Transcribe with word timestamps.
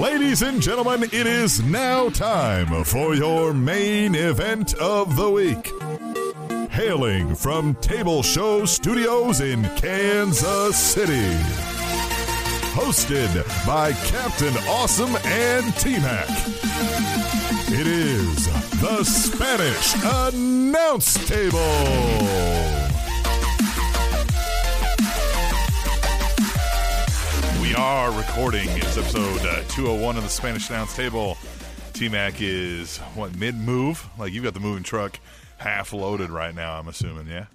Ladies 0.00 0.40
and 0.40 0.62
gentlemen, 0.62 1.02
it 1.02 1.26
is 1.26 1.62
now 1.62 2.08
time 2.08 2.84
for 2.84 3.14
your 3.14 3.52
main 3.52 4.14
event 4.14 4.72
of 4.76 5.14
the 5.14 5.28
week. 5.28 5.70
Hailing 6.70 7.34
from 7.34 7.74
Table 7.82 8.22
Show 8.22 8.64
Studios 8.64 9.42
in 9.42 9.62
Kansas 9.76 10.78
City. 10.78 11.36
Hosted 12.72 13.44
by 13.66 13.92
Captain 13.92 14.56
Awesome 14.70 15.14
and 15.16 15.74
T 15.76 15.98
Mac. 15.98 16.30
It 17.68 17.86
is 17.86 18.46
the 18.80 19.04
Spanish 19.04 19.94
Announce 20.02 21.12
Table. 21.28 22.89
Are 27.80 28.12
recording. 28.12 28.68
It's 28.68 28.98
episode 28.98 29.40
uh, 29.40 29.62
201 29.68 30.18
of 30.18 30.22
the 30.22 30.28
Spanish 30.28 30.68
Announce 30.68 30.94
Table. 30.94 31.38
T 31.94 32.10
Mac 32.10 32.42
is, 32.42 32.98
what, 33.14 33.34
mid 33.38 33.54
move? 33.56 34.06
Like, 34.18 34.34
you've 34.34 34.44
got 34.44 34.52
the 34.52 34.60
moving 34.60 34.82
truck 34.82 35.18
half 35.56 35.94
loaded 35.94 36.28
right 36.28 36.54
now, 36.54 36.78
I'm 36.78 36.88
assuming, 36.88 37.26
yeah? 37.26 37.46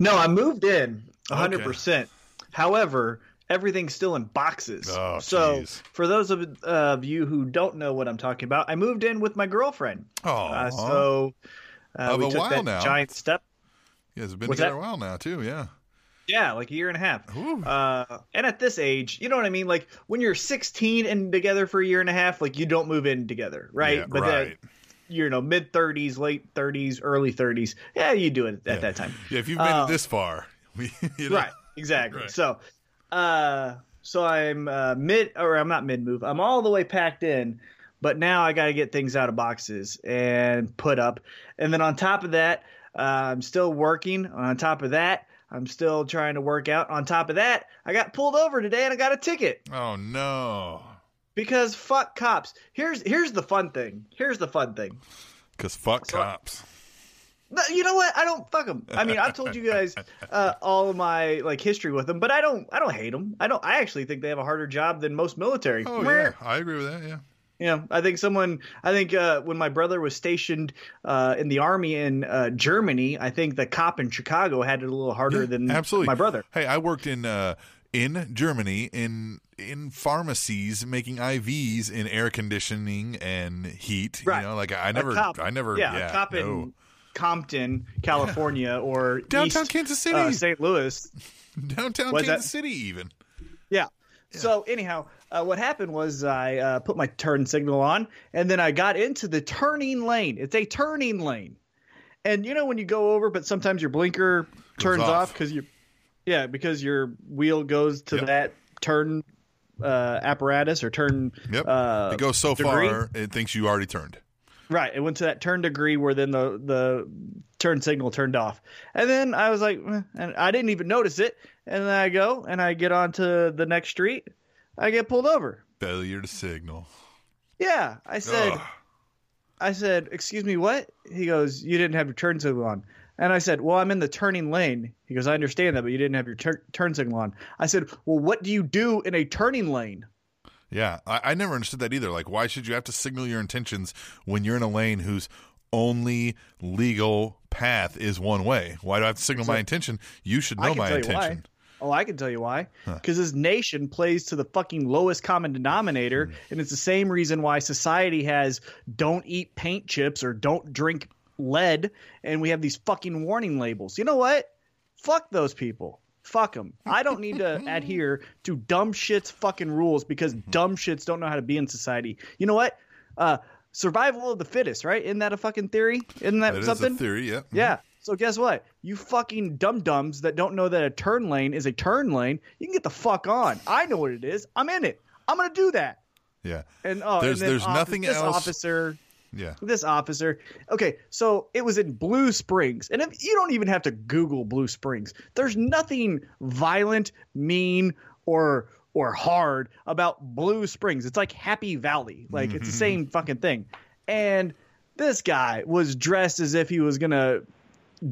No, 0.00 0.16
I 0.18 0.26
moved 0.26 0.64
in 0.64 1.04
100%. 1.30 2.08
However, 2.50 3.20
everything's 3.48 3.94
still 3.94 4.16
in 4.16 4.24
boxes. 4.24 4.88
Oh, 4.90 5.20
so, 5.20 5.60
jeez. 5.60 5.80
for 5.92 6.08
those 6.08 6.32
of, 6.32 6.42
uh, 6.64 6.66
of 6.66 7.04
you 7.04 7.24
who 7.24 7.44
don't 7.44 7.76
know 7.76 7.94
what 7.94 8.08
I'm 8.08 8.16
talking 8.18 8.46
about, 8.48 8.68
I 8.68 8.74
moved 8.74 9.04
in 9.04 9.20
with 9.20 9.36
my 9.36 9.46
girlfriend. 9.46 10.06
Oh, 10.24 10.46
Uh, 10.46 10.70
so, 10.72 11.34
uh, 11.96 12.16
we 12.18 12.26
a 12.26 12.30
took 12.30 12.40
while 12.40 12.50
that 12.50 12.64
now. 12.64 12.80
giant 12.82 13.12
step. 13.12 13.42
you 14.16 14.22
guys 14.22 14.30
have 14.32 14.40
been 14.40 14.48
what's 14.48 14.58
together 14.58 14.74
that? 14.74 14.78
a 14.78 14.80
while 14.80 14.96
now, 14.96 15.16
too, 15.16 15.42
yeah. 15.42 15.66
Yeah, 16.26 16.52
like 16.52 16.70
a 16.70 16.74
year 16.74 16.88
and 16.88 16.96
a 16.96 17.00
half. 17.00 17.26
Uh, 17.62 18.18
and 18.34 18.46
at 18.46 18.58
this 18.58 18.78
age, 18.78 19.18
you 19.20 19.28
know 19.28 19.36
what 19.36 19.44
I 19.44 19.50
mean? 19.50 19.66
Like 19.66 19.88
when 20.06 20.20
you're 20.20 20.34
16 20.34 21.06
and 21.06 21.32
together 21.32 21.66
for 21.66 21.80
a 21.80 21.86
year 21.86 22.00
and 22.00 22.08
a 22.08 22.12
half, 22.12 22.40
like 22.40 22.58
you 22.58 22.66
don't 22.66 22.88
move 22.88 23.06
in 23.06 23.26
together, 23.26 23.70
right? 23.72 24.00
Yeah, 24.00 24.06
but 24.08 24.22
right. 24.22 24.58
then, 24.58 24.70
you 25.08 25.28
know, 25.28 25.40
mid 25.40 25.72
30s, 25.72 26.18
late 26.18 26.54
30s, 26.54 27.00
early 27.02 27.32
30s, 27.32 27.74
yeah, 27.94 28.12
you 28.12 28.30
do 28.30 28.46
it 28.46 28.54
at 28.66 28.74
Yeah. 28.74 28.78
that 28.80 28.96
time. 28.96 29.14
Yeah, 29.30 29.38
if 29.40 29.48
you've 29.48 29.58
made 29.58 29.76
Uh, 29.76 29.84
it 29.84 29.88
this 29.88 30.06
far, 30.06 30.46
you 30.76 30.88
know, 31.30 31.36
Right, 31.36 31.52
exactly. 31.76 32.20
Right. 32.20 32.30
So, 32.30 32.58
uh, 33.10 33.76
so 34.02 34.24
I'm 34.24 34.68
uh, 34.68 34.94
mid, 34.96 35.32
or 35.36 35.56
I'm 35.56 35.68
not 35.68 35.84
mid 35.84 36.04
move. 36.04 36.22
I'm 36.24 36.40
all 36.40 36.62
the 36.62 36.70
way 36.70 36.84
packed 36.84 37.22
in, 37.22 37.60
but 38.00 38.18
now 38.18 38.42
I 38.42 38.52
got 38.52 38.66
to 38.66 38.72
get 38.72 38.92
things 38.92 39.14
out 39.16 39.28
of 39.28 39.36
boxes 39.36 40.00
and 40.04 40.74
put 40.76 40.98
up. 40.98 41.20
And 41.58 41.72
then 41.72 41.80
on 41.80 41.94
top 41.96 42.24
of 42.24 42.32
that, 42.32 42.64
uh, 42.96 43.30
I'm 43.32 43.42
still 43.42 43.72
working. 43.72 44.26
On 44.26 44.56
top 44.56 44.82
of 44.82 44.90
that, 44.90 45.26
I'm 45.52 45.66
still 45.66 46.04
trying 46.06 46.34
to 46.34 46.40
work 46.40 46.68
out. 46.68 46.88
On 46.90 47.04
top 47.04 47.28
of 47.28 47.36
that, 47.36 47.66
I 47.84 47.92
got 47.92 48.14
pulled 48.14 48.34
over 48.34 48.62
today 48.62 48.84
and 48.84 48.92
I 48.92 48.96
got 48.96 49.12
a 49.12 49.16
ticket 49.18 49.60
Oh, 49.72 49.96
no. 49.96 50.80
because 51.34 51.74
fuck 51.74 52.16
cops. 52.16 52.54
Here's 52.72 53.02
here's 53.02 53.32
the 53.32 53.42
fun 53.42 53.70
thing. 53.70 54.06
Here's 54.16 54.38
the 54.38 54.48
fun 54.48 54.74
thing. 54.74 54.98
Because 55.56 55.76
fuck 55.76 56.10
So- 56.10 56.16
cops. 56.18 56.62
No, 57.54 57.60
you 57.68 57.84
know 57.84 57.94
what? 57.94 58.16
I 58.16 58.24
don't 58.24 58.50
fuck 58.50 58.64
them. 58.64 58.86
I 58.94 59.04
mean, 59.04 59.18
I've 59.18 59.34
told 59.34 59.54
you 59.54 59.62
guys 59.62 59.94
uh, 60.30 60.54
all 60.62 60.88
of 60.88 60.96
my 60.96 61.34
like 61.40 61.60
history 61.60 61.92
with 61.92 62.06
them, 62.06 62.18
but 62.18 62.30
I 62.30 62.40
don't. 62.40 62.66
I 62.72 62.78
don't 62.78 62.94
hate 62.94 63.10
them. 63.10 63.36
I 63.38 63.46
don't. 63.46 63.62
I 63.62 63.80
actually 63.80 64.06
think 64.06 64.22
they 64.22 64.30
have 64.30 64.38
a 64.38 64.42
harder 64.42 64.66
job 64.66 65.02
than 65.02 65.14
most 65.14 65.36
military. 65.36 65.84
Oh, 65.86 66.02
Where- 66.02 66.34
yeah. 66.40 66.46
I 66.48 66.56
agree 66.56 66.78
with 66.78 66.86
that, 66.90 67.06
yeah. 67.06 67.18
Know, 67.60 67.84
I 67.90 68.00
think 68.00 68.18
someone. 68.18 68.58
I 68.82 68.90
think 68.92 69.14
uh, 69.14 69.40
when 69.42 69.56
my 69.56 69.68
brother 69.68 70.00
was 70.00 70.16
stationed 70.16 70.72
uh, 71.04 71.36
in 71.38 71.48
the 71.48 71.60
army 71.60 71.94
in 71.94 72.24
uh, 72.24 72.50
Germany, 72.50 73.18
I 73.20 73.30
think 73.30 73.54
the 73.54 73.66
cop 73.66 74.00
in 74.00 74.10
Chicago 74.10 74.62
had 74.62 74.82
it 74.82 74.86
a 74.86 74.94
little 74.94 75.14
harder 75.14 75.42
Yeah, 75.42 75.46
than 75.46 75.70
absolutely. 75.70 76.06
my 76.06 76.14
brother. 76.16 76.44
Hey, 76.52 76.66
I 76.66 76.78
worked 76.78 77.06
in 77.06 77.24
uh, 77.24 77.54
in 77.92 78.30
Germany 78.32 78.90
in 78.92 79.38
in 79.58 79.90
pharmacies 79.90 80.84
making 80.84 81.16
IVs 81.16 81.90
in 81.90 82.08
air 82.08 82.30
conditioning 82.30 83.16
and 83.20 83.66
heat. 83.66 84.22
Right. 84.24 84.42
You 84.42 84.48
know, 84.48 84.56
like 84.56 84.72
I 84.72 84.92
never, 84.92 85.14
cop- 85.14 85.38
I 85.38 85.50
never, 85.50 85.78
yeah, 85.78 85.96
yeah, 85.96 86.10
cop 86.12 86.32
no. 86.32 86.38
in 86.38 86.74
Compton, 87.14 87.86
California, 88.02 88.78
or 88.82 89.20
downtown 89.20 89.62
East, 89.62 89.70
Kansas 89.70 89.98
City, 89.98 90.16
uh, 90.16 90.32
St. 90.32 90.60
Louis. 90.60 91.10
downtown 91.66 92.12
Kansas 92.12 92.26
that? 92.26 92.42
City, 92.42 92.70
even. 92.70 93.10
Yeah. 93.70 93.86
So 94.32 94.62
anyhow, 94.62 95.06
uh, 95.30 95.44
what 95.44 95.58
happened 95.58 95.92
was 95.92 96.24
I 96.24 96.56
uh, 96.56 96.78
put 96.80 96.96
my 96.96 97.06
turn 97.06 97.46
signal 97.46 97.80
on, 97.80 98.08
and 98.32 98.50
then 98.50 98.60
I 98.60 98.70
got 98.72 98.96
into 98.96 99.28
the 99.28 99.40
turning 99.40 100.04
lane. 100.04 100.36
It's 100.38 100.54
a 100.54 100.64
turning 100.64 101.20
lane, 101.20 101.56
and 102.24 102.44
you 102.46 102.54
know 102.54 102.64
when 102.66 102.78
you 102.78 102.84
go 102.84 103.12
over, 103.12 103.30
but 103.30 103.44
sometimes 103.46 103.82
your 103.82 103.90
blinker 103.90 104.46
turns 104.78 105.02
off. 105.02 105.32
because 105.32 105.52
you, 105.52 105.64
yeah, 106.26 106.46
because 106.46 106.82
your 106.82 107.12
wheel 107.28 107.62
goes 107.64 108.02
to 108.02 108.16
Yep. 108.16 108.26
that 108.26 108.52
turn 108.80 109.22
uh, 109.82 110.20
apparatus 110.22 110.82
or 110.84 110.90
turn. 110.90 111.32
Yep. 111.50 111.64
Uh, 111.66 112.10
it 112.14 112.18
goes 112.18 112.38
so 112.38 112.54
degree? 112.54 112.88
far, 112.88 113.10
it 113.14 113.32
thinks 113.32 113.54
you 113.54 113.66
already 113.68 113.86
turned. 113.86 114.18
Right. 114.70 114.92
It 114.94 115.00
went 115.00 115.18
to 115.18 115.24
that 115.24 115.40
turn 115.42 115.60
degree 115.60 115.96
where 115.98 116.14
then 116.14 116.30
the 116.30 116.58
the 116.64 117.08
turn 117.62 117.80
signal 117.80 118.10
turned 118.10 118.36
off. 118.36 118.60
And 118.92 119.08
then 119.08 119.34
I 119.34 119.50
was 119.50 119.60
like, 119.60 119.80
eh, 119.86 120.02
and 120.18 120.34
I 120.36 120.50
didn't 120.50 120.70
even 120.70 120.88
notice 120.88 121.18
it. 121.18 121.38
And 121.66 121.84
then 121.84 121.94
I 121.94 122.08
go 122.08 122.44
and 122.46 122.60
I 122.60 122.74
get 122.74 122.92
onto 122.92 123.50
the 123.52 123.66
next 123.66 123.90
street. 123.90 124.28
I 124.76 124.90
get 124.90 125.08
pulled 125.08 125.26
over. 125.26 125.64
Failure 125.78 126.20
to 126.20 126.28
signal. 126.28 126.86
Yeah. 127.58 127.96
I 128.04 128.18
said, 128.18 128.52
Ugh. 128.52 128.60
I 129.60 129.72
said, 129.72 130.08
excuse 130.10 130.44
me, 130.44 130.56
what? 130.56 130.90
He 131.10 131.26
goes, 131.26 131.62
you 131.62 131.78
didn't 131.78 131.94
have 131.94 132.08
your 132.08 132.14
turn 132.14 132.40
signal 132.40 132.64
on. 132.64 132.84
And 133.16 133.32
I 133.32 133.38
said, 133.38 133.60
well, 133.60 133.78
I'm 133.78 133.92
in 133.92 134.00
the 134.00 134.08
turning 134.08 134.50
lane. 134.50 134.92
He 135.06 135.14
goes, 135.14 135.28
I 135.28 135.34
understand 135.34 135.76
that, 135.76 135.82
but 135.82 135.92
you 135.92 135.98
didn't 135.98 136.16
have 136.16 136.26
your 136.26 136.34
tur- 136.34 136.64
turn 136.72 136.94
signal 136.94 137.20
on. 137.20 137.34
I 137.58 137.66
said, 137.66 137.88
well, 138.04 138.18
what 138.18 138.42
do 138.42 138.50
you 138.50 138.64
do 138.64 139.02
in 139.02 139.14
a 139.14 139.24
turning 139.24 139.70
lane? 139.70 140.06
Yeah, 140.70 141.00
I, 141.06 141.20
I 141.22 141.34
never 141.34 141.54
understood 141.54 141.80
that 141.80 141.92
either. 141.92 142.10
Like, 142.10 142.28
why 142.28 142.46
should 142.46 142.66
you 142.66 142.74
have 142.74 142.84
to 142.84 142.92
signal 142.92 143.26
your 143.26 143.38
intentions 143.38 143.94
when 144.24 144.42
you're 144.42 144.56
in 144.56 144.62
a 144.62 144.68
lane 144.68 145.00
whose 145.00 145.28
only 145.72 146.36
legal 146.60 147.38
path 147.50 147.96
is 147.96 148.18
one 148.20 148.44
way? 148.44 148.76
Why 148.82 148.98
do 148.98 149.04
I 149.04 149.08
have 149.08 149.16
to 149.16 149.22
signal 149.22 149.46
my 149.46 149.58
intention? 149.58 149.98
You 150.22 150.40
should 150.40 150.58
I 150.60 150.64
know 150.66 150.70
can 150.74 150.78
my 150.78 150.88
tell 150.88 150.98
you 150.98 151.04
why. 151.08 151.12
intention. 151.24 151.46
Oh, 151.80 151.90
I 151.90 152.04
can 152.04 152.16
tell 152.16 152.30
you 152.30 152.40
why. 152.40 152.68
Because 152.84 153.16
this 153.16 153.32
nation 153.32 153.88
plays 153.88 154.26
to 154.26 154.36
the 154.36 154.44
fucking 154.44 154.88
lowest 154.88 155.24
common 155.24 155.52
denominator, 155.52 156.26
Hmm. 156.26 156.32
and 156.52 156.60
it's 156.60 156.70
the 156.70 156.76
same 156.76 157.10
reason 157.10 157.42
why 157.42 157.58
society 157.58 158.22
has 158.24 158.60
don't 158.94 159.24
eat 159.26 159.54
paint 159.56 159.88
chips 159.88 160.22
or 160.22 160.32
don't 160.32 160.72
drink 160.72 161.08
lead, 161.38 161.90
and 162.22 162.40
we 162.40 162.50
have 162.50 162.60
these 162.60 162.76
fucking 162.76 163.24
warning 163.24 163.58
labels. 163.58 163.98
You 163.98 164.04
know 164.04 164.14
what? 164.16 164.48
Fuck 164.98 165.30
those 165.32 165.54
people. 165.54 165.98
Fuck 166.22 166.52
them. 166.54 166.74
I 166.86 167.02
don't 167.02 167.18
need 167.18 167.38
to 167.38 167.60
adhere 167.66 168.20
to 168.44 168.54
dumb 168.54 168.92
shits 168.92 169.32
fucking 169.32 169.70
rules 169.70 170.04
because 170.04 170.34
Mm-hmm. 170.34 170.50
dumb 170.52 170.76
shits 170.76 171.04
don't 171.04 171.18
know 171.18 171.26
how 171.26 171.34
to 171.34 171.42
be 171.42 171.56
in 171.56 171.66
society. 171.66 172.18
You 172.38 172.46
know 172.46 172.54
what? 172.54 172.78
Uh, 173.18 173.38
survival 173.72 174.32
of 174.32 174.38
the 174.38 174.44
fittest, 174.44 174.84
right? 174.84 175.02
Isn't 175.02 175.18
that 175.20 175.32
a 175.32 175.36
fucking 175.36 175.68
theory? 175.68 176.00
Isn't 176.20 176.40
that, 176.40 176.52
That 176.54 176.60
is 176.60 176.66
something? 176.66 176.94
a 176.94 176.96
theory, 176.96 177.28
yeah. 177.30 177.36
Mm-hmm. 177.40 177.56
Yeah. 177.56 177.78
So 178.00 178.14
guess 178.16 178.36
what? 178.38 178.64
You 178.82 178.96
fucking 178.96 179.56
dum 179.56 179.80
dums 179.80 180.22
that 180.22 180.34
don't 180.36 180.54
know 180.54 180.68
that 180.68 180.82
a 180.82 180.90
turn 180.90 181.28
lane 181.30 181.54
is 181.54 181.66
a 181.66 181.72
turn 181.72 182.10
lane, 182.10 182.40
you 182.58 182.66
can 182.66 182.72
get 182.74 182.82
the 182.82 182.90
fuck 182.90 183.26
on. 183.28 183.60
I 183.66 183.86
know 183.86 183.96
what 183.96 184.10
it 184.12 184.24
is. 184.24 184.46
I'm 184.56 184.68
in 184.68 184.84
it. 184.84 185.00
I'm 185.28 185.36
gonna 185.36 185.54
do 185.54 185.70
that. 185.72 186.00
Yeah. 186.42 186.62
And 186.84 187.02
oh, 187.04 187.20
There's- 187.20 187.40
and 187.40 187.48
there's 187.50 187.62
office- 187.62 187.74
nothing 187.74 188.00
this 188.02 188.16
else- 188.16 188.36
Officer, 188.36 188.98
Yeah. 189.32 189.54
this 189.62 189.84
officer. 189.84 190.40
Okay, 190.70 190.96
so 191.10 191.46
it 191.54 191.64
was 191.64 191.78
in 191.78 191.92
Blue 191.92 192.32
Springs, 192.32 192.88
and 192.90 193.00
if, 193.00 193.22
you 193.22 193.34
don't 193.34 193.52
even 193.52 193.68
have 193.68 193.82
to 193.82 193.92
Google 193.92 194.44
Blue 194.44 194.66
Springs. 194.66 195.14
There's 195.36 195.56
nothing 195.56 196.20
violent, 196.40 197.12
mean, 197.36 197.94
or 198.26 198.66
or 198.94 199.12
hard 199.12 199.68
about 199.86 200.20
Blue 200.20 200.66
Springs. 200.66 201.06
It's 201.06 201.16
like 201.16 201.32
Happy 201.32 201.76
Valley. 201.76 202.26
Like 202.30 202.52
it's 202.52 202.66
the 202.66 202.72
mm-hmm. 202.72 202.78
same 202.78 203.06
fucking 203.06 203.36
thing. 203.36 203.66
And 204.06 204.54
this 204.96 205.22
guy 205.22 205.64
was 205.66 205.96
dressed 205.96 206.40
as 206.40 206.54
if 206.54 206.68
he 206.68 206.80
was 206.80 206.98
gonna 206.98 207.40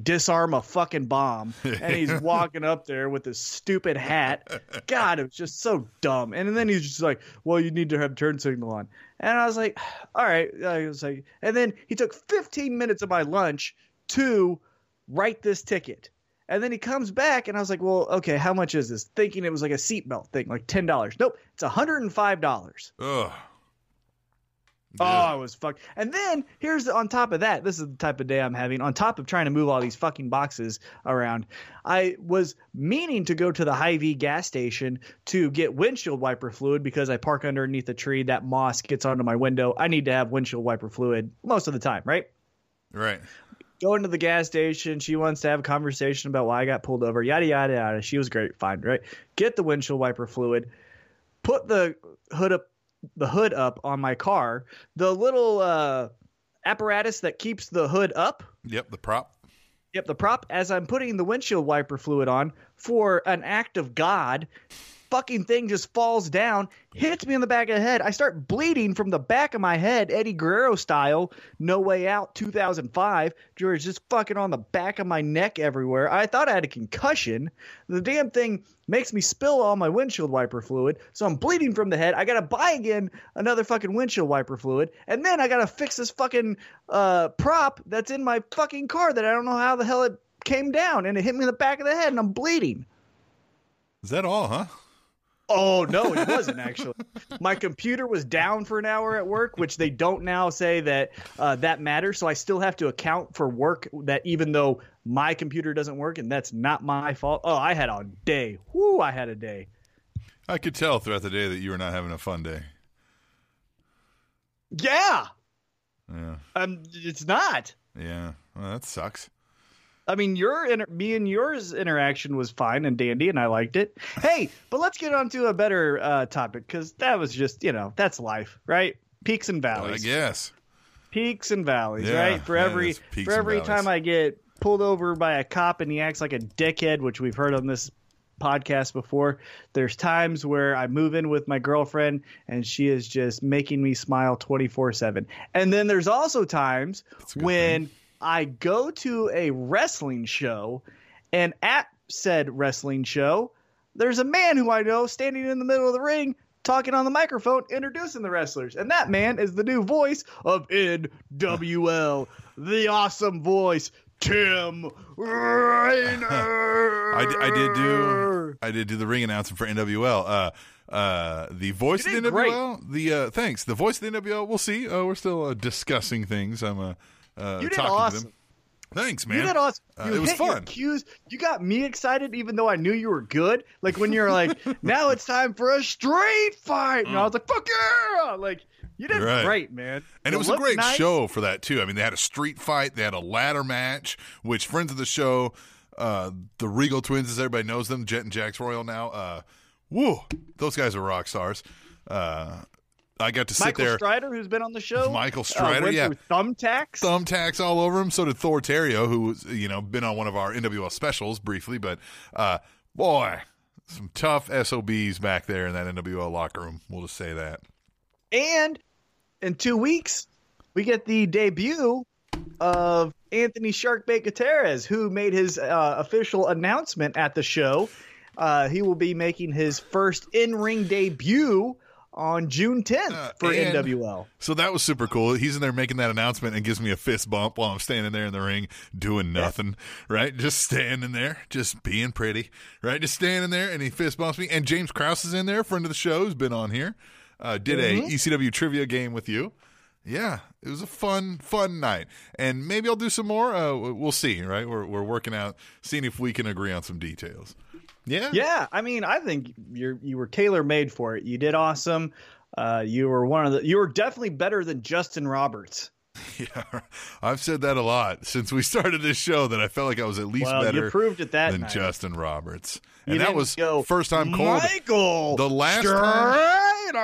disarm 0.03 0.55
a 0.55 0.63
fucking 0.63 1.07
bomb. 1.07 1.53
And 1.65 1.95
he's 1.95 2.13
walking 2.23 2.65
up 2.65 2.87
there 2.87 3.09
with 3.09 3.25
this 3.25 3.39
stupid 3.39 3.97
hat. 3.97 4.63
God 4.87 5.19
it 5.19 5.25
was 5.25 5.35
just 5.35 5.61
so 5.61 5.89
dumb. 6.01 6.33
And 6.33 6.57
then 6.57 6.69
he's 6.69 6.83
just 6.83 7.03
like 7.03 7.21
well 7.45 7.61
you 7.61 7.71
need 7.71 7.91
to 7.91 7.99
have 7.99 8.15
turn 8.15 8.39
signal 8.39 8.73
on. 8.73 8.89
And 9.19 9.39
i 9.39 9.47
was 9.47 9.57
like 9.57 9.79
all 10.15 10.25
right. 10.25 10.51
I 10.65 10.87
was 10.87 11.03
like 11.03 11.25
and 11.43 11.57
then 11.57 11.75
he 11.87 11.95
took 11.95 12.15
15 12.15 12.79
minutes 12.79 13.03
of 13.03 13.11
my 13.11 13.23
lunch 13.23 13.75
to 14.09 14.59
write 15.09 15.43
this 15.43 15.63
ticket 15.63 16.11
and 16.51 16.63
then 16.63 16.71
he 16.71 16.77
comes 16.77 17.11
back 17.11 17.49
and 17.49 17.57
i 17.57 17.61
was 17.61 17.71
like 17.71 17.81
well 17.81 18.07
okay 18.11 18.37
how 18.37 18.53
much 18.53 18.75
is 18.75 18.91
this 18.91 19.05
thinking 19.17 19.45
it 19.47 19.53
was 19.53 19.63
like 19.63 19.71
a 19.71 19.75
seatbelt 19.75 20.27
thing 20.29 20.47
like 20.49 20.67
$10 20.67 21.19
nope 21.19 21.39
it's 21.55 21.63
$105 21.63 22.93
Ugh. 23.01 23.33
Oh, 24.99 25.05
I 25.05 25.35
was 25.35 25.55
fucked. 25.55 25.81
And 25.95 26.13
then 26.13 26.45
here's 26.59 26.89
on 26.89 27.09
top 27.09 27.33
of 27.33 27.41
that, 27.41 27.63
this 27.63 27.79
is 27.79 27.87
the 27.87 27.97
type 27.97 28.19
of 28.19 28.27
day 28.27 28.41
I'm 28.41 28.55
having. 28.55 28.81
On 28.81 28.93
top 28.93 29.21
of 29.21 29.27
trying 29.27 29.45
to 29.45 29.53
move 29.53 29.69
all 29.69 29.81
these 29.81 29.95
fucking 29.95 30.31
boxes 30.31 30.81
around, 31.07 31.47
I 31.85 32.17
was 32.19 32.57
meaning 32.75 33.25
to 33.27 33.37
go 33.37 33.53
to 33.53 33.65
the 33.65 33.73
Hy-Vee 33.73 34.15
gas 34.15 34.49
station 34.49 34.99
to 35.27 35.51
get 35.51 35.75
windshield 35.75 36.21
wiper 36.21 36.51
fluid 36.51 36.83
because 36.83 37.09
I 37.09 37.19
park 37.19 37.45
underneath 37.45 37.89
a 37.89 37.95
tree. 37.95 38.25
That 38.25 38.45
moss 38.45 38.83
gets 38.83 39.05
onto 39.05 39.23
my 39.23 39.37
window. 39.37 39.75
I 39.77 39.87
need 39.87 40.07
to 40.07 40.13
have 40.13 40.31
windshield 40.31 40.65
wiper 40.65 40.89
fluid 40.89 41.31
most 41.45 41.69
of 41.69 41.73
the 41.73 41.79
time, 41.79 42.03
right? 42.05 42.27
Right. 42.93 43.21
Go 43.81 43.95
into 43.95 44.09
the 44.09 44.19
gas 44.19 44.47
station. 44.47 45.01
She 45.01 45.17
wants 45.17 45.41
to 45.43 45.49
have 45.49 45.61
a 45.61 45.63
conversation 45.63 46.29
about 46.29 46.47
why 46.47 46.63
I 46.63 46.65
got 46.67 46.83
pulled 46.83 47.03
over. 47.03 47.23
Yada 47.23 47.47
yada 47.47 47.75
yada. 47.75 48.03
She 48.03 48.19
was 48.19 48.29
great, 48.29 48.57
fine, 48.59 48.81
right? 48.83 49.01
Get 49.37 49.57
the 49.57 49.63
windshield 49.63 49.99
wiper 49.99 50.27
fluid. 50.27 50.71
Put 51.43 51.67
the 51.67 51.97
hood 52.33 52.53
up 52.53 52.67
the 53.17 53.27
hood 53.27 53.55
up 53.55 53.81
on 53.83 54.01
my 54.01 54.15
car, 54.15 54.67
the 54.97 55.15
little 55.15 55.61
uh, 55.61 56.09
apparatus 56.65 57.21
that 57.21 57.39
keeps 57.39 57.69
the 57.69 57.89
hood 57.89 58.13
up. 58.15 58.43
Yep, 58.65 58.91
the 58.91 58.99
prop. 58.99 59.35
Yep, 59.95 60.07
the 60.07 60.15
prop. 60.15 60.47
As 60.51 60.71
I'm 60.71 60.87
putting 60.87 61.17
the 61.17 61.25
windshield 61.25 61.67
wiper 61.67 61.99
fluid 61.99 62.29
on 62.29 62.53
for 62.77 63.23
an 63.27 63.43
act 63.43 63.77
of 63.77 63.95
God, 63.95 64.47
fucking 65.11 65.45
thing 65.45 65.69
just 65.69 65.93
falls 65.93 66.31
down, 66.31 66.69
hits 66.95 67.27
me 67.27 67.35
in 67.35 67.41
the 67.41 67.47
back 67.47 67.69
of 67.69 67.77
the 67.77 67.81
head. 67.81 68.01
I 68.01 68.11
start 68.11 68.47
bleeding 68.47 68.95
from 68.95 69.11
the 69.11 69.19
back 69.19 69.55
of 69.55 69.61
my 69.61 69.77
head, 69.77 70.11
Eddie 70.11 70.33
Guerrero 70.33 70.77
style. 70.77 71.33
No 71.59 71.81
Way 71.81 72.07
Out 72.09 72.35
2005. 72.35 73.33
George 73.57 73.85
just 73.85 74.01
fucking 74.09 74.37
on 74.37 74.51
the 74.51 74.59
back 74.59 74.99
of 74.99 75.07
my 75.07 75.21
neck 75.21 75.59
everywhere. 75.59 76.11
I 76.11 76.27
thought 76.27 76.49
I 76.49 76.53
had 76.53 76.65
a 76.65 76.69
concussion. 76.69 77.51
The 77.89 78.01
damn 78.01 78.31
thing 78.31 78.65
makes 78.87 79.13
me 79.13 79.21
spill 79.21 79.61
all 79.61 79.77
my 79.77 79.89
windshield 79.89 80.31
wiper 80.31 80.61
fluid. 80.61 80.99
So 81.13 81.27
I'm 81.27 81.37
bleeding 81.37 81.75
from 81.75 81.91
the 81.91 81.97
head. 81.97 82.15
I 82.15 82.25
gotta 82.25 82.43
buy 82.43 82.73
again 82.73 83.11
another 83.35 83.65
fucking 83.65 83.93
windshield 83.93 84.29
wiper 84.29 84.57
fluid. 84.57 84.91
And 85.07 85.25
then 85.25 85.41
I 85.41 85.49
gotta 85.49 85.67
fix 85.67 85.97
this 85.97 86.11
fucking 86.11 86.57
uh, 86.89 87.29
prop 87.31 87.81
that's 87.87 88.11
in 88.11 88.25
my 88.25 88.43
fucking 88.53 88.89
car 88.89 89.13
that 89.13 89.25
I 89.25 89.33
don't 89.33 89.45
know 89.45 89.57
how 89.57 89.77
the 89.77 89.85
hell 89.85 90.05
it 90.05 90.19
came 90.45 90.73
down 90.73 91.07
and 91.07 91.19
it 91.19 91.25
hit 91.25 91.35
me 91.35 91.43
in 91.43 91.47
the 91.47 91.53
back 91.53 91.81
of 91.81 91.87
the 91.87 91.95
head 91.95 92.09
and 92.09 92.19
I'm 92.19 92.33
bleeding. 92.33 92.87
Is 94.03 94.11
that 94.11 94.25
all, 94.25 94.49
huh? 94.49 94.65
Oh 95.51 95.85
no, 95.85 96.15
it 96.15 96.29
wasn't 96.29 96.61
actually. 96.61 96.95
My 97.41 97.57
computer 97.57 98.07
was 98.07 98.25
down 98.25 98.65
for 98.65 98.79
an 98.79 98.87
hour 98.87 99.17
at 99.17 99.27
work, 99.27 99.59
which 99.59 99.77
they 99.77 99.91
don't 99.91 100.23
now 100.23 100.51
say 100.51 100.81
that 100.81 101.11
uh, 101.39 101.57
that 101.57 101.81
matters. 101.81 102.19
So 102.19 102.29
I 102.29 102.35
still 102.35 102.61
have 102.61 102.77
to 102.77 102.87
account 102.87 103.35
for 103.35 103.49
work 103.49 103.89
that 104.05 104.23
even 104.25 104.53
though 104.53 104.81
my 105.05 105.35
computer 105.35 105.75
doesn't 105.75 105.97
work 105.97 106.19
and 106.19 106.31
that's 106.31 106.53
not 106.53 106.85
my 106.85 107.15
fault. 107.15 107.41
Oh, 107.45 107.57
I 107.57 107.75
had 107.75 107.89
a 107.89 108.07
day. 108.25 108.59
Whoo, 108.73 109.01
I 109.01 109.11
had 109.11 109.29
a 109.29 109.35
day. 109.35 109.67
I 110.49 110.59
could 110.59 110.75
tell 110.75 111.01
throughout 111.01 111.23
the 111.23 111.31
day 111.31 111.49
that 111.49 111.59
you 111.59 111.71
were 111.71 111.79
not 111.79 111.93
having 111.93 112.13
a 112.13 112.19
fun 112.19 112.43
day. 112.43 112.63
Yeah. 114.71 115.27
Yeah. 116.13 116.37
Um, 116.55 116.83
it's 116.93 117.27
not. 117.27 117.75
Yeah. 117.99 118.33
Well, 118.55 118.73
that 118.73 118.85
sucks. 118.85 119.31
I 120.11 120.17
mean, 120.17 120.35
your 120.35 120.67
inter- 120.67 120.87
me 120.89 121.15
and 121.15 121.29
yours 121.29 121.73
interaction 121.73 122.37
was 122.37 122.51
fine 122.51 122.85
and 122.85 122.97
dandy, 122.97 123.29
and 123.29 123.39
I 123.39 123.47
liked 123.47 123.77
it. 123.77 123.97
Hey, 124.21 124.51
but 124.69 124.81
let's 124.81 124.99
get 124.99 125.15
on 125.15 125.29
to 125.31 125.47
a 125.47 125.55
better 125.55 126.01
uh, 126.03 126.27
topic 126.27 126.67
because 126.67 126.93
that 126.95 127.17
was 127.17 127.33
just 127.33 127.63
you 127.63 127.71
know 127.71 127.93
that's 127.95 128.19
life, 128.19 128.59
right? 128.67 128.97
Peaks 129.25 129.49
and 129.49 129.63
valleys. 129.63 130.05
I 130.05 130.09
guess. 130.09 130.53
Peaks 131.13 131.53
and 131.53 131.65
valleys, 131.65 132.09
Yeah, 132.09 132.21
right? 132.21 132.43
For 132.43 132.57
every 132.57 132.95
for 132.95 133.33
every 133.33 133.61
time 133.61 133.87
I 133.87 134.01
get 134.01 134.43
pulled 134.59 134.83
over 134.83 135.15
by 135.15 135.35
a 135.35 135.45
cop 135.45 135.81
and 135.81 135.93
he 135.93 136.01
acts 136.01 136.21
like 136.21 136.33
a 136.33 136.41
dickhead, 136.41 137.01
which 137.01 137.21
we've 137.21 137.37
heard 137.37 137.55
on 137.55 137.69
this 137.69 137.91
podcast 138.41 138.93
before. 138.93 139.39
There's 139.75 139.95
times 139.95 140.45
where 140.45 140.75
I 140.75 140.89
move 140.89 141.15
in 141.15 141.29
with 141.29 141.47
my 141.47 141.61
girlfriend 141.61 142.23
and 142.49 142.67
she 142.67 142.89
is 142.89 143.07
just 143.07 143.45
making 143.45 143.81
me 143.81 143.95
smile 143.95 144.37
24/7. 144.37 145.27
And 145.55 145.73
then 145.73 145.87
there's 145.87 146.09
also 146.09 146.45
times 146.45 147.05
That's 147.19 147.37
a 147.37 147.39
good 147.39 147.45
when 147.45 147.91
I 148.21 148.45
go 148.45 148.91
to 148.91 149.31
a 149.33 149.51
wrestling 149.51 150.25
show 150.27 150.83
and 151.33 151.55
at 151.63 151.87
said 152.09 152.57
wrestling 152.59 153.05
show, 153.05 153.53
there's 153.95 154.19
a 154.19 154.25
man 154.25 154.57
who 154.57 154.71
I 154.71 154.83
know 154.83 155.07
standing 155.07 155.47
in 155.47 155.59
the 155.59 155.65
middle 155.65 155.87
of 155.87 155.93
the 155.93 156.01
ring 156.01 156.35
talking 156.63 156.95
on 156.95 157.05
the 157.05 157.11
microphone 157.11 157.63
introducing 157.71 158.23
the 158.23 158.31
wrestlers. 158.31 158.77
And 158.77 158.91
that 158.91 159.11
man 159.11 159.39
is 159.39 159.55
the 159.55 159.65
new 159.65 159.83
voice 159.83 160.25
of 160.45 160.69
NWL, 160.69 162.27
the 162.57 162.89
awesome 162.89 163.43
voice 163.43 163.91
Tim 164.21 164.91
Rainer. 165.17 166.27
I, 167.15 167.51
did 167.55 167.75
do 167.75 168.57
I 168.63 168.71
did 168.71 168.89
do 168.89 168.97
the 168.97 169.07
ring 169.07 169.25
announcement 169.25 169.59
for 169.59 169.67
NWL. 169.67 170.25
Uh, 170.27 170.51
uh, 170.95 171.47
the 171.51 171.71
voice 171.71 172.07
of 172.07 172.23
the 172.23 172.31
great. 172.31 172.53
NWL. 172.53 172.91
The 172.91 173.13
uh, 173.13 173.31
thanks. 173.31 173.65
The 173.65 173.75
voice 173.75 174.01
of 174.01 174.13
the 174.13 174.21
NWL. 174.21 174.47
We'll 174.47 174.59
see. 174.59 174.89
Uh, 174.89 175.05
we're 175.05 175.15
still 175.15 175.45
uh, 175.45 175.55
discussing 175.55 176.27
things. 176.27 176.63
I'm 176.63 176.97
uh, 177.41 177.57
uh, 177.57 177.61
You 177.61 177.69
did 177.69 177.79
awesome. 177.79 178.33
Thanks, 178.93 179.25
man. 179.25 179.39
You 179.39 179.47
did 179.47 179.57
awesome. 179.57 179.85
Uh, 179.97 180.07
You 180.07 180.15
it 180.15 180.19
was 180.21 180.33
fun. 180.33 180.65
cues. 180.65 181.05
You 181.29 181.39
got 181.39 181.63
me 181.63 181.85
excited, 181.85 182.35
even 182.35 182.57
though 182.57 182.69
I 182.69 182.75
knew 182.77 182.93
you 182.93 183.09
were 183.09 183.23
good. 183.23 183.63
Like 183.83 183.99
when 183.99 184.13
you're 184.13 184.33
like, 184.33 184.59
"Now 184.83 185.11
it's 185.11 185.25
time 185.25 185.55
for 185.55 185.71
a 185.71 185.83
street 185.83 186.57
fight," 186.63 187.07
and 187.07 187.17
I 187.17 187.23
was 187.23 187.33
like, 187.33 187.47
"Fuck 187.47 187.69
yeah!" 187.69 188.33
Like 188.33 188.61
you 188.97 189.07
did 189.07 189.23
Right. 189.23 189.45
great, 189.45 189.73
man. 189.73 190.03
And 190.25 190.33
You 190.33 190.37
it 190.37 190.39
was 190.39 190.49
a 190.51 190.57
great 190.57 190.77
nice. 190.77 190.97
show 190.97 191.29
for 191.29 191.43
that 191.43 191.63
too. 191.63 191.81
I 191.81 191.85
mean, 191.85 191.95
they 191.95 192.03
had 192.03 192.13
a 192.13 192.17
street 192.19 192.59
fight, 192.59 192.97
they 192.97 193.03
had 193.05 193.15
a 193.15 193.21
ladder 193.21 193.63
match, 193.63 194.19
which 194.43 194.67
friends 194.67 194.91
of 194.91 194.97
the 194.99 195.07
show, 195.07 195.53
uh, 195.97 196.33
the 196.59 196.69
Regal 196.69 197.01
Twins, 197.01 197.31
as 197.31 197.39
everybody 197.39 197.63
knows 197.69 197.87
them, 197.87 198.07
Jet 198.07 198.23
and 198.25 198.33
Jack's 198.33 198.59
Royal 198.59 198.83
now. 198.83 199.11
Uh, 199.11 199.41
woo, 199.89 200.19
those 200.57 200.75
guys 200.75 200.97
are 200.97 201.01
rock 201.01 201.29
stars. 201.29 201.63
Uh, 202.09 202.63
I 203.21 203.31
got 203.31 203.49
to 203.49 203.55
sit 203.55 203.67
Michael 203.67 203.85
there, 203.85 203.99
Strider, 203.99 204.35
who's 204.35 204.49
been 204.49 204.63
on 204.63 204.73
the 204.73 204.81
show, 204.81 205.11
Michael 205.11 205.41
uh, 205.41 205.45
Strider, 205.45 205.85
went 205.85 205.95
yeah. 205.95 206.09
thumbtacks. 206.31 207.01
thumbtacks 207.01 207.61
all 207.61 207.81
over 207.81 208.01
him. 208.01 208.11
So 208.11 208.25
did 208.25 208.37
Thor 208.37 208.61
Terrio, 208.61 209.09
who 209.09 209.21
was 209.21 209.45
you 209.45 209.69
know 209.69 209.81
been 209.81 210.05
on 210.05 210.17
one 210.17 210.27
of 210.27 210.37
our 210.37 210.53
NWL 210.53 210.91
specials 210.91 211.39
briefly, 211.39 211.79
but 211.79 211.99
uh, 212.35 212.59
boy, 212.95 213.41
some 213.87 214.11
tough 214.15 214.49
SOBs 214.49 215.19
back 215.19 215.47
there 215.47 215.67
in 215.67 215.75
that 215.75 215.87
NWL 215.95 216.31
locker 216.31 216.61
room. 216.61 216.81
We'll 216.89 217.03
just 217.03 217.17
say 217.17 217.33
that. 217.33 217.61
And 218.33 218.79
in 219.43 219.55
two 219.55 219.77
weeks, 219.77 220.27
we 220.75 220.85
get 220.85 221.05
the 221.05 221.27
debut 221.27 222.05
of 222.61 223.13
Anthony 223.33 223.71
Sharkbait 223.71 224.25
Gutierrez, 224.25 224.87
who 224.87 225.11
made 225.11 225.33
his 225.33 225.59
uh, 225.59 225.97
official 225.99 226.47
announcement 226.47 227.17
at 227.17 227.35
the 227.35 227.43
show. 227.43 227.89
Uh, 228.37 228.69
he 228.69 228.83
will 228.83 228.95
be 228.95 229.15
making 229.15 229.53
his 229.53 229.79
first 229.79 230.29
in 230.33 230.55
ring 230.55 230.85
debut 230.85 231.77
on 232.13 232.49
June 232.51 232.83
10th 232.83 233.13
Uh, 233.13 233.33
for 233.39 233.53
NWL. 233.53 234.27
So 234.39 234.55
that 234.55 234.73
was 234.73 234.83
super 234.83 235.07
cool. 235.07 235.35
He's 235.35 235.55
in 235.55 235.63
there 235.63 235.73
making 235.73 235.97
that 235.99 236.11
announcement 236.11 236.57
and 236.57 236.65
gives 236.65 236.81
me 236.81 236.91
a 236.91 236.97
fist 236.97 237.31
bump 237.31 237.57
while 237.59 237.71
I'm 237.71 237.79
standing 237.79 238.13
there 238.13 238.27
in 238.27 238.33
the 238.33 238.41
ring 238.41 238.69
doing 238.97 239.33
nothing, 239.33 239.77
right? 240.09 240.37
Just 240.37 240.59
standing 240.61 241.13
there, 241.13 241.39
just 241.51 241.83
being 241.83 242.13
pretty, 242.13 242.51
right? 242.83 243.01
Just 243.01 243.15
standing 243.15 243.51
there 243.51 243.71
and 243.71 243.81
he 243.83 243.91
fist 243.91 244.19
bumps 244.19 244.39
me. 244.39 244.49
And 244.51 244.67
James 244.67 244.91
Krause 244.93 245.25
is 245.25 245.35
in 245.35 245.47
there, 245.47 245.63
friend 245.63 245.85
of 245.85 245.89
the 245.89 245.95
show, 245.95 246.25
who's 246.25 246.35
been 246.35 246.53
on 246.53 246.71
here. 246.73 246.97
Uh, 247.39 247.57
did 247.59 247.79
a 247.81 248.03
ECW 248.03 248.53
trivia 248.53 248.87
game 248.87 249.13
with 249.13 249.29
you. 249.29 249.53
Yeah, 250.05 250.41
it 250.63 250.69
was 250.71 250.81
a 250.83 250.87
fun, 250.87 251.39
fun 251.43 251.79
night, 251.79 252.07
and 252.39 252.67
maybe 252.67 252.89
I'll 252.89 252.97
do 252.97 253.11
some 253.11 253.27
more. 253.27 253.55
Uh, 253.55 253.75
we'll 253.77 254.13
see, 254.13 254.43
right? 254.43 254.67
We're 254.69 254.87
we're 254.87 255.03
working 255.03 255.35
out, 255.35 255.57
seeing 255.83 256.05
if 256.05 256.19
we 256.19 256.33
can 256.33 256.47
agree 256.47 256.73
on 256.73 256.83
some 256.83 256.99
details. 256.99 257.55
Yeah, 258.07 258.31
Yeah, 258.33 258.67
I 258.73 258.81
mean, 258.83 259.05
I 259.05 259.21
think 259.21 259.53
you're 259.73 259.99
you 260.03 260.17
were 260.19 260.27
tailor 260.27 260.65
made 260.65 260.93
for 260.93 261.17
it. 261.17 261.25
You 261.25 261.39
did 261.39 261.55
awesome. 261.55 262.13
Uh, 262.57 262.83
you 262.85 263.09
were 263.09 263.25
one 263.27 263.47
of 263.47 263.53
the. 263.53 263.65
You 263.67 263.77
were 263.77 263.87
definitely 263.87 264.31
better 264.31 264.65
than 264.65 264.83
Justin 264.83 265.29
Roberts. 265.29 265.91
yeah. 266.39 266.81
I've 267.23 267.41
said 267.41 267.61
that 267.61 267.77
a 267.77 267.83
lot 267.83 268.27
since 268.27 268.51
we 268.53 268.63
started 268.63 269.03
this 269.03 269.17
show. 269.17 269.47
That 269.47 269.61
I 269.61 269.69
felt 269.69 269.87
like 269.89 270.01
I 270.01 270.05
was 270.07 270.19
at 270.19 270.27
least 270.27 270.47
Well, 270.47 270.63
better. 270.63 270.87
you 270.87 270.91
proved 270.91 271.21
it 271.21 271.33
that 271.33 271.53
than 271.53 271.61
night. 271.63 271.71
Justin 271.71 272.15
Roberts. 272.15 272.81
You 273.07 273.15
and 273.15 273.21
that 273.23 273.35
was 273.35 273.55
go, 273.55 273.83
first 273.83 274.11
time 274.11 274.33
cold. 274.33 274.63
Michael, 274.63 275.37
The 275.37 275.49
last 275.49 275.85
time-. 275.85 276.95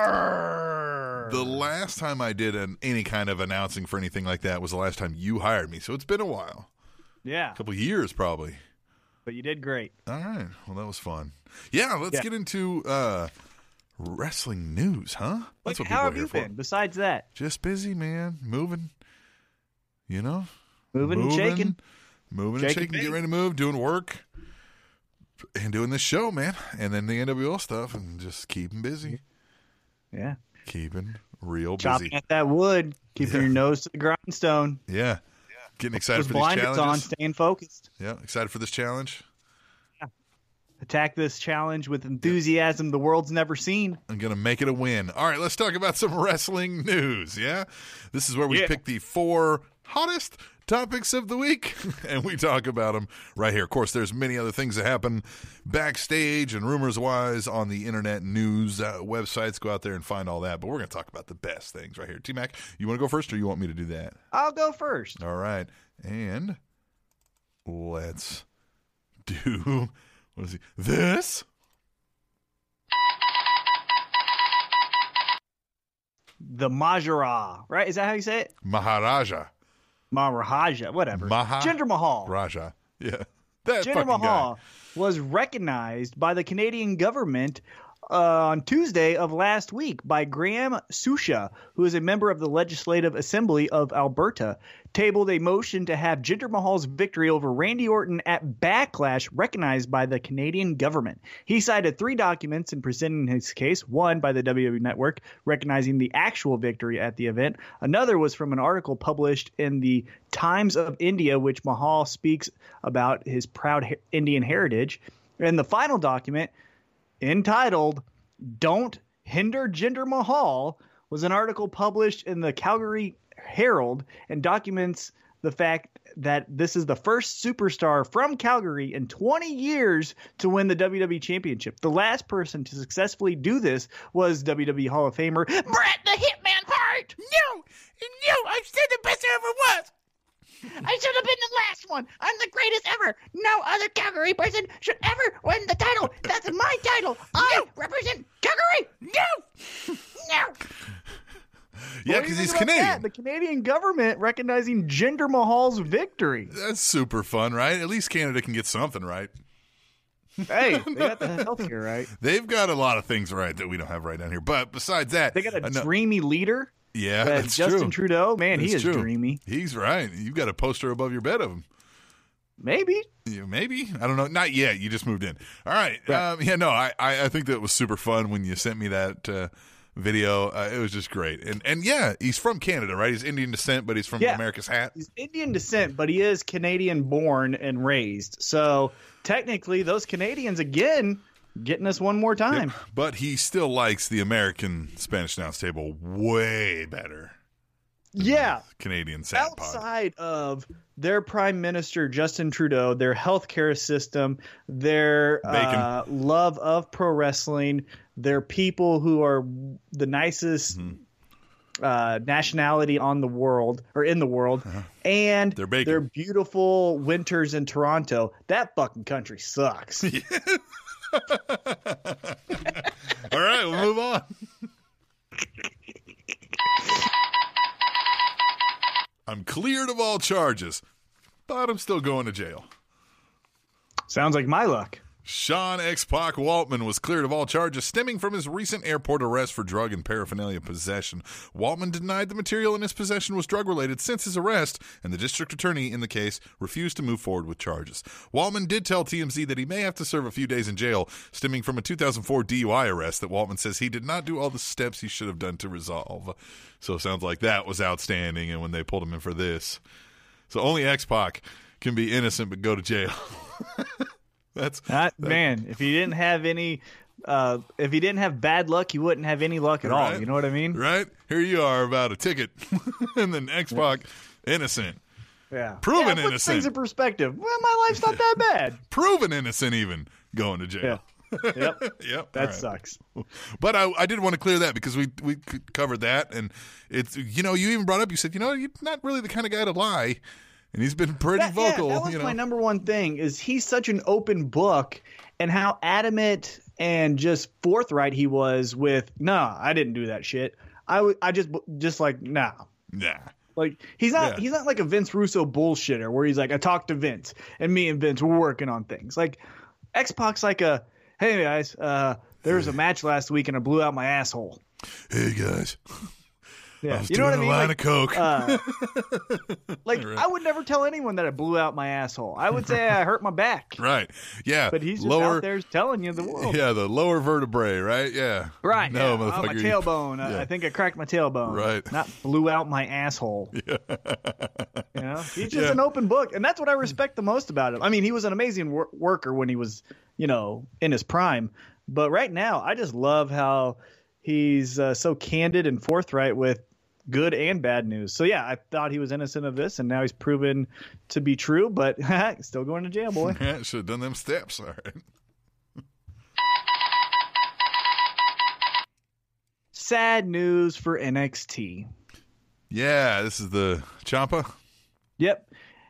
The 1.31 1.45
last 1.45 1.99
time 1.99 2.21
I 2.21 2.33
did 2.33 2.55
an, 2.55 2.77
any 2.83 3.03
kind 3.03 3.29
of 3.29 3.41
announcing 3.41 3.87
for 3.87 3.99
anything 3.99 4.25
like 4.25 4.43
that 4.43 4.61
was 4.63 4.71
the 4.73 4.77
last 4.77 4.99
time 4.99 5.15
you 5.17 5.41
hired 5.41 5.71
me. 5.71 5.79
So 5.81 5.95
it's 5.95 6.05
been 6.05 6.21
a 6.21 6.27
while, 6.27 6.71
yeah, 7.25 7.53
a 7.53 7.57
couple 7.57 7.75
years 7.75 8.13
probably. 8.13 8.57
But 9.27 9.35
you 9.35 9.43
did 9.43 9.61
great. 9.61 9.93
All 10.07 10.15
right. 10.19 10.47
Well, 10.67 10.77
that 10.79 10.87
was 10.87 10.99
fun. 10.99 11.33
Yeah, 11.71 11.93
let's 12.01 12.15
Yeah. 12.15 12.23
get 12.23 12.33
into 12.33 12.83
uh, 12.87 13.29
wrestling 13.99 14.75
news, 14.75 15.15
huh? 15.15 15.41
That's 15.65 15.79
what 15.79 15.81
Like, 15.81 15.89
how 15.89 15.97
people 15.97 15.97
have 15.97 16.13
are 16.13 16.17
you 16.17 16.21
here 16.23 16.29
for. 16.29 16.49
been? 16.49 16.55
Besides 16.55 16.97
that, 16.97 17.35
Just 17.35 17.61
busy, 17.61 17.93
man. 17.93 18.39
Moving. 18.41 18.89
You 20.09 20.23
know, 20.23 20.47
moving, 20.95 21.21
and 21.21 21.33
shaking. 21.33 21.77
moving 22.31 22.63
and 22.63 22.71
Shaking 22.71 22.83
shaking, 22.85 22.93
getting 23.01 23.13
ready 23.13 23.25
to 23.25 23.29
move, 23.29 23.57
doing 23.57 23.77
work, 23.77 24.25
and 25.57 25.73
doing 25.73 25.91
this 25.91 26.01
show, 26.01 26.31
man, 26.31 26.55
and 26.79 26.95
then 26.95 27.09
the 27.09 27.19
NWL 27.21 27.61
stuff, 27.61 27.93
and 27.93 28.21
just 28.21 28.47
keeping 28.47 28.83
busy, 28.83 29.19
Yeah, 30.13 30.37
keeping 30.65 31.17
real 31.43 31.77
chopping 31.77 32.05
busy. 32.05 32.11
Chopping 32.11 32.17
at 32.19 32.29
that 32.29 32.49
wood, 32.49 32.95
keeping 33.17 33.35
Yeah. 33.35 33.41
your 33.41 33.49
nose 33.51 33.81
to 33.83 33.89
the 33.89 33.99
grindstone. 33.99 34.79
Yeah, 34.87 35.19
getting 35.79 35.97
excited 35.97 36.21
Those 36.21 36.27
for 36.29 36.33
these 36.35 36.41
blinders 36.41 36.79
on, 36.79 36.99
staying 36.99 37.33
focused. 37.35 37.91
Yeah, 38.01 38.15
excited 38.23 38.51
for 38.51 38.59
this 38.59 38.71
challenge. 38.71 39.23
Attack 40.83 41.15
this 41.15 41.39
challenge 41.39 41.89
with 41.89 42.05
enthusiasm 42.05 42.91
the 42.91 42.99
world's 42.99 43.33
never 43.33 43.57
seen. 43.57 43.97
I'm 44.11 44.19
going 44.19 44.33
to 44.35 44.39
make 44.39 44.61
it 44.61 44.69
a 44.69 44.75
win. 44.75 45.09
All 45.09 45.27
right, 45.27 45.39
let's 45.39 45.57
talk 45.57 45.75
about 45.75 45.97
some 45.97 46.15
wrestling 46.21 46.83
news. 46.83 47.39
Yeah. 47.39 47.65
This 48.13 48.29
is 48.29 48.37
where 48.37 48.47
we 48.47 48.61
Yeah. 48.61 48.67
pick 48.67 48.85
the 48.85 48.99
four 48.99 49.63
hottest 49.85 50.37
topics 50.67 51.13
of 51.13 51.29
the 51.29 51.37
week 51.37 51.77
and 52.09 52.25
we 52.25 52.37
talk 52.37 52.67
about 52.67 52.95
them 52.95 53.09
right 53.37 53.53
here. 53.53 53.65
Of 53.65 53.71
course, 53.71 53.93
there's 53.93 54.13
many 54.13 54.37
other 54.37 54.53
things 54.53 54.77
that 54.77 54.85
happen 54.85 55.23
backstage 55.65 56.55
and 56.55 56.69
rumors 56.69 56.99
wise 56.99 57.47
on 57.47 57.69
the 57.69 57.87
internet 57.87 58.23
news 58.23 58.81
uh, 58.81 58.99
websites. 59.01 59.61
Go 59.61 59.71
out 59.71 59.83
there 59.83 59.95
and 59.95 60.05
find 60.05 60.29
all 60.29 60.41
that. 60.41 60.61
But 60.61 60.69
we're 60.69 60.79
going 60.79 60.89
to 60.89 60.97
talk 60.97 61.09
about 61.09 61.29
the 61.29 61.35
best 61.35 61.73
things 61.73 61.99
right 61.99 62.09
here. 62.09 62.19
T 62.19 62.33
Mac, 62.33 62.57
you 62.79 62.87
want 62.87 62.99
to 62.99 63.05
go 63.05 63.09
first 63.09 63.33
or 63.33 63.37
you 63.37 63.47
want 63.47 63.61
me 63.61 63.67
to 63.67 63.75
do 63.75 63.85
that? 63.87 64.15
I'll 64.33 64.53
go 64.53 64.73
first. 64.73 65.23
All 65.23 65.37
right. 65.37 65.69
And 66.03 66.57
let's 67.67 68.45
do 69.27 69.89
what 70.35 70.47
is 70.47 70.53
he? 70.53 70.59
This. 70.77 71.45
the 76.39 76.69
Maharaja, 76.69 77.63
right? 77.69 77.89
Is 77.89 77.95
that 77.97 78.07
how 78.07 78.13
you 78.13 78.23
say 78.23 78.41
it? 78.41 78.55
Maharaja. 78.63 79.47
Maharaja, 80.11 80.93
whatever. 80.93 81.27
Maha- 81.27 81.61
Jinder 81.67 81.87
Mahal. 81.87 82.27
Raja. 82.29 82.75
Yeah. 82.99 83.25
That 83.65 83.85
Jinder 83.85 84.07
Mahal 84.07 84.55
guy. 84.55 84.61
was 84.95 85.19
recognized 85.19 86.19
by 86.21 86.35
the 86.35 86.45
Canadian 86.45 86.95
government 86.95 87.61
uh, 88.11 88.49
on 88.49 88.63
Tuesday 88.63 89.17
of 89.17 89.33
last 89.33 89.73
week 89.73 90.01
by 90.05 90.25
Graham 90.25 90.79
Sucha, 90.93 91.51
who 91.75 91.85
is 91.85 91.95
a 91.95 92.01
member 92.01 92.31
of 92.31 92.39
the 92.39 92.49
Legislative 92.49 93.15
Assembly 93.15 93.69
of 93.69 93.93
Alberta, 93.93 94.59
tabled 94.93 95.31
a 95.31 95.39
motion 95.39 95.87
to 95.87 95.97
have 95.97 96.21
Jinder 96.21 96.49
Mahal's 96.49 96.85
victory 96.85 97.29
over 97.29 97.53
Randy 97.53 97.89
Orton 97.89 98.23
at 98.25 98.45
Backlash 98.45 99.29
recognized 99.35 99.91
by 99.91 100.07
the 100.07 100.21
Canadian 100.21 100.77
government. 100.77 101.21
He 101.45 101.61
cited 101.61 101.99
three 101.99 102.15
documents 102.15 102.73
in 102.73 102.81
presenting 102.81 103.27
his 103.27 103.53
case 103.53 103.87
one 103.87 104.21
by 104.21 104.33
the 104.33 104.43
WWE 104.43 104.81
Network 104.81 105.21
recognizing 105.45 105.99
the 105.99 106.13
actual 106.15 106.57
victory 106.57 107.01
at 107.01 107.17
the 107.17 107.27
event, 107.27 107.57
another 107.81 108.17
was 108.17 108.35
from 108.35 108.53
an 108.53 108.59
article 108.59 108.97
published 108.97 109.51
in 109.59 109.81
the 109.81 110.05
Times 110.31 110.77
of 110.77 110.97
India, 110.99 111.39
which 111.39 111.65
Mahal 111.65 112.05
speaks 112.05 112.51
about 112.83 113.27
his 113.27 113.47
proud 113.47 113.97
Indian 114.13 114.43
heritage. 114.43 115.01
And 115.39 115.59
the 115.59 115.65
final 115.65 115.99
document 115.99 116.51
entitled 117.21 118.03
Don't 118.59 118.99
Hinder 119.23 119.69
Jinder 119.69 120.07
Mahal 120.07 120.81
was 121.11 121.23
an 121.23 121.33
article 121.33 121.69
published 121.69 122.27
in 122.27 122.41
the 122.41 122.53
Calgary 122.53 123.17
Herald 123.37 124.05
and 124.29 124.43
documents 124.43 125.13
the 125.43 125.53
fact 125.53 125.99
that 126.17 126.47
this 126.49 126.77
is 126.77 126.87
the 126.87 126.97
first 126.97 127.45
superstar 127.45 128.11
from 128.11 128.37
Calgary 128.37 128.95
in 128.95 129.07
20 129.07 129.53
years 129.53 130.15
to 130.39 130.49
win 130.49 130.67
the 130.67 130.77
WWE 130.77 131.21
Championship. 131.21 131.81
The 131.81 131.91
last 131.91 132.27
person 132.27 132.65
to 132.65 132.75
successfully 132.75 133.37
do 133.37 133.61
this 133.61 133.89
was 134.13 134.43
WWE 134.43 134.89
Hall 134.89 135.07
of 135.07 135.15
Famer 135.15 135.47
Bret 135.47 135.99
the 136.05 136.11
Hitman 136.11 136.65
Hart. 136.67 137.15
No, 137.19 137.63
no, 137.63 138.35
I 138.49 138.61
said 138.65 138.87
the 138.91 138.99
best 139.03 139.23
there 139.23 139.35
ever 139.37 139.55
was. 139.57 139.93
I 140.89 140.99
should 140.99 141.15
have 141.15 141.25
been 141.25 141.37
the 141.41 141.57
last 141.69 141.76
one. 141.97 142.07
I'm 142.21 142.35
the 142.41 142.49
greatest 142.51 142.89
ever. 142.89 143.17
No 143.35 143.61
other 143.65 143.89
Calgary 143.91 144.35
person 144.35 144.67
should 144.81 144.97
ever 145.03 145.23
win 145.45 145.61
the 145.69 145.75
title. 145.75 146.11
That's 146.23 146.51
my 146.53 146.77
title. 146.83 147.17
I 147.35 147.63
represent 147.77 148.27
Calgary. 148.41 148.89
No, 149.01 149.95
no. 150.29 150.55
Yeah, 152.07 152.21
because 152.21 152.39
he's 152.39 152.53
Canadian. 152.53 152.85
that? 152.87 153.03
The 153.03 153.11
Canadian 153.11 153.63
government 153.63 154.19
recognizing 154.19 154.89
Jinder 154.89 155.29
Mahal's 155.29 155.79
victory. 155.79 156.49
That's 156.51 156.81
super 156.81 157.23
fun, 157.23 157.53
right? 157.53 157.81
At 157.81 157.89
least 157.89 158.11
Canada 158.11 158.41
can 158.41 158.53
get 158.55 158.67
something 158.67 159.05
right. 159.05 159.29
Hey, 160.37 160.79
they 160.87 160.95
got 160.95 161.19
the 161.19 161.27
healthcare 161.27 161.85
right. 161.85 162.07
They've 162.21 162.47
got 162.47 162.71
a 162.71 162.75
lot 162.75 162.99
of 162.99 163.05
things 163.07 163.33
right 163.33 163.57
that 163.57 163.69
we 163.69 163.77
don't 163.77 163.89
have 163.89 164.05
right 164.05 164.19
down 164.19 164.31
here. 164.31 164.41
But 164.41 164.73
besides 164.73 165.13
that, 165.13 165.35
They 165.35 165.43
got 165.43 165.55
a 165.55 165.61
know- 165.71 165.83
dreamy 165.83 166.21
leader. 166.21 166.73
yeah, 166.95 167.23
Uh, 167.23 167.25
that's 167.25 167.57
Justin 167.57 167.91
true. 167.91 168.07
Trudeau, 168.09 168.37
man, 168.37 168.61
he 168.61 168.73
is 168.73 168.83
true. 168.83 168.93
dreamy. 168.95 169.41
He's 169.47 169.77
right. 169.77 170.11
You've 170.13 170.35
got 170.35 170.49
a 170.49 170.55
poster 170.55 170.91
above 170.91 171.13
your 171.13 171.21
bed 171.23 171.41
of 171.41 171.51
him. 171.51 171.65
Maybe. 172.59 173.03
Yeah, 173.27 173.45
maybe 173.45 173.89
I 174.01 174.07
don't 174.07 174.17
know. 174.17 174.27
Not 174.27 174.53
yet. 174.53 174.79
You 174.81 174.89
just 174.89 175.07
moved 175.07 175.23
in. 175.25 175.37
All 175.67 175.73
right. 175.73 176.01
Right. 176.09 176.31
Um, 176.33 176.41
yeah. 176.41 176.57
No. 176.57 176.71
I, 176.71 176.93
I 176.99 177.25
I 177.25 177.29
think 177.29 177.47
that 177.47 177.61
was 177.61 177.73
super 177.73 177.97
fun 177.97 178.31
when 178.31 178.45
you 178.45 178.57
sent 178.57 178.79
me 178.79 178.89
that 178.89 179.29
uh, 179.29 179.49
video. 179.95 180.49
Uh, 180.49 180.71
it 180.73 180.79
was 180.79 180.93
just 180.93 181.11
great. 181.11 181.45
And 181.45 181.61
and 181.65 181.85
yeah, 181.85 182.15
he's 182.21 182.39
from 182.39 182.59
Canada, 182.61 182.97
right? 182.97 183.11
He's 183.13 183.25
Indian 183.25 183.51
descent, 183.51 183.87
but 183.87 183.97
he's 183.97 184.07
from 184.07 184.23
Yeah. 184.23 184.35
America's 184.35 184.67
hat. 184.67 184.93
He's 184.95 185.11
Indian 185.17 185.53
descent, 185.53 185.97
but 185.97 186.09
he 186.09 186.21
is 186.23 186.43
Canadian 186.43 187.03
born 187.05 187.55
and 187.55 187.85
raised. 187.85 188.37
So 188.41 188.93
technically, 189.23 189.83
those 189.83 190.07
Canadians 190.07 190.59
again 190.59 191.21
getting 191.63 191.87
us 191.87 192.01
one 192.01 192.19
more 192.19 192.35
time. 192.37 192.73
But 192.95 193.17
he 193.17 193.37
still 193.37 193.69
likes 193.69 194.09
the 194.09 194.21
American 194.21 194.97
Spanish 194.97 195.37
announce 195.39 195.59
table 195.59 195.97
way 196.01 196.85
better. 196.87 197.33
Yeah. 198.19 198.63
Canadian 198.79 199.25
sand 199.25 199.51
pod. 199.57 199.67
Outside 199.77 200.15
of 200.17 200.67
their 200.97 201.21
prime 201.21 201.61
minister 201.61 202.09
Justin 202.09 202.51
Trudeau, 202.51 202.95
their 202.95 203.15
healthcare 203.15 203.77
system, 203.77 204.39
their 204.69 205.41
uh, 205.45 206.05
love 206.09 206.59
of 206.59 206.91
pro 206.91 207.11
wrestling, 207.11 207.85
their 208.17 208.41
people 208.41 209.01
who 209.01 209.23
are 209.23 209.45
the 209.93 210.07
nicest 210.07 210.79
Mm-hmm. 210.79 211.85
uh, 211.85 212.19
nationality 212.25 212.99
on 212.99 213.21
the 213.21 213.29
world 213.29 213.83
or 213.95 214.03
in 214.03 214.19
the 214.19 214.27
world, 214.27 214.63
and 215.05 215.53
Their 215.53 215.67
bacon. 215.67 215.91
their 215.93 216.01
beautiful 216.01 216.97
winters 216.99 217.53
in 217.53 217.67
Toronto. 217.67 218.33
That 218.47 218.75
fucking 218.75 219.05
country 219.05 219.39
sucks. 219.39 220.03
All 221.13 221.21
right, 223.33 223.65
we'll 223.67 223.85
move 223.85 223.99
on. 223.99 224.23
I'm 229.27 229.45
cleared 229.45 229.91
of 229.91 229.99
all 229.99 230.19
charges, 230.19 230.83
but 231.47 231.69
I'm 231.69 231.79
still 231.79 232.01
going 232.01 232.27
to 232.27 232.33
jail. 232.33 232.65
Sounds 234.07 234.37
like 234.37 234.47
my 234.47 234.65
luck. 234.67 235.01
Sean 235.29 235.81
X 235.81 236.05
Pac 236.05 236.37
Waltman 236.37 236.87
was 236.87 237.01
cleared 237.01 237.25
of 237.25 237.33
all 237.33 237.47
charges 237.47 237.85
stemming 237.85 238.21
from 238.21 238.33
his 238.33 238.49
recent 238.49 238.87
airport 238.87 239.25
arrest 239.25 239.55
for 239.55 239.65
drug 239.65 239.93
and 239.93 240.05
paraphernalia 240.05 240.61
possession. 240.61 241.21
Waltman 241.53 241.91
denied 241.91 242.29
the 242.29 242.35
material 242.37 242.77
in 242.77 242.83
his 242.83 242.93
possession 242.93 243.35
was 243.35 243.45
drug 243.45 243.67
related 243.67 244.01
since 244.01 244.23
his 244.23 244.37
arrest, 244.37 244.81
and 245.03 245.13
the 245.13 245.19
district 245.19 245.53
attorney 245.53 245.91
in 245.91 245.99
the 245.99 246.07
case 246.07 246.39
refused 246.61 246.97
to 246.99 247.03
move 247.03 247.21
forward 247.21 247.45
with 247.45 247.59
charges. 247.59 248.05
Waltman 248.33 248.69
did 248.69 248.87
tell 248.87 249.05
TMZ 249.05 249.49
that 249.49 249.59
he 249.59 249.65
may 249.65 249.81
have 249.81 249.97
to 249.97 250.05
serve 250.05 250.27
a 250.27 250.31
few 250.31 250.47
days 250.47 250.69
in 250.69 250.77
jail, 250.77 251.09
stemming 251.33 251.65
from 251.65 251.77
a 251.77 251.83
2004 251.83 252.45
DUI 252.45 252.89
arrest 252.89 253.21
that 253.21 253.31
Waltman 253.31 253.59
says 253.59 253.81
he 253.81 253.89
did 253.89 254.05
not 254.05 254.27
do 254.27 254.39
all 254.39 254.51
the 254.51 254.61
steps 254.61 255.01
he 255.01 255.09
should 255.09 255.27
have 255.27 255.41
done 255.41 255.57
to 255.57 255.69
resolve. 255.69 256.37
So 256.79 256.95
it 256.95 257.01
sounds 257.01 257.25
like 257.25 257.41
that 257.41 257.67
was 257.67 257.81
outstanding, 257.81 258.49
and 258.53 258.61
when 258.61 258.71
they 258.71 258.85
pulled 258.85 259.03
him 259.03 259.13
in 259.13 259.19
for 259.19 259.35
this. 259.35 259.81
So 260.49 260.61
only 260.61 260.85
X 260.85 261.05
Pac 261.05 261.43
can 261.81 261.97
be 261.97 262.13
innocent 262.13 262.49
but 262.49 262.63
go 262.63 262.77
to 262.77 262.83
jail. 262.83 263.11
That's 264.57 264.81
That, 264.81 265.19
man, 265.19 265.67
if 265.69 265.79
he 265.79 265.93
didn't 265.93 266.15
have 266.15 266.45
any, 266.45 266.81
uh, 267.25 267.59
if 267.79 267.93
he 267.93 268.01
didn't 268.01 268.19
have 268.19 268.41
bad 268.41 268.71
luck, 268.71 268.91
he 268.91 268.99
wouldn't 268.99 269.27
have 269.27 269.43
any 269.43 269.61
luck 269.61 269.85
at 269.85 269.93
all. 269.93 270.19
You 270.19 270.27
know 270.27 270.33
what 270.33 270.45
I 270.45 270.51
mean? 270.51 270.73
Right? 270.73 271.07
Here 271.29 271.41
you 271.41 271.63
are 271.63 271.85
about 271.85 272.11
a 272.11 272.17
ticket, 272.17 272.51
and 273.17 273.33
then 273.33 273.49
X 273.49 273.73
Pac, 273.73 274.01
innocent. 274.47 274.99
Yeah. 275.53 275.77
Proven 275.81 276.09
yeah, 276.09 276.15
put 276.15 276.25
innocent. 276.25 276.55
things 276.55 276.67
in 276.67 276.73
perspective. 276.73 277.37
Well, 277.37 277.59
my 277.61 277.87
life's 277.89 278.05
not 278.05 278.19
that 278.19 278.35
bad. 278.39 278.79
Proven 278.91 279.33
innocent, 279.33 279.75
even 279.75 280.09
going 280.35 280.61
to 280.61 280.67
jail. 280.67 280.83
Yep. 280.83 281.01
Yep. 282.09 282.33
That 282.33 282.41
all 282.41 282.47
right. 282.47 282.55
sucks. 282.55 282.99
But 283.61 283.75
I, 283.75 283.93
I 283.99 284.07
did 284.07 284.21
want 284.21 284.35
to 284.35 284.39
clear 284.39 284.61
that 284.61 284.75
because 284.75 284.97
we 284.97 285.09
we 285.23 285.37
covered 285.73 286.01
that, 286.01 286.33
and 286.33 286.53
it's 286.89 287.17
you 287.17 287.43
know 287.43 287.55
you 287.55 287.71
even 287.71 287.85
brought 287.85 288.01
up 288.01 288.13
you 288.13 288.17
said 288.17 288.33
you 288.33 288.41
know 288.41 288.53
you're 288.53 288.71
not 288.81 289.03
really 289.03 289.21
the 289.21 289.29
kind 289.29 289.45
of 289.45 289.51
guy 289.51 289.65
to 289.65 289.73
lie, 289.73 290.21
and 290.77 290.83
he's 290.85 290.95
been 290.95 291.15
pretty 291.15 291.39
That, 291.39 291.55
yeah, 291.57 291.71
vocal. 291.71 291.89
that 291.89 292.03
was 292.03 292.13
you 292.13 292.19
know, 292.19 292.25
my 292.25 292.33
number 292.35 292.57
one 292.57 292.81
thing. 292.81 293.17
Is 293.17 293.41
he's 293.41 293.65
such 293.65 293.89
an 293.89 294.03
open 294.07 294.45
book, 294.45 295.01
and 295.41 295.51
how 295.51 295.79
adamant 295.83 296.61
and 296.79 297.19
just 297.19 297.49
forthright 297.63 298.13
he 298.13 298.27
was 298.27 298.77
with. 298.77 299.11
Nah, 299.19 299.57
I 299.59 299.73
didn't 299.73 299.95
do 299.95 300.07
that 300.07 300.25
shit. 300.25 300.55
I 300.87 300.97
w- 300.99 301.17
I 301.21 301.33
just 301.33 301.49
just 301.79 301.99
like 301.99 302.21
nah. 302.23 302.53
nah. 302.93 303.15
Like 303.57 303.83
he's 303.97 304.13
not 304.13 304.35
Yeah. 304.35 304.41
he's 304.41 304.53
not 304.53 304.67
like 304.67 304.79
a 304.81 304.85
Vince 304.85 305.15
Russo 305.15 305.47
bullshitter 305.47 306.13
where 306.13 306.27
he's 306.27 306.37
like 306.37 306.53
I 306.53 306.59
talked 306.59 306.89
to 306.89 306.95
Vince 306.95 307.33
and 307.59 307.73
me 307.73 307.89
and 307.89 307.99
Vince 307.99 308.21
were 308.23 308.39
working 308.39 308.69
on 308.69 308.85
things. 308.85 309.17
Like 309.17 309.39
X 309.95 310.13
Pac's 310.13 310.43
like 310.43 310.61
a 310.61 310.85
hey 311.19 311.43
guys, 311.43 311.75
uh, 311.75 312.17
there 312.43 312.57
was 312.57 312.69
a 312.69 312.73
match 312.75 313.03
last 313.03 313.31
week 313.31 313.49
and 313.49 313.57
I 313.57 313.61
blew 313.61 313.83
out 313.83 313.95
my 313.95 314.05
asshole. 314.05 314.61
Hey 315.11 315.33
guys, 315.33 315.79
Yeah, 316.83 316.97
I 316.99 317.07
you 317.09 317.17
know 317.17 317.25
what 317.25 317.35
I 317.35 317.37
mean. 317.39 317.49
line 317.49 317.69
Like, 317.69 317.81
of 317.81 317.85
coke. 317.87 318.19
uh, 318.19 318.59
like 319.85 320.05
Right. 320.05 320.19
I 320.19 320.27
would 320.27 320.43
never 320.43 320.63
tell 320.63 320.85
anyone 320.85 321.17
that 321.17 321.27
I 321.27 321.31
blew 321.31 321.59
out 321.59 321.75
my 321.75 321.89
asshole. 321.89 322.35
I 322.39 322.51
would 322.51 322.67
say 322.67 322.87
I 322.89 323.03
hurt 323.05 323.23
my 323.23 323.31
back. 323.31 323.75
right? 323.79 324.11
Yeah. 324.45 324.71
But 324.71 324.83
he's 324.83 324.99
just 324.99 325.07
lower. 325.07 325.37
out 325.37 325.43
there 325.43 325.61
telling 325.61 326.05
you 326.05 326.13
the 326.13 326.25
world. 326.25 326.55
Yeah, 326.55 326.73
the 326.73 326.89
lower 326.89 327.21
vertebrae, 327.21 327.79
right? 327.79 328.13
Yeah. 328.13 328.49
Right. 328.63 328.93
No, 328.93 329.17
yeah. 329.17 329.33
Oh, 329.37 329.43
my 329.43 329.55
tailbone. 329.55 330.25
Uh, 330.25 330.31
Yeah. 330.31 330.41
I 330.41 330.45
think 330.45 330.65
I 330.65 330.71
cracked 330.71 330.97
my 330.97 331.05
tailbone. 331.07 331.55
Right. 331.57 331.91
Not 331.93 332.09
blew 332.23 332.49
out 332.51 332.69
my 332.69 332.87
asshole. 332.87 333.53
Yeah. 333.67 333.79
you 334.95 335.03
know, 335.03 335.17
he's 335.35 335.51
just 335.51 335.55
Yeah. 335.67 335.73
an 335.73 335.81
open 335.81 336.07
book, 336.09 336.35
and 336.35 336.45
that's 336.45 336.59
what 336.61 336.69
I 336.69 336.73
respect 336.73 337.17
the 337.17 337.23
most 337.23 337.51
about 337.51 337.75
him. 337.75 337.83
I 337.83 337.89
mean, 337.89 338.03
he 338.03 338.13
was 338.13 338.25
an 338.25 338.33
amazing 338.33 338.71
wor- 338.71 338.89
worker 338.93 339.33
when 339.35 339.49
he 339.49 339.57
was, 339.57 339.83
you 340.17 340.27
know, 340.27 340.67
in 340.81 340.93
his 340.93 341.03
prime. 341.03 341.51
But 341.89 342.11
right 342.11 342.33
now, 342.33 342.61
I 342.63 342.75
just 342.75 342.95
love 342.95 343.31
how 343.31 343.77
he's 344.27 344.81
uh, 344.81 344.93
so 344.93 345.15
candid 345.15 345.69
and 345.69 345.81
forthright 345.81 346.37
with 346.37 346.59
good 347.09 347.33
and 347.33 347.63
bad 347.63 347.87
news. 347.87 348.13
So 348.13 348.25
yeah, 348.25 348.45
I 348.45 348.57
thought 348.73 348.91
he 348.91 348.99
was 348.99 349.13
innocent 349.13 349.47
of 349.47 349.55
this, 349.55 349.79
and 349.79 349.89
now 349.89 350.03
he's 350.03 350.11
proven 350.11 350.67
to 351.11 351.21
be 351.21 351.37
true. 351.37 351.71
But 351.71 351.97
still 352.41 352.65
going 352.65 352.83
to 352.83 352.91
jail, 352.91 353.13
boy. 353.13 353.37
Yeah, 353.41 353.63
should 353.63 353.79
have 353.79 353.87
done 353.87 354.01
them 354.01 354.17
steps. 354.17 354.59
All 354.59 354.67
right. 354.67 354.95
Sad 359.71 360.27
news 360.27 360.75
for 360.77 360.99
NXT. 360.99 361.87
Yeah, 362.69 363.23
this 363.23 363.39
is 363.39 363.51
the 363.51 363.85
Ciampa. 364.05 364.51
Yep. 365.19 365.46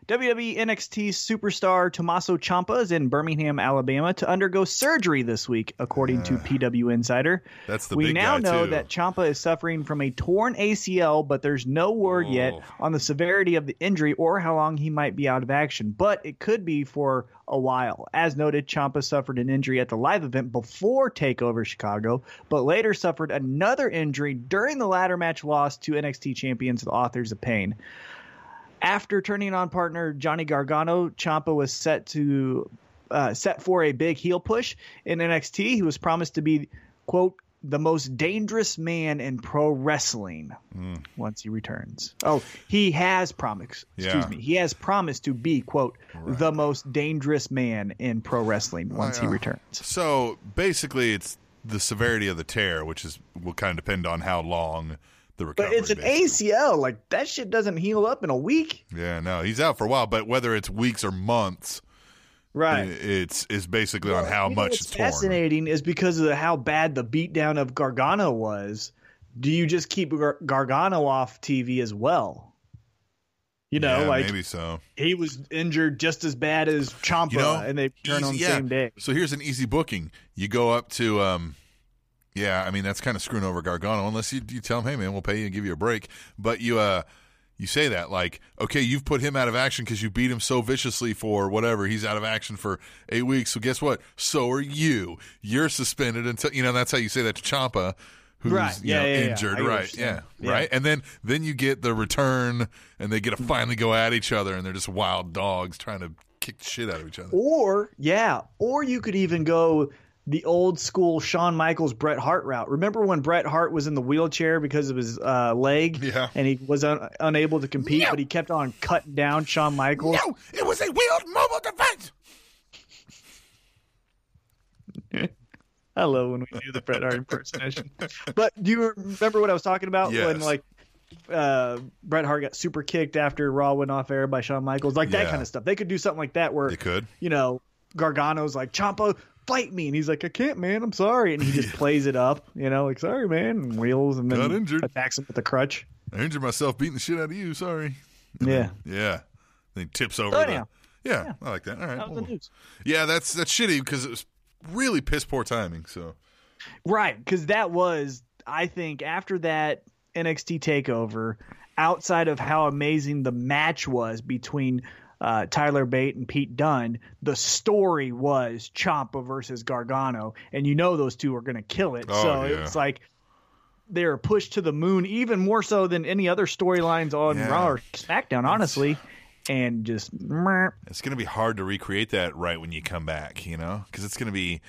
WWE 0.09 0.57
NXT 0.57 1.09
superstar 1.09 1.93
Tommaso 1.93 2.37
Ciampa 2.37 2.81
is 2.81 2.93
in 2.93 3.09
Birmingham, 3.09 3.59
Alabama 3.59 4.15
to 4.15 4.29
undergo 4.29 4.65
surgery 4.65 5.23
this 5.23 5.49
week, 5.49 5.75
according 5.81 6.23
to 6.25 6.35
ah. 6.35 6.47
PW 6.47 6.95
Insider. 6.95 7.43
That's 7.67 7.89
the 7.89 7.97
we 7.97 8.13
now 8.13 8.39
know 8.39 8.67
too. 8.67 8.71
that 8.71 8.89
Ciampa 8.89 9.29
is 9.29 9.41
suffering 9.41 9.83
from 9.83 10.01
a 10.01 10.13
torn 10.13 10.55
ACL, 10.55 11.27
but 11.27 11.43
there's 11.43 11.67
no 11.67 11.91
word 11.91 12.27
oh. 12.29 12.33
yet 12.33 12.53
Oh. 12.55 12.63
on 12.79 12.93
the 12.93 13.01
severity 13.01 13.57
of 13.57 13.67
the 13.67 13.77
injury 13.81 14.13
or 14.13 14.39
how 14.39 14.55
long 14.55 14.77
he 14.77 14.91
might 14.91 15.17
be 15.17 15.29
out 15.29 15.43
of 15.43 15.51
action. 15.51 15.93
But 15.97 16.25
it 16.25 16.39
could 16.39 16.65
be 16.65 16.85
for 16.85 17.27
a 17.49 17.59
while. 17.59 18.07
As 18.15 18.37
noted, 18.37 18.69
Ciampa 18.69 19.03
suffered 19.03 19.41
an 19.41 19.51
injury 19.51 19.81
at 19.81 19.89
the 19.89 19.97
live 19.97 20.23
event 20.23 20.53
before 20.53 21.11
Takeover 21.11 21.67
Chicago, 21.67 22.23
but 22.49 22.63
later 22.63 22.95
suffered 22.95 23.33
another 23.33 23.91
injury 23.91 24.35
during 24.35 24.79
the 24.79 24.87
ladder 24.87 25.17
match 25.17 25.43
loss 25.43 25.77
to 25.79 25.93
NXT 25.93 26.37
champions, 26.37 26.83
the 26.83 26.91
Authors 26.91 27.33
of 27.33 27.41
Pain. 27.41 27.75
After 28.83 29.21
turning 29.23 29.55
on 29.55 29.69
partner 29.69 30.13
Johnny 30.13 30.45
Gargano, 30.45 31.09
Ciampa 31.11 31.55
was 31.55 31.73
set 31.73 32.07
to 32.07 32.71
uh, 33.11 33.35
set 33.35 33.63
for 33.63 33.85
a 33.85 33.93
big 33.93 34.17
heel 34.17 34.41
push 34.41 34.77
in 35.05 35.19
NXT. 35.19 35.75
He 35.75 35.83
was 35.83 35.99
promised 35.99 36.35
to 36.35 36.43
be 36.43 36.69
quote 37.07 37.35
the 37.63 37.79
most 37.79 38.17
dangerous 38.17 38.79
man 38.79 39.21
in 39.21 39.39
pro 39.39 39.71
wrestling 39.71 40.55
once 41.17 41.43
he 41.43 41.49
returns. 41.49 42.15
Oh, 42.23 42.43
he 42.69 42.93
has 42.93 43.33
promised. 43.33 43.87
Excuse 43.97 44.25
Yeah. 44.25 44.29
me. 44.29 44.41
He 44.41 44.55
has 44.57 44.73
promised 44.73 45.25
to 45.25 45.35
be 45.35 45.63
quote 45.63 45.97
the 46.27 46.53
most 46.53 46.93
dangerous 46.93 47.51
man 47.51 47.95
in 47.99 48.21
pro 48.21 48.43
wrestling 48.43 48.95
once 48.95 49.19
he 49.19 49.27
yeah. 49.27 49.33
returns. 49.33 49.61
So 49.73 50.39
basically, 50.55 51.15
it's 51.15 51.39
the 51.65 51.81
severity 51.81 52.29
of 52.29 52.37
the 52.37 52.45
tear, 52.45 52.85
which 52.85 53.05
is 53.05 53.19
will 53.43 53.55
kind 53.55 53.77
of 53.79 53.85
depend 53.85 54.07
on 54.07 54.21
how 54.21 54.43
long 54.43 54.99
the 55.37 55.47
But 55.57 55.73
it's 55.73 55.91
an 55.91 55.99
basically. 55.99 56.53
ACL. 56.53 56.79
Like 56.79 57.09
that 57.11 57.29
shit 57.29 57.51
doesn't 57.51 57.77
heal 57.77 58.07
up 58.07 58.25
in 58.25 58.31
a 58.31 58.37
week. 58.37 58.85
Yeah, 58.95 59.21
no, 59.21 59.43
he's 59.43 59.61
out 59.61 59.79
for 59.79 59.85
a 59.85 59.89
while, 59.89 60.07
but 60.07 60.27
whether 60.27 60.55
it's 60.55 60.69
weeks 60.71 61.05
or 61.05 61.11
months, 61.13 61.83
Right. 62.55 62.89
i- 62.89 62.91
it's 62.91 63.47
is 63.51 63.67
basically 63.67 64.13
on 64.15 64.25
how 64.25 64.49
much 64.49 64.71
what's 64.71 64.81
it's 64.83 64.91
torn. 64.91 65.11
fascinating 65.11 65.67
is 65.67 65.83
because 65.83 66.19
of 66.19 66.31
how 66.33 66.57
bad 66.57 66.95
the 66.95 67.05
beatdown 67.05 67.59
of 67.61 67.75
Gargano 67.75 68.33
was. 68.33 68.93
Do 69.39 69.51
you 69.51 69.67
just 69.67 69.91
keep 69.91 70.11
Gar- 70.17 70.39
Gargano 70.47 71.05
off 71.05 71.41
TV 71.43 71.81
as 71.83 71.93
well? 71.93 72.55
You 73.71 73.81
know, 73.81 74.03
yeah, 74.03 74.07
like 74.09 74.27
maybe 74.27 74.43
so. 74.45 74.81
he 74.97 75.15
was 75.15 75.41
injured 75.51 75.99
just 76.01 76.23
as 76.25 76.35
bad 76.37 76.69
as 76.69 76.91
Ciampa, 76.91 77.33
You 77.33 77.39
know, 77.39 77.55
and 77.57 77.77
they 77.77 77.89
turn 78.05 78.23
on 78.25 78.33
the 78.35 78.39
yeah. 78.39 78.49
same 78.55 78.69
day. 78.69 78.93
So 78.99 79.13
here's 79.13 79.33
an 79.33 79.43
easy 79.43 79.67
booking. 79.67 80.13
You 80.37 80.47
go 80.49 80.73
up 80.73 80.89
to, 80.91 81.21
um, 81.21 81.57
yeah, 82.37 82.63
I 82.67 82.71
mean 82.71 82.85
that's 82.85 83.01
kind 83.01 83.17
of 83.17 83.23
screwing 83.23 83.45
over 83.45 83.63
Gargano 83.63 84.07
unless 84.07 84.33
you, 84.33 84.41
you 84.51 84.61
tell 84.61 84.81
him, 84.81 84.85
hey 84.87 84.97
man, 84.97 85.13
we'll 85.13 85.23
pay 85.23 85.39
you 85.39 85.47
and 85.47 85.55
give 85.55 85.65
you 85.65 85.73
a 85.73 85.77
break. 85.77 86.09
But 86.39 86.61
you, 86.61 86.79
uh, 86.79 87.03
you 87.59 87.67
say 87.67 87.89
that 87.89 88.11
like, 88.11 88.41
okay, 88.61 88.83
you've 88.83 89.05
put 89.07 89.23
him 89.23 89.35
out 89.35 89.49
of 89.49 89.57
action 89.57 89.85
because 89.87 90.03
you 90.03 90.11
beat 90.11 90.31
him 90.31 90.41
so 90.41 90.61
viciously 90.61 91.15
for 91.15 91.49
whatever. 91.49 91.87
He's 91.87 92.05
out 92.05 92.19
of 92.19 92.25
action 92.25 92.57
for 92.57 92.79
eight 93.09 93.23
weeks. 93.23 93.51
So 93.53 93.61
guess 93.61 93.81
what? 93.81 94.01
So 94.17 94.51
are 94.51 94.61
you. 94.61 95.17
You're 95.41 95.71
suspended 95.71 96.27
until 96.27 96.53
you 96.53 96.63
know. 96.63 96.73
That's 96.73 96.93
how 96.93 96.99
you 96.99 97.09
say 97.09 97.23
that 97.23 97.37
to 97.37 97.43
Ciampa. 97.43 97.95
Who's 98.41 98.53
Right. 98.53 98.79
you 98.85 98.91
Yeah, 98.93 99.01
know, 99.03 99.09
yeah, 99.09 99.15
yeah. 99.19 99.31
injured, 99.31 99.59
what 99.61 99.69
right? 99.69 99.95
Yeah. 99.97 100.21
Yeah. 100.39 100.51
right. 100.51 100.69
And 100.71 100.85
then 100.85 101.03
then 101.25 101.43
you 101.43 101.55
get 101.55 101.81
the 101.81 101.95
return, 101.95 102.69
and 102.99 103.11
they 103.11 103.19
get 103.21 103.35
to 103.35 103.43
finally 103.43 103.77
go 103.77 103.95
at 103.95 104.13
each 104.13 104.31
other, 104.33 104.55
and 104.55 104.65
they're 104.67 104.75
just 104.75 104.91
wild 104.91 105.33
dogs 105.33 105.79
trying 105.79 106.01
to 106.01 106.13
kick 106.41 106.59
the 106.59 106.65
shit 106.65 106.91
out 106.91 107.01
of 107.01 107.09
each 107.09 107.19
other. 107.19 107.31
Or 107.33 107.89
yeah, 107.97 108.43
or 108.59 108.83
you 108.85 109.01
could 109.01 109.15
even 109.15 109.45
go 109.45 109.91
the 110.29 110.45
old 110.45 110.81
school 110.81 111.21
Shawn 111.21 111.55
Michaels 111.55 111.95
Bret 111.95 112.19
Hart 112.19 112.45
route. 112.45 112.69
Remember 112.69 113.05
when 113.07 113.21
Bret 113.21 113.47
Hart 113.47 113.71
was 113.73 113.87
in 113.87 113.95
the 113.95 114.01
wheelchair 114.01 114.59
because 114.59 114.91
of 114.91 114.97
his 114.97 115.19
uh, 115.19 115.55
leg, 115.55 116.03
Yeah. 116.03 116.29
and 116.35 116.47
he 116.47 116.59
was 116.67 116.83
un- 116.85 117.09
unable 117.21 117.61
to 117.61 117.69
compete, 117.69 118.03
No. 118.03 118.11
but 118.11 118.19
he 118.19 118.25
kept 118.25 118.51
on 118.51 118.73
cutting 118.81 119.15
down 119.15 119.45
Shawn 119.45 119.77
Michaels. 119.77 120.17
No, 120.17 120.37
it 120.53 120.67
was 120.67 120.81
a 120.81 120.87
wheeled 120.87 121.23
mobile 121.29 121.61
device. 121.63 122.13
I 125.97 126.05
love 126.05 126.31
when 126.31 126.41
we 126.41 126.59
do 126.61 126.73
the 126.73 126.83
Bret 126.83 127.03
Hart 127.03 127.15
impersonation. 127.15 127.91
but 128.35 128.53
do 128.63 128.71
you 128.71 128.93
remember 128.97 129.41
what 129.41 129.49
I 129.49 129.53
was 129.55 129.63
talking 129.63 129.89
about 129.89 130.13
when 130.13 130.41
like 130.41 130.63
uh, 131.31 131.79
Bret 132.03 132.25
Hart 132.27 132.43
got 132.43 132.55
super 132.57 132.83
kicked 132.83 133.17
after 133.17 133.51
Raw 133.51 133.73
went 133.75 133.91
off 133.91 134.11
air 134.11 134.27
by 134.27 134.41
Shawn 134.43 134.63
Michaels, 134.65 134.95
like 134.97 135.11
that 135.11 135.25
Yeah. 135.25 135.31
kind 135.31 135.41
of 135.41 135.49
stuff. 135.49 135.65
They 135.65 135.75
could 135.77 135.89
do 135.89 135.97
something 135.99 136.19
like 136.19 136.35
that 136.35 136.53
where 136.53 136.69
They 136.69 136.77
could. 136.77 137.07
you 137.21 137.31
know 137.31 137.63
Gargano's 137.97 138.55
like 138.55 138.73
Ciampa, 138.73 139.17
fight 139.47 139.73
me, 139.73 139.87
and 139.87 139.95
he's 139.95 140.09
like, 140.09 140.25
I 140.25 140.29
can't, 140.29 140.59
man, 140.59 140.83
I'm 140.83 140.93
sorry, 140.93 141.35
and 141.35 141.43
he 141.43 141.53
just 141.53 141.75
plays 141.75 142.07
it 142.07 142.17
up, 142.17 142.49
you 142.55 142.69
know, 142.71 142.87
like 142.87 142.99
sorry, 142.99 143.29
man, 143.29 143.51
and 143.51 143.79
wheels 143.79 144.19
and 144.19 144.31
then 144.31 144.39
Got 144.39 144.53
injured. 144.53 144.85
attacks 144.85 145.19
him 145.19 145.25
with 145.29 145.39
a 145.39 145.43
crutch. 145.43 145.87
I 146.13 146.21
injured 146.21 146.43
myself 146.43 146.79
beating 146.79 146.95
the 146.95 147.01
shit 147.01 147.19
out 147.19 147.25
of 147.25 147.33
you. 147.33 147.55
Sorry. 147.55 147.95
Yeah, 148.41 148.71
Yeah. 148.85 149.21
Then 149.75 149.85
he 149.85 149.91
tips 149.93 150.19
over. 150.19 150.33
So 150.33 150.39
the, 150.41 150.47
anyhow. 150.47 150.67
yeah, 151.05 151.33
I 151.43 151.51
like 151.51 151.65
that. 151.65 151.81
All 151.81 151.87
right. 151.87 151.99
that 151.99 152.11
Well, 152.11 152.39
yeah, 152.85 153.05
that's 153.07 153.33
that's 153.33 153.53
shitty 153.53 153.81
because 153.81 154.05
it 154.05 154.11
was 154.11 154.27
really 154.71 155.01
piss 155.01 155.25
poor 155.25 155.45
timing. 155.45 155.85
So 155.87 156.15
Right, 156.85 157.17
because 157.19 157.47
that 157.47 157.71
was, 157.71 158.23
I 158.47 158.67
think, 158.67 159.03
after 159.03 159.39
that 159.41 159.83
NXT 160.15 160.61
takeover, 160.61 161.37
outside 161.79 162.29
of 162.29 162.39
how 162.39 162.67
amazing 162.67 163.23
the 163.23 163.33
match 163.33 163.87
was 163.87 164.21
between 164.21 164.83
uh, 165.21 165.47
Tyler 165.47 165.85
Bate 165.85 166.17
and 166.17 166.29
Pete 166.29 166.57
Dunne, 166.57 166.99
the 167.23 167.37
story 167.37 168.13
was 168.13 168.71
Ciampa 168.75 169.25
versus 169.25 169.63
Gargano, 169.63 170.35
and 170.53 170.67
you 170.67 170.75
know 170.75 170.97
those 170.97 171.17
two 171.17 171.35
are 171.37 171.41
going 171.41 171.57
to 171.57 171.63
kill 171.63 171.97
it. 171.97 172.07
Oh, 172.09 172.23
so 172.23 172.45
yeah. 172.45 172.63
it's 172.63 172.75
like 172.75 173.01
they're 173.89 174.17
pushed 174.17 174.55
to 174.55 174.61
the 174.61 174.73
moon, 174.73 175.07
even 175.07 175.39
more 175.39 175.63
so 175.63 175.87
than 175.87 176.05
any 176.05 176.29
other 176.29 176.47
storylines 176.47 177.15
on 177.15 177.39
Yeah. 177.39 177.49
Raw 177.49 177.69
or 177.69 177.79
SmackDown, 177.93 178.45
honestly. 178.45 178.99
And 179.49 179.85
just 179.85 180.11
it's 180.89 181.01
going 181.01 181.13
to 181.13 181.17
be 181.17 181.25
hard 181.25 181.59
to 181.59 181.65
recreate 181.65 182.11
that 182.11 182.35
right 182.35 182.61
when 182.61 182.73
you 182.73 182.83
come 182.83 183.07
back. 183.07 183.47
You 183.47 183.57
know, 183.57 183.85
because 183.87 184.05
it's 184.05 184.17
going 184.17 184.27
to 184.27 184.33
be. 184.33 184.61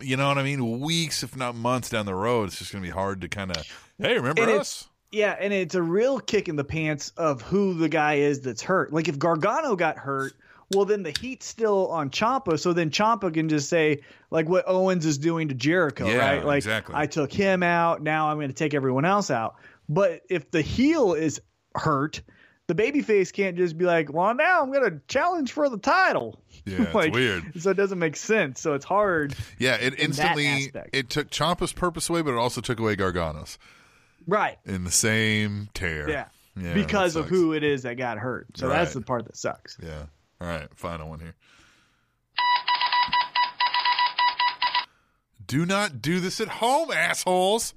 You 0.00 0.16
know 0.16 0.28
what 0.28 0.38
I 0.38 0.44
mean? 0.44 0.78
Weeks, 0.78 1.24
if 1.24 1.36
not 1.36 1.56
months 1.56 1.88
down 1.90 2.06
the 2.06 2.14
road, 2.14 2.44
it's 2.44 2.58
just 2.60 2.70
going 2.70 2.84
to 2.84 2.88
be 2.88 2.92
hard 2.92 3.22
to 3.22 3.28
kind 3.28 3.50
of. 3.50 3.64
Hey, 3.98 4.14
remember 4.14 4.42
And 4.42 4.52
us? 4.52 4.88
Yeah, 5.12 5.36
and 5.38 5.52
it's 5.52 5.74
a 5.74 5.82
real 5.82 6.18
kick 6.18 6.48
in 6.48 6.56
the 6.56 6.64
pants 6.64 7.12
of 7.16 7.40
who 7.42 7.74
the 7.74 7.88
guy 7.88 8.14
is 8.14 8.40
that's 8.40 8.62
hurt. 8.62 8.92
Like 8.92 9.08
if 9.08 9.18
Gargano 9.18 9.76
got 9.76 9.96
hurt, 9.98 10.32
well 10.74 10.84
then 10.84 11.02
the 11.04 11.14
heat's 11.18 11.46
still 11.46 11.88
on 11.88 12.10
Ciampa, 12.10 12.58
so 12.58 12.72
then 12.72 12.90
Ciampa 12.90 13.32
can 13.32 13.48
just 13.48 13.68
say 13.68 14.00
like 14.30 14.48
what 14.48 14.64
Owens 14.66 15.06
is 15.06 15.18
doing 15.18 15.48
to 15.48 15.54
Jericho, 15.54 16.08
Yeah, 16.08 16.16
right? 16.16 16.44
Like 16.44 16.58
exactly. 16.58 16.94
I 16.96 17.06
took 17.06 17.32
him 17.32 17.62
out, 17.62 18.02
now 18.02 18.28
I'm 18.30 18.36
going 18.38 18.48
to 18.48 18.54
take 18.54 18.74
everyone 18.74 19.04
else 19.04 19.30
out. 19.30 19.56
But 19.88 20.22
if 20.28 20.50
the 20.50 20.62
heel 20.62 21.14
is 21.14 21.40
hurt, 21.74 22.20
the 22.66 22.74
babyface 22.74 23.32
can't 23.32 23.56
just 23.56 23.78
be 23.78 23.84
like, 23.84 24.12
"Well, 24.12 24.34
now 24.34 24.60
I'm 24.60 24.72
going 24.72 24.90
to 24.90 25.00
challenge 25.06 25.52
for 25.52 25.68
the 25.68 25.78
title." 25.78 26.40
Yeah, 26.64 26.82
it's 26.82 26.94
like, 26.94 27.12
weird. 27.14 27.44
So 27.62 27.70
it 27.70 27.76
doesn't 27.76 28.00
make 28.00 28.16
sense. 28.16 28.60
So 28.60 28.74
it's 28.74 28.84
hard, 28.84 29.36
Yeah, 29.60 29.76
it 29.76 29.94
instantly 30.00 30.48
aspect. 30.48 30.90
it 30.92 31.08
took 31.08 31.30
Ciampa's 31.30 31.72
purpose 31.72 32.10
away, 32.10 32.22
but 32.22 32.32
it 32.32 32.38
also 32.38 32.60
took 32.60 32.80
away 32.80 32.96
Gargano's 32.96 33.56
right? 34.26 34.58
in 34.64 34.84
the 34.84 34.90
same 34.90 35.68
tear. 35.74 36.08
Yeah, 36.08 36.26
Yeah, 36.56 36.74
because 36.74 37.16
of 37.16 37.26
who 37.26 37.52
it 37.52 37.62
is 37.62 37.82
that 37.82 37.96
got 37.96 38.18
hurt. 38.18 38.46
So 38.54 38.68
that's 38.68 38.94
the 38.94 39.00
part 39.00 39.26
that 39.26 39.36
sucks. 39.36 39.78
Yeah. 39.82 40.04
All 40.40 40.48
right, 40.48 40.68
final 40.74 41.08
one 41.08 41.20
here. 41.20 41.34
Do 45.46 45.64
not 45.64 46.02
do 46.02 46.20
this 46.20 46.40
at 46.40 46.48
home, 46.48 46.90
assholes. 46.90 47.72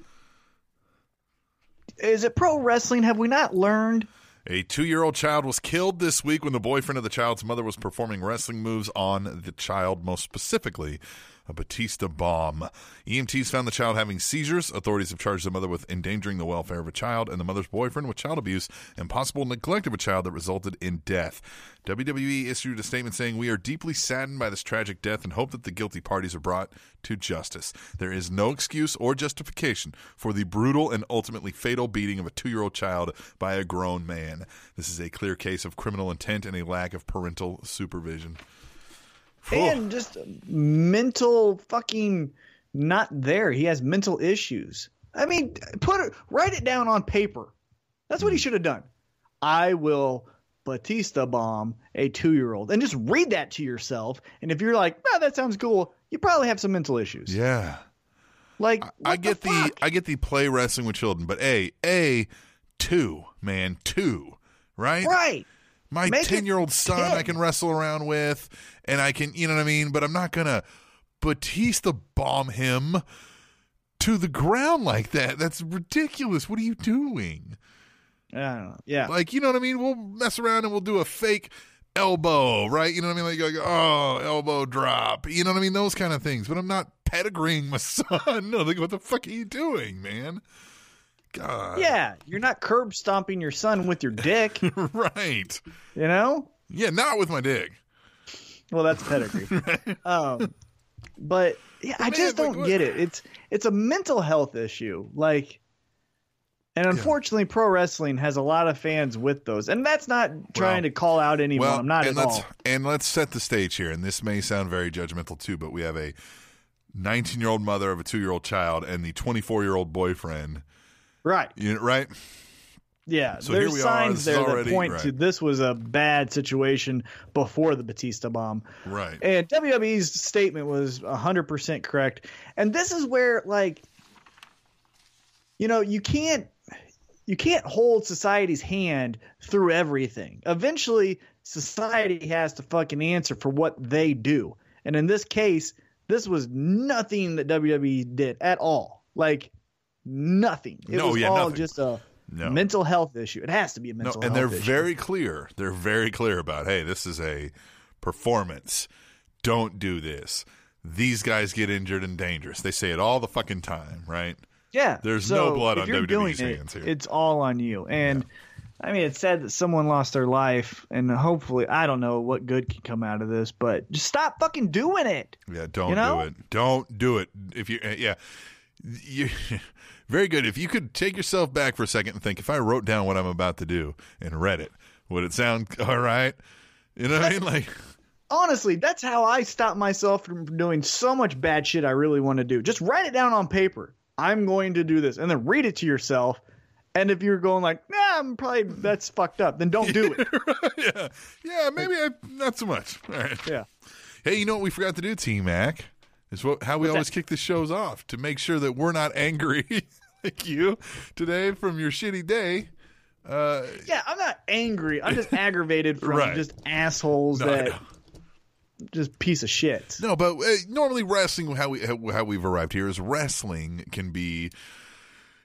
is 1.99 2.23
it 2.23 2.35
pro 2.35 2.57
wrestling? 2.59 3.03
Have 3.03 3.17
we 3.17 3.27
not 3.27 3.55
learned? 3.55 4.07
A 4.47 4.63
two 4.63 4.85
year 4.85 5.03
old 5.03 5.13
child 5.13 5.45
was 5.45 5.59
killed 5.59 5.99
this 5.99 6.23
week 6.23 6.43
when 6.43 6.53
the 6.53 6.59
boyfriend 6.59 6.97
of 6.97 7.03
the 7.03 7.09
child's 7.09 7.43
mother 7.43 7.63
was 7.63 7.75
performing 7.75 8.23
wrestling 8.23 8.63
moves 8.63 8.89
on 8.95 9.41
the 9.45 9.51
child, 9.51 10.03
most 10.03 10.23
specifically, 10.23 10.99
a 11.49 11.53
Batista 11.53 12.07
bomb. 12.07 12.69
EMTs 13.07 13.49
found 13.49 13.67
the 13.67 13.71
child 13.71 13.97
having 13.97 14.19
seizures. 14.19 14.71
Authorities 14.71 15.09
have 15.09 15.19
charged 15.19 15.45
the 15.45 15.51
mother 15.51 15.67
with 15.67 15.89
endangering 15.89 16.37
the 16.37 16.45
welfare 16.45 16.79
of 16.79 16.87
a 16.87 16.91
child 16.91 17.27
and 17.27 17.39
the 17.39 17.43
mother's 17.43 17.67
boyfriend 17.67 18.07
with 18.07 18.17
child 18.17 18.37
abuse 18.37 18.69
and 18.95 19.09
possible 19.09 19.45
neglect 19.45 19.87
of 19.87 19.93
a 19.93 19.97
child 19.97 20.25
that 20.25 20.31
resulted 20.31 20.77
in 20.79 21.01
death. 21.05 21.41
WWE 21.85 22.47
issued 22.47 22.79
a 22.79 22.83
statement 22.83 23.15
saying, 23.15 23.37
We 23.37 23.49
are 23.49 23.57
deeply 23.57 23.93
saddened 23.93 24.37
by 24.37 24.49
this 24.49 24.61
tragic 24.61 25.01
death 25.01 25.23
and 25.23 25.33
hope 25.33 25.51
that 25.51 25.63
the 25.63 25.71
guilty 25.71 26.01
parties 26.01 26.35
are 26.35 26.39
brought 26.39 26.71
to 27.03 27.15
justice. 27.15 27.73
There 27.97 28.11
is 28.11 28.29
no 28.29 28.51
excuse 28.51 28.95
or 28.97 29.15
justification 29.15 29.95
for 30.15 30.33
the 30.33 30.43
brutal 30.43 30.91
and 30.91 31.03
ultimately 31.09 31.51
fatal 31.51 31.87
beating 31.87 32.19
of 32.19 32.27
a 32.27 32.31
two 32.31 32.49
year 32.49 32.61
old 32.61 32.73
child 32.73 33.13
by 33.39 33.55
a 33.55 33.63
grown 33.63 34.05
man. 34.05 34.45
This 34.75 34.89
is 34.89 34.99
a 34.99 35.09
clear 35.09 35.35
case 35.35 35.65
of 35.65 35.75
criminal 35.75 36.11
intent 36.11 36.45
and 36.45 36.55
a 36.55 36.65
lack 36.65 36.93
of 36.93 37.07
parental 37.07 37.61
supervision. 37.63 38.37
And 39.51 39.91
just 39.91 40.17
mental 40.45 41.57
fucking 41.69 42.33
not 42.73 43.07
there. 43.11 43.51
He 43.51 43.65
has 43.65 43.81
mental 43.81 44.19
issues. 44.21 44.89
I 45.13 45.25
mean, 45.25 45.55
put 45.79 46.01
it 46.01 46.13
write 46.29 46.53
it 46.53 46.63
down 46.63 46.87
on 46.87 47.03
paper. 47.03 47.53
That's 48.09 48.23
what 48.23 48.31
he 48.31 48.37
hmm. 48.37 48.41
should 48.41 48.53
have 48.53 48.63
done. 48.63 48.83
I 49.41 49.73
will 49.73 50.27
Batista 50.65 51.25
bomb 51.25 51.75
a 51.95 52.09
two 52.09 52.33
year 52.33 52.53
old 52.53 52.71
and 52.71 52.81
just 52.81 52.95
read 52.95 53.31
that 53.31 53.51
to 53.51 53.63
yourself. 53.63 54.21
And 54.41 54.51
if 54.51 54.61
you're 54.61 54.75
like, 54.75 54.99
oh, 55.07 55.19
that 55.19 55.35
sounds 55.35 55.57
cool, 55.57 55.93
you 56.11 56.19
probably 56.19 56.47
have 56.49 56.59
some 56.59 56.71
mental 56.71 56.97
issues. 56.97 57.33
Yeah. 57.35 57.77
Like 58.59 58.83
I 59.05 59.11
what 59.11 59.21
get 59.21 59.41
the, 59.41 59.49
fuck? 59.49 59.79
I 59.81 59.89
get 59.89 60.05
the 60.05 60.17
play 60.17 60.47
wrestling 60.49 60.85
with 60.85 60.95
children, 60.95 61.25
but 61.25 61.41
a 61.41 61.71
a 61.85 62.27
two 62.77 63.23
man 63.41 63.77
two 63.83 64.37
right 64.75 65.05
right. 65.05 65.45
My 65.91 66.09
Make 66.09 66.27
10 66.27 66.45
year 66.45 66.57
old 66.57 66.71
son 66.71 66.99
I 67.17 67.23
can 67.23 67.37
wrestle 67.37 67.71
around 67.71 68.05
with, 68.05 68.49
and 68.85 69.01
I 69.01 69.11
can, 69.11 69.33
you 69.33 69.47
know 69.47 69.55
what 69.55 69.61
I 69.61 69.65
mean? 69.65 69.91
But 69.91 70.03
I'm 70.03 70.13
not 70.13 70.31
going 70.31 70.47
to 70.47 70.63
Batista 71.21 71.93
bomb 72.15 72.49
him 72.49 72.97
to 74.01 74.17
the 74.17 74.27
ground 74.27 74.83
like 74.83 75.11
that. 75.11 75.39
That's 75.39 75.61
ridiculous. 75.61 76.49
What 76.49 76.59
are 76.59 76.63
you 76.63 76.75
doing? 76.75 77.57
Yeah. 78.85 79.07
Like, 79.07 79.33
you 79.33 79.41
know 79.41 79.47
what 79.47 79.55
I 79.55 79.59
mean? 79.59 79.79
We'll 79.79 79.95
mess 79.95 80.39
around 80.39 80.63
and 80.63 80.71
we'll 80.71 80.81
do 80.81 80.99
a 80.99 81.05
fake 81.05 81.51
elbow, 81.95 82.67
right? 82.67 82.93
You 82.93 83.01
know 83.01 83.07
what 83.07 83.17
I 83.17 83.21
mean? 83.21 83.39
Like, 83.39 83.53
like 83.53 83.63
oh, 83.65 84.17
elbow 84.23 84.65
drop. 84.65 85.29
You 85.29 85.43
know 85.43 85.51
what 85.51 85.57
I 85.57 85.61
mean? 85.61 85.73
Those 85.73 85.95
kind 85.95 86.13
of 86.13 86.21
things. 86.21 86.47
But 86.47 86.57
I'm 86.57 86.67
not 86.67 86.91
pedigreeing 87.05 87.67
my 87.67 87.77
son. 87.77 88.51
No, 88.51 88.61
like, 88.61 88.79
what 88.79 88.91
the 88.91 88.99
fuck 88.99 89.27
are 89.27 89.31
you 89.31 89.45
doing, 89.45 90.01
man? 90.01 90.41
God. 91.33 91.79
yeah, 91.79 92.15
you're 92.25 92.39
not 92.39 92.59
curb 92.59 92.93
stomping 92.93 93.39
your 93.41 93.51
son 93.51 93.87
with 93.87 94.03
your 94.03 94.11
dick, 94.11 94.59
right. 94.93 95.61
you 95.95 96.07
know? 96.07 96.49
Yeah, 96.69 96.89
not 96.89 97.17
with 97.19 97.29
my 97.29 97.41
dick. 97.41 97.71
Well, 98.71 98.83
that's 98.83 99.01
pedigree. 99.03 99.47
um, 100.05 100.53
but 101.17 101.57
yeah, 101.81 101.95
I 101.99 102.03
man, 102.03 102.13
just 102.13 102.35
don't 102.37 102.57
what- 102.57 102.67
get 102.67 102.81
it. 102.81 102.99
It's 102.99 103.21
it's 103.49 103.65
a 103.65 103.71
mental 103.71 104.21
health 104.21 104.55
issue. 104.55 105.09
Like, 105.15 105.59
and 106.75 106.85
unfortunately, 106.85 107.45
pro 107.45 107.67
wrestling 107.67 108.17
has 108.17 108.37
a 108.37 108.41
lot 108.41 108.67
of 108.67 108.77
fans 108.77 109.17
with 109.17 109.45
those, 109.45 109.69
and 109.69 109.85
that's 109.85 110.07
not 110.07 110.31
trying 110.53 110.83
to 110.83 110.91
call 110.91 111.19
out 111.19 111.41
anyone. 111.41 111.67
Well, 111.67 111.79
I'm 111.79 111.87
not 111.87 112.07
and 112.07 112.17
at 112.17 112.25
let's 112.25 112.37
all. 112.37 112.45
and 112.65 112.83
let's 112.85 113.07
set 113.07 113.31
the 113.31 113.39
stage 113.39 113.75
here. 113.75 113.91
And 113.91 114.03
this 114.03 114.23
may 114.23 114.39
sound 114.41 114.69
very 114.69 114.91
judgmental 114.91 115.37
too, 115.39 115.57
but 115.57 115.71
we 115.71 115.81
have 115.81 115.97
a 115.97 116.13
19 116.93 117.39
year 117.39 117.49
old 117.49 117.61
mother 117.61 117.91
of 117.91 117.99
a 117.99 118.03
two 118.03 118.19
year 118.19 118.31
old 118.31 118.43
child 118.43 118.83
and 118.83 119.03
the 119.03 119.11
24 119.13 119.63
year 119.63 119.75
old 119.75 119.91
boyfriend. 119.91 120.61
Right? 121.23 121.51
You 121.55 121.75
know, 121.75 121.81
right? 121.81 122.07
Yeah. 123.05 123.39
So 123.39 123.53
here 123.53 123.61
There's 123.61 123.73
we 123.73 123.79
are. 123.79 123.83
signs 123.83 124.25
This 124.25 124.35
there 124.35 124.43
already- 124.43 124.69
that 124.69 124.75
point 124.75 124.93
right. 124.93 125.01
to 125.01 125.11
this 125.11 125.41
was 125.41 125.59
a 125.59 125.73
bad 125.73 126.31
situation 126.31 127.03
before 127.33 127.75
the 127.75 127.83
Batista 127.83 128.29
bomb. 128.29 128.61
Right. 128.85 129.17
And 129.21 129.47
WWE's 129.49 130.13
statement 130.21 130.67
was 130.67 130.99
100% 130.99 131.81
correct. 131.83 132.27
And 132.55 132.71
this 132.71 132.91
is 132.91 133.05
where 133.05 133.41
like 133.45 133.81
you 135.57 135.67
know, 135.67 135.81
you 135.81 136.01
can't 136.01 136.47
you 137.25 137.35
can't 137.35 137.65
hold 137.65 138.05
society's 138.05 138.61
hand 138.61 139.19
through 139.43 139.71
everything. 139.71 140.41
Eventually, 140.45 141.19
society 141.43 142.27
has 142.29 142.53
to 142.53 142.63
fucking 142.63 143.03
answer 143.03 143.35
for 143.35 143.49
what 143.49 143.75
they 143.81 144.13
do. 144.13 144.55
And 144.85 144.95
in 144.95 145.05
this 145.05 145.25
case, 145.25 145.73
this 146.07 146.27
was 146.27 146.47
nothing 146.47 147.35
that 147.35 147.47
WWE 147.47 148.15
did 148.15 148.37
at 148.41 148.57
all. 148.59 149.03
Like 149.15 149.51
nothing. 150.05 150.79
It 150.87 150.95
No, 150.97 151.09
was 151.11 151.21
yeah, 151.21 151.27
all 151.29 151.37
nothing. 151.37 151.55
just 151.55 151.79
a 151.79 151.99
No. 152.31 152.49
mental 152.49 152.83
health 152.83 153.15
issue. 153.15 153.41
It 153.43 153.49
has 153.49 153.73
to 153.73 153.79
be 153.79 153.89
a 153.91 153.93
No, 153.93 154.03
mental 154.05 154.23
and 154.23 154.35
they're 154.35 154.47
issue. 154.47 154.59
very 154.59 154.95
clear. 154.95 155.49
They're 155.55 155.71
very 155.71 156.11
clear 156.11 156.39
about, 156.39 156.65
hey, 156.67 156.83
this 156.83 157.05
is 157.05 157.19
a 157.19 157.51
performance. 158.01 158.87
Don't 159.43 159.79
do 159.79 159.99
this. 160.01 160.45
These 160.83 161.23
guys 161.23 161.53
get 161.53 161.69
injured 161.69 162.03
and 162.03 162.17
dangerous. 162.17 162.61
They 162.61 162.71
say 162.71 162.91
it 162.91 162.99
all 162.99 163.19
the 163.19 163.27
fucking 163.27 163.61
time, 163.61 164.03
right? 164.07 164.37
Yeah. 164.71 164.99
There's 165.03 165.25
so 165.25 165.49
no 165.49 165.53
blood 165.55 165.77
on 165.77 165.87
WWE's 165.87 166.39
it, 166.39 166.57
hands 166.57 166.73
here. 166.73 166.83
It's 166.85 167.07
all 167.07 167.41
on 167.41 167.59
you. 167.59 167.85
And 167.87 168.25
I 168.81 168.93
mean, 168.93 169.01
it's 169.01 169.19
sad 169.19 169.41
that 169.43 169.49
someone 169.49 169.87
lost 169.87 170.13
their 170.13 170.25
life, 170.27 170.85
and 170.89 171.11
hopefully, 171.11 171.67
I 171.67 171.85
don't 171.85 171.99
know 171.99 172.21
what 172.21 172.45
good 172.45 172.69
can 172.69 172.81
come 172.81 173.03
out 173.03 173.21
of 173.21 173.27
this, 173.27 173.51
but 173.51 173.91
just 173.91 174.05
stop 174.05 174.39
fucking 174.39 174.71
doing 174.71 175.05
it. 175.05 175.35
Yeah, 175.51 175.67
don't 175.69 175.89
You 175.89 175.95
know? 175.95 176.21
do 176.21 176.27
it. 176.27 176.49
Don't 176.49 176.97
do 176.97 177.17
it. 177.17 177.29
If 177.53 177.69
you, 177.69 177.79
yeah, 177.97 178.15
you, 178.83 179.29
very 180.07 180.27
good. 180.27 180.45
If 180.45 180.57
you 180.57 180.67
could 180.67 180.93
take 180.93 181.17
yourself 181.17 181.53
back 181.53 181.75
for 181.75 181.83
a 181.83 181.87
second 181.87 182.13
and 182.13 182.21
think, 182.21 182.39
if 182.39 182.49
I 182.49 182.59
wrote 182.59 182.85
down 182.85 183.05
what 183.05 183.17
I'm 183.17 183.25
about 183.25 183.57
to 183.57 183.65
do 183.65 183.95
and 184.21 184.39
read 184.39 184.59
it, 184.59 184.71
would 185.09 185.23
it 185.23 185.33
sound 185.33 185.67
all 185.79 185.99
right? 185.99 186.35
You 186.95 187.07
know 187.07 187.19
what 187.19 187.25
I 187.25 187.29
mean? 187.29 187.43
Like, 187.43 187.69
Honestly, 188.31 188.75
that's 188.75 189.01
how 189.01 189.23
I 189.23 189.41
stop 189.41 189.75
myself 189.75 190.23
from 190.23 190.55
doing 190.55 190.83
so 190.83 191.15
much 191.15 191.39
bad 191.39 191.65
shit 191.65 191.83
I 191.83 191.91
really 191.91 192.19
want 192.19 192.37
to 192.37 192.43
do. 192.43 192.61
Just 192.61 192.79
write 192.79 193.07
it 193.07 193.13
down 193.13 193.33
on 193.33 193.47
paper. 193.47 193.95
I'm 194.19 194.45
going 194.45 194.75
to 194.75 194.83
do 194.83 195.01
this, 195.01 195.17
and 195.17 195.31
then 195.31 195.45
read 195.45 195.65
it 195.65 195.77
to 195.77 195.87
yourself. 195.87 196.39
And 196.93 197.09
if 197.09 197.23
you're 197.23 197.39
going 197.39 197.63
like, 197.63 197.89
nah, 197.89 198.19
I'm 198.19 198.37
probably 198.37 198.63
that's 198.63 199.09
fucked 199.09 199.41
up, 199.41 199.57
then 199.57 199.69
don't 199.69 199.91
do 199.91 200.13
it. 200.15 200.27
yeah, 200.77 201.07
yeah, 201.43 201.69
maybe 201.73 201.93
I, 201.93 202.09
not 202.27 202.57
so 202.57 202.67
much. 202.67 202.99
All 203.09 203.15
right. 203.17 203.47
yeah. 203.47 203.63
Hey, 204.23 204.35
you 204.35 204.45
know 204.45 204.55
what 204.55 204.63
we 204.63 204.69
forgot 204.69 204.95
to 204.97 205.01
do, 205.01 205.15
T 205.15 205.41
Mac? 205.41 205.85
Is 206.31 206.43
what 206.43 206.63
how 206.63 206.77
we 206.77 206.81
What's 206.87 206.91
always 206.91 207.07
that? 207.07 207.13
kick 207.13 207.25
the 207.27 207.37
shows 207.37 207.71
off 207.71 208.05
to 208.07 208.17
make 208.17 208.37
sure 208.39 208.59
that 208.59 208.73
we're 208.73 208.91
not 208.91 209.11
angry 209.15 209.65
like 210.23 210.47
you 210.47 210.77
today 211.15 211.51
from 211.51 211.79
your 211.79 211.91
shitty 211.91 212.25
day. 212.25 212.69
Uh, 213.27 213.63
Yeah, 213.85 214.01
I'm 214.07 214.17
not 214.17 214.39
angry. 214.47 215.01
I'm 215.01 215.15
just 215.15 215.33
aggravated 215.33 215.99
from 215.99 216.09
Right. 216.11 216.35
just 216.35 216.53
assholes 216.65 217.39
No, 217.39 217.47
that 217.47 217.81
just 218.93 219.17
piece 219.19 219.43
of 219.43 219.49
shit. 219.49 219.97
No, 220.01 220.15
but 220.15 220.35
uh, 220.37 220.55
normally 220.69 221.03
wrestling, 221.03 221.55
how 221.55 221.69
we 221.69 221.79
how, 221.81 221.97
how 222.11 222.23
we've 222.23 222.45
arrived 222.45 222.73
here 222.73 222.87
is 222.87 222.99
wrestling 222.99 223.83
can 223.91 224.11
be 224.11 224.51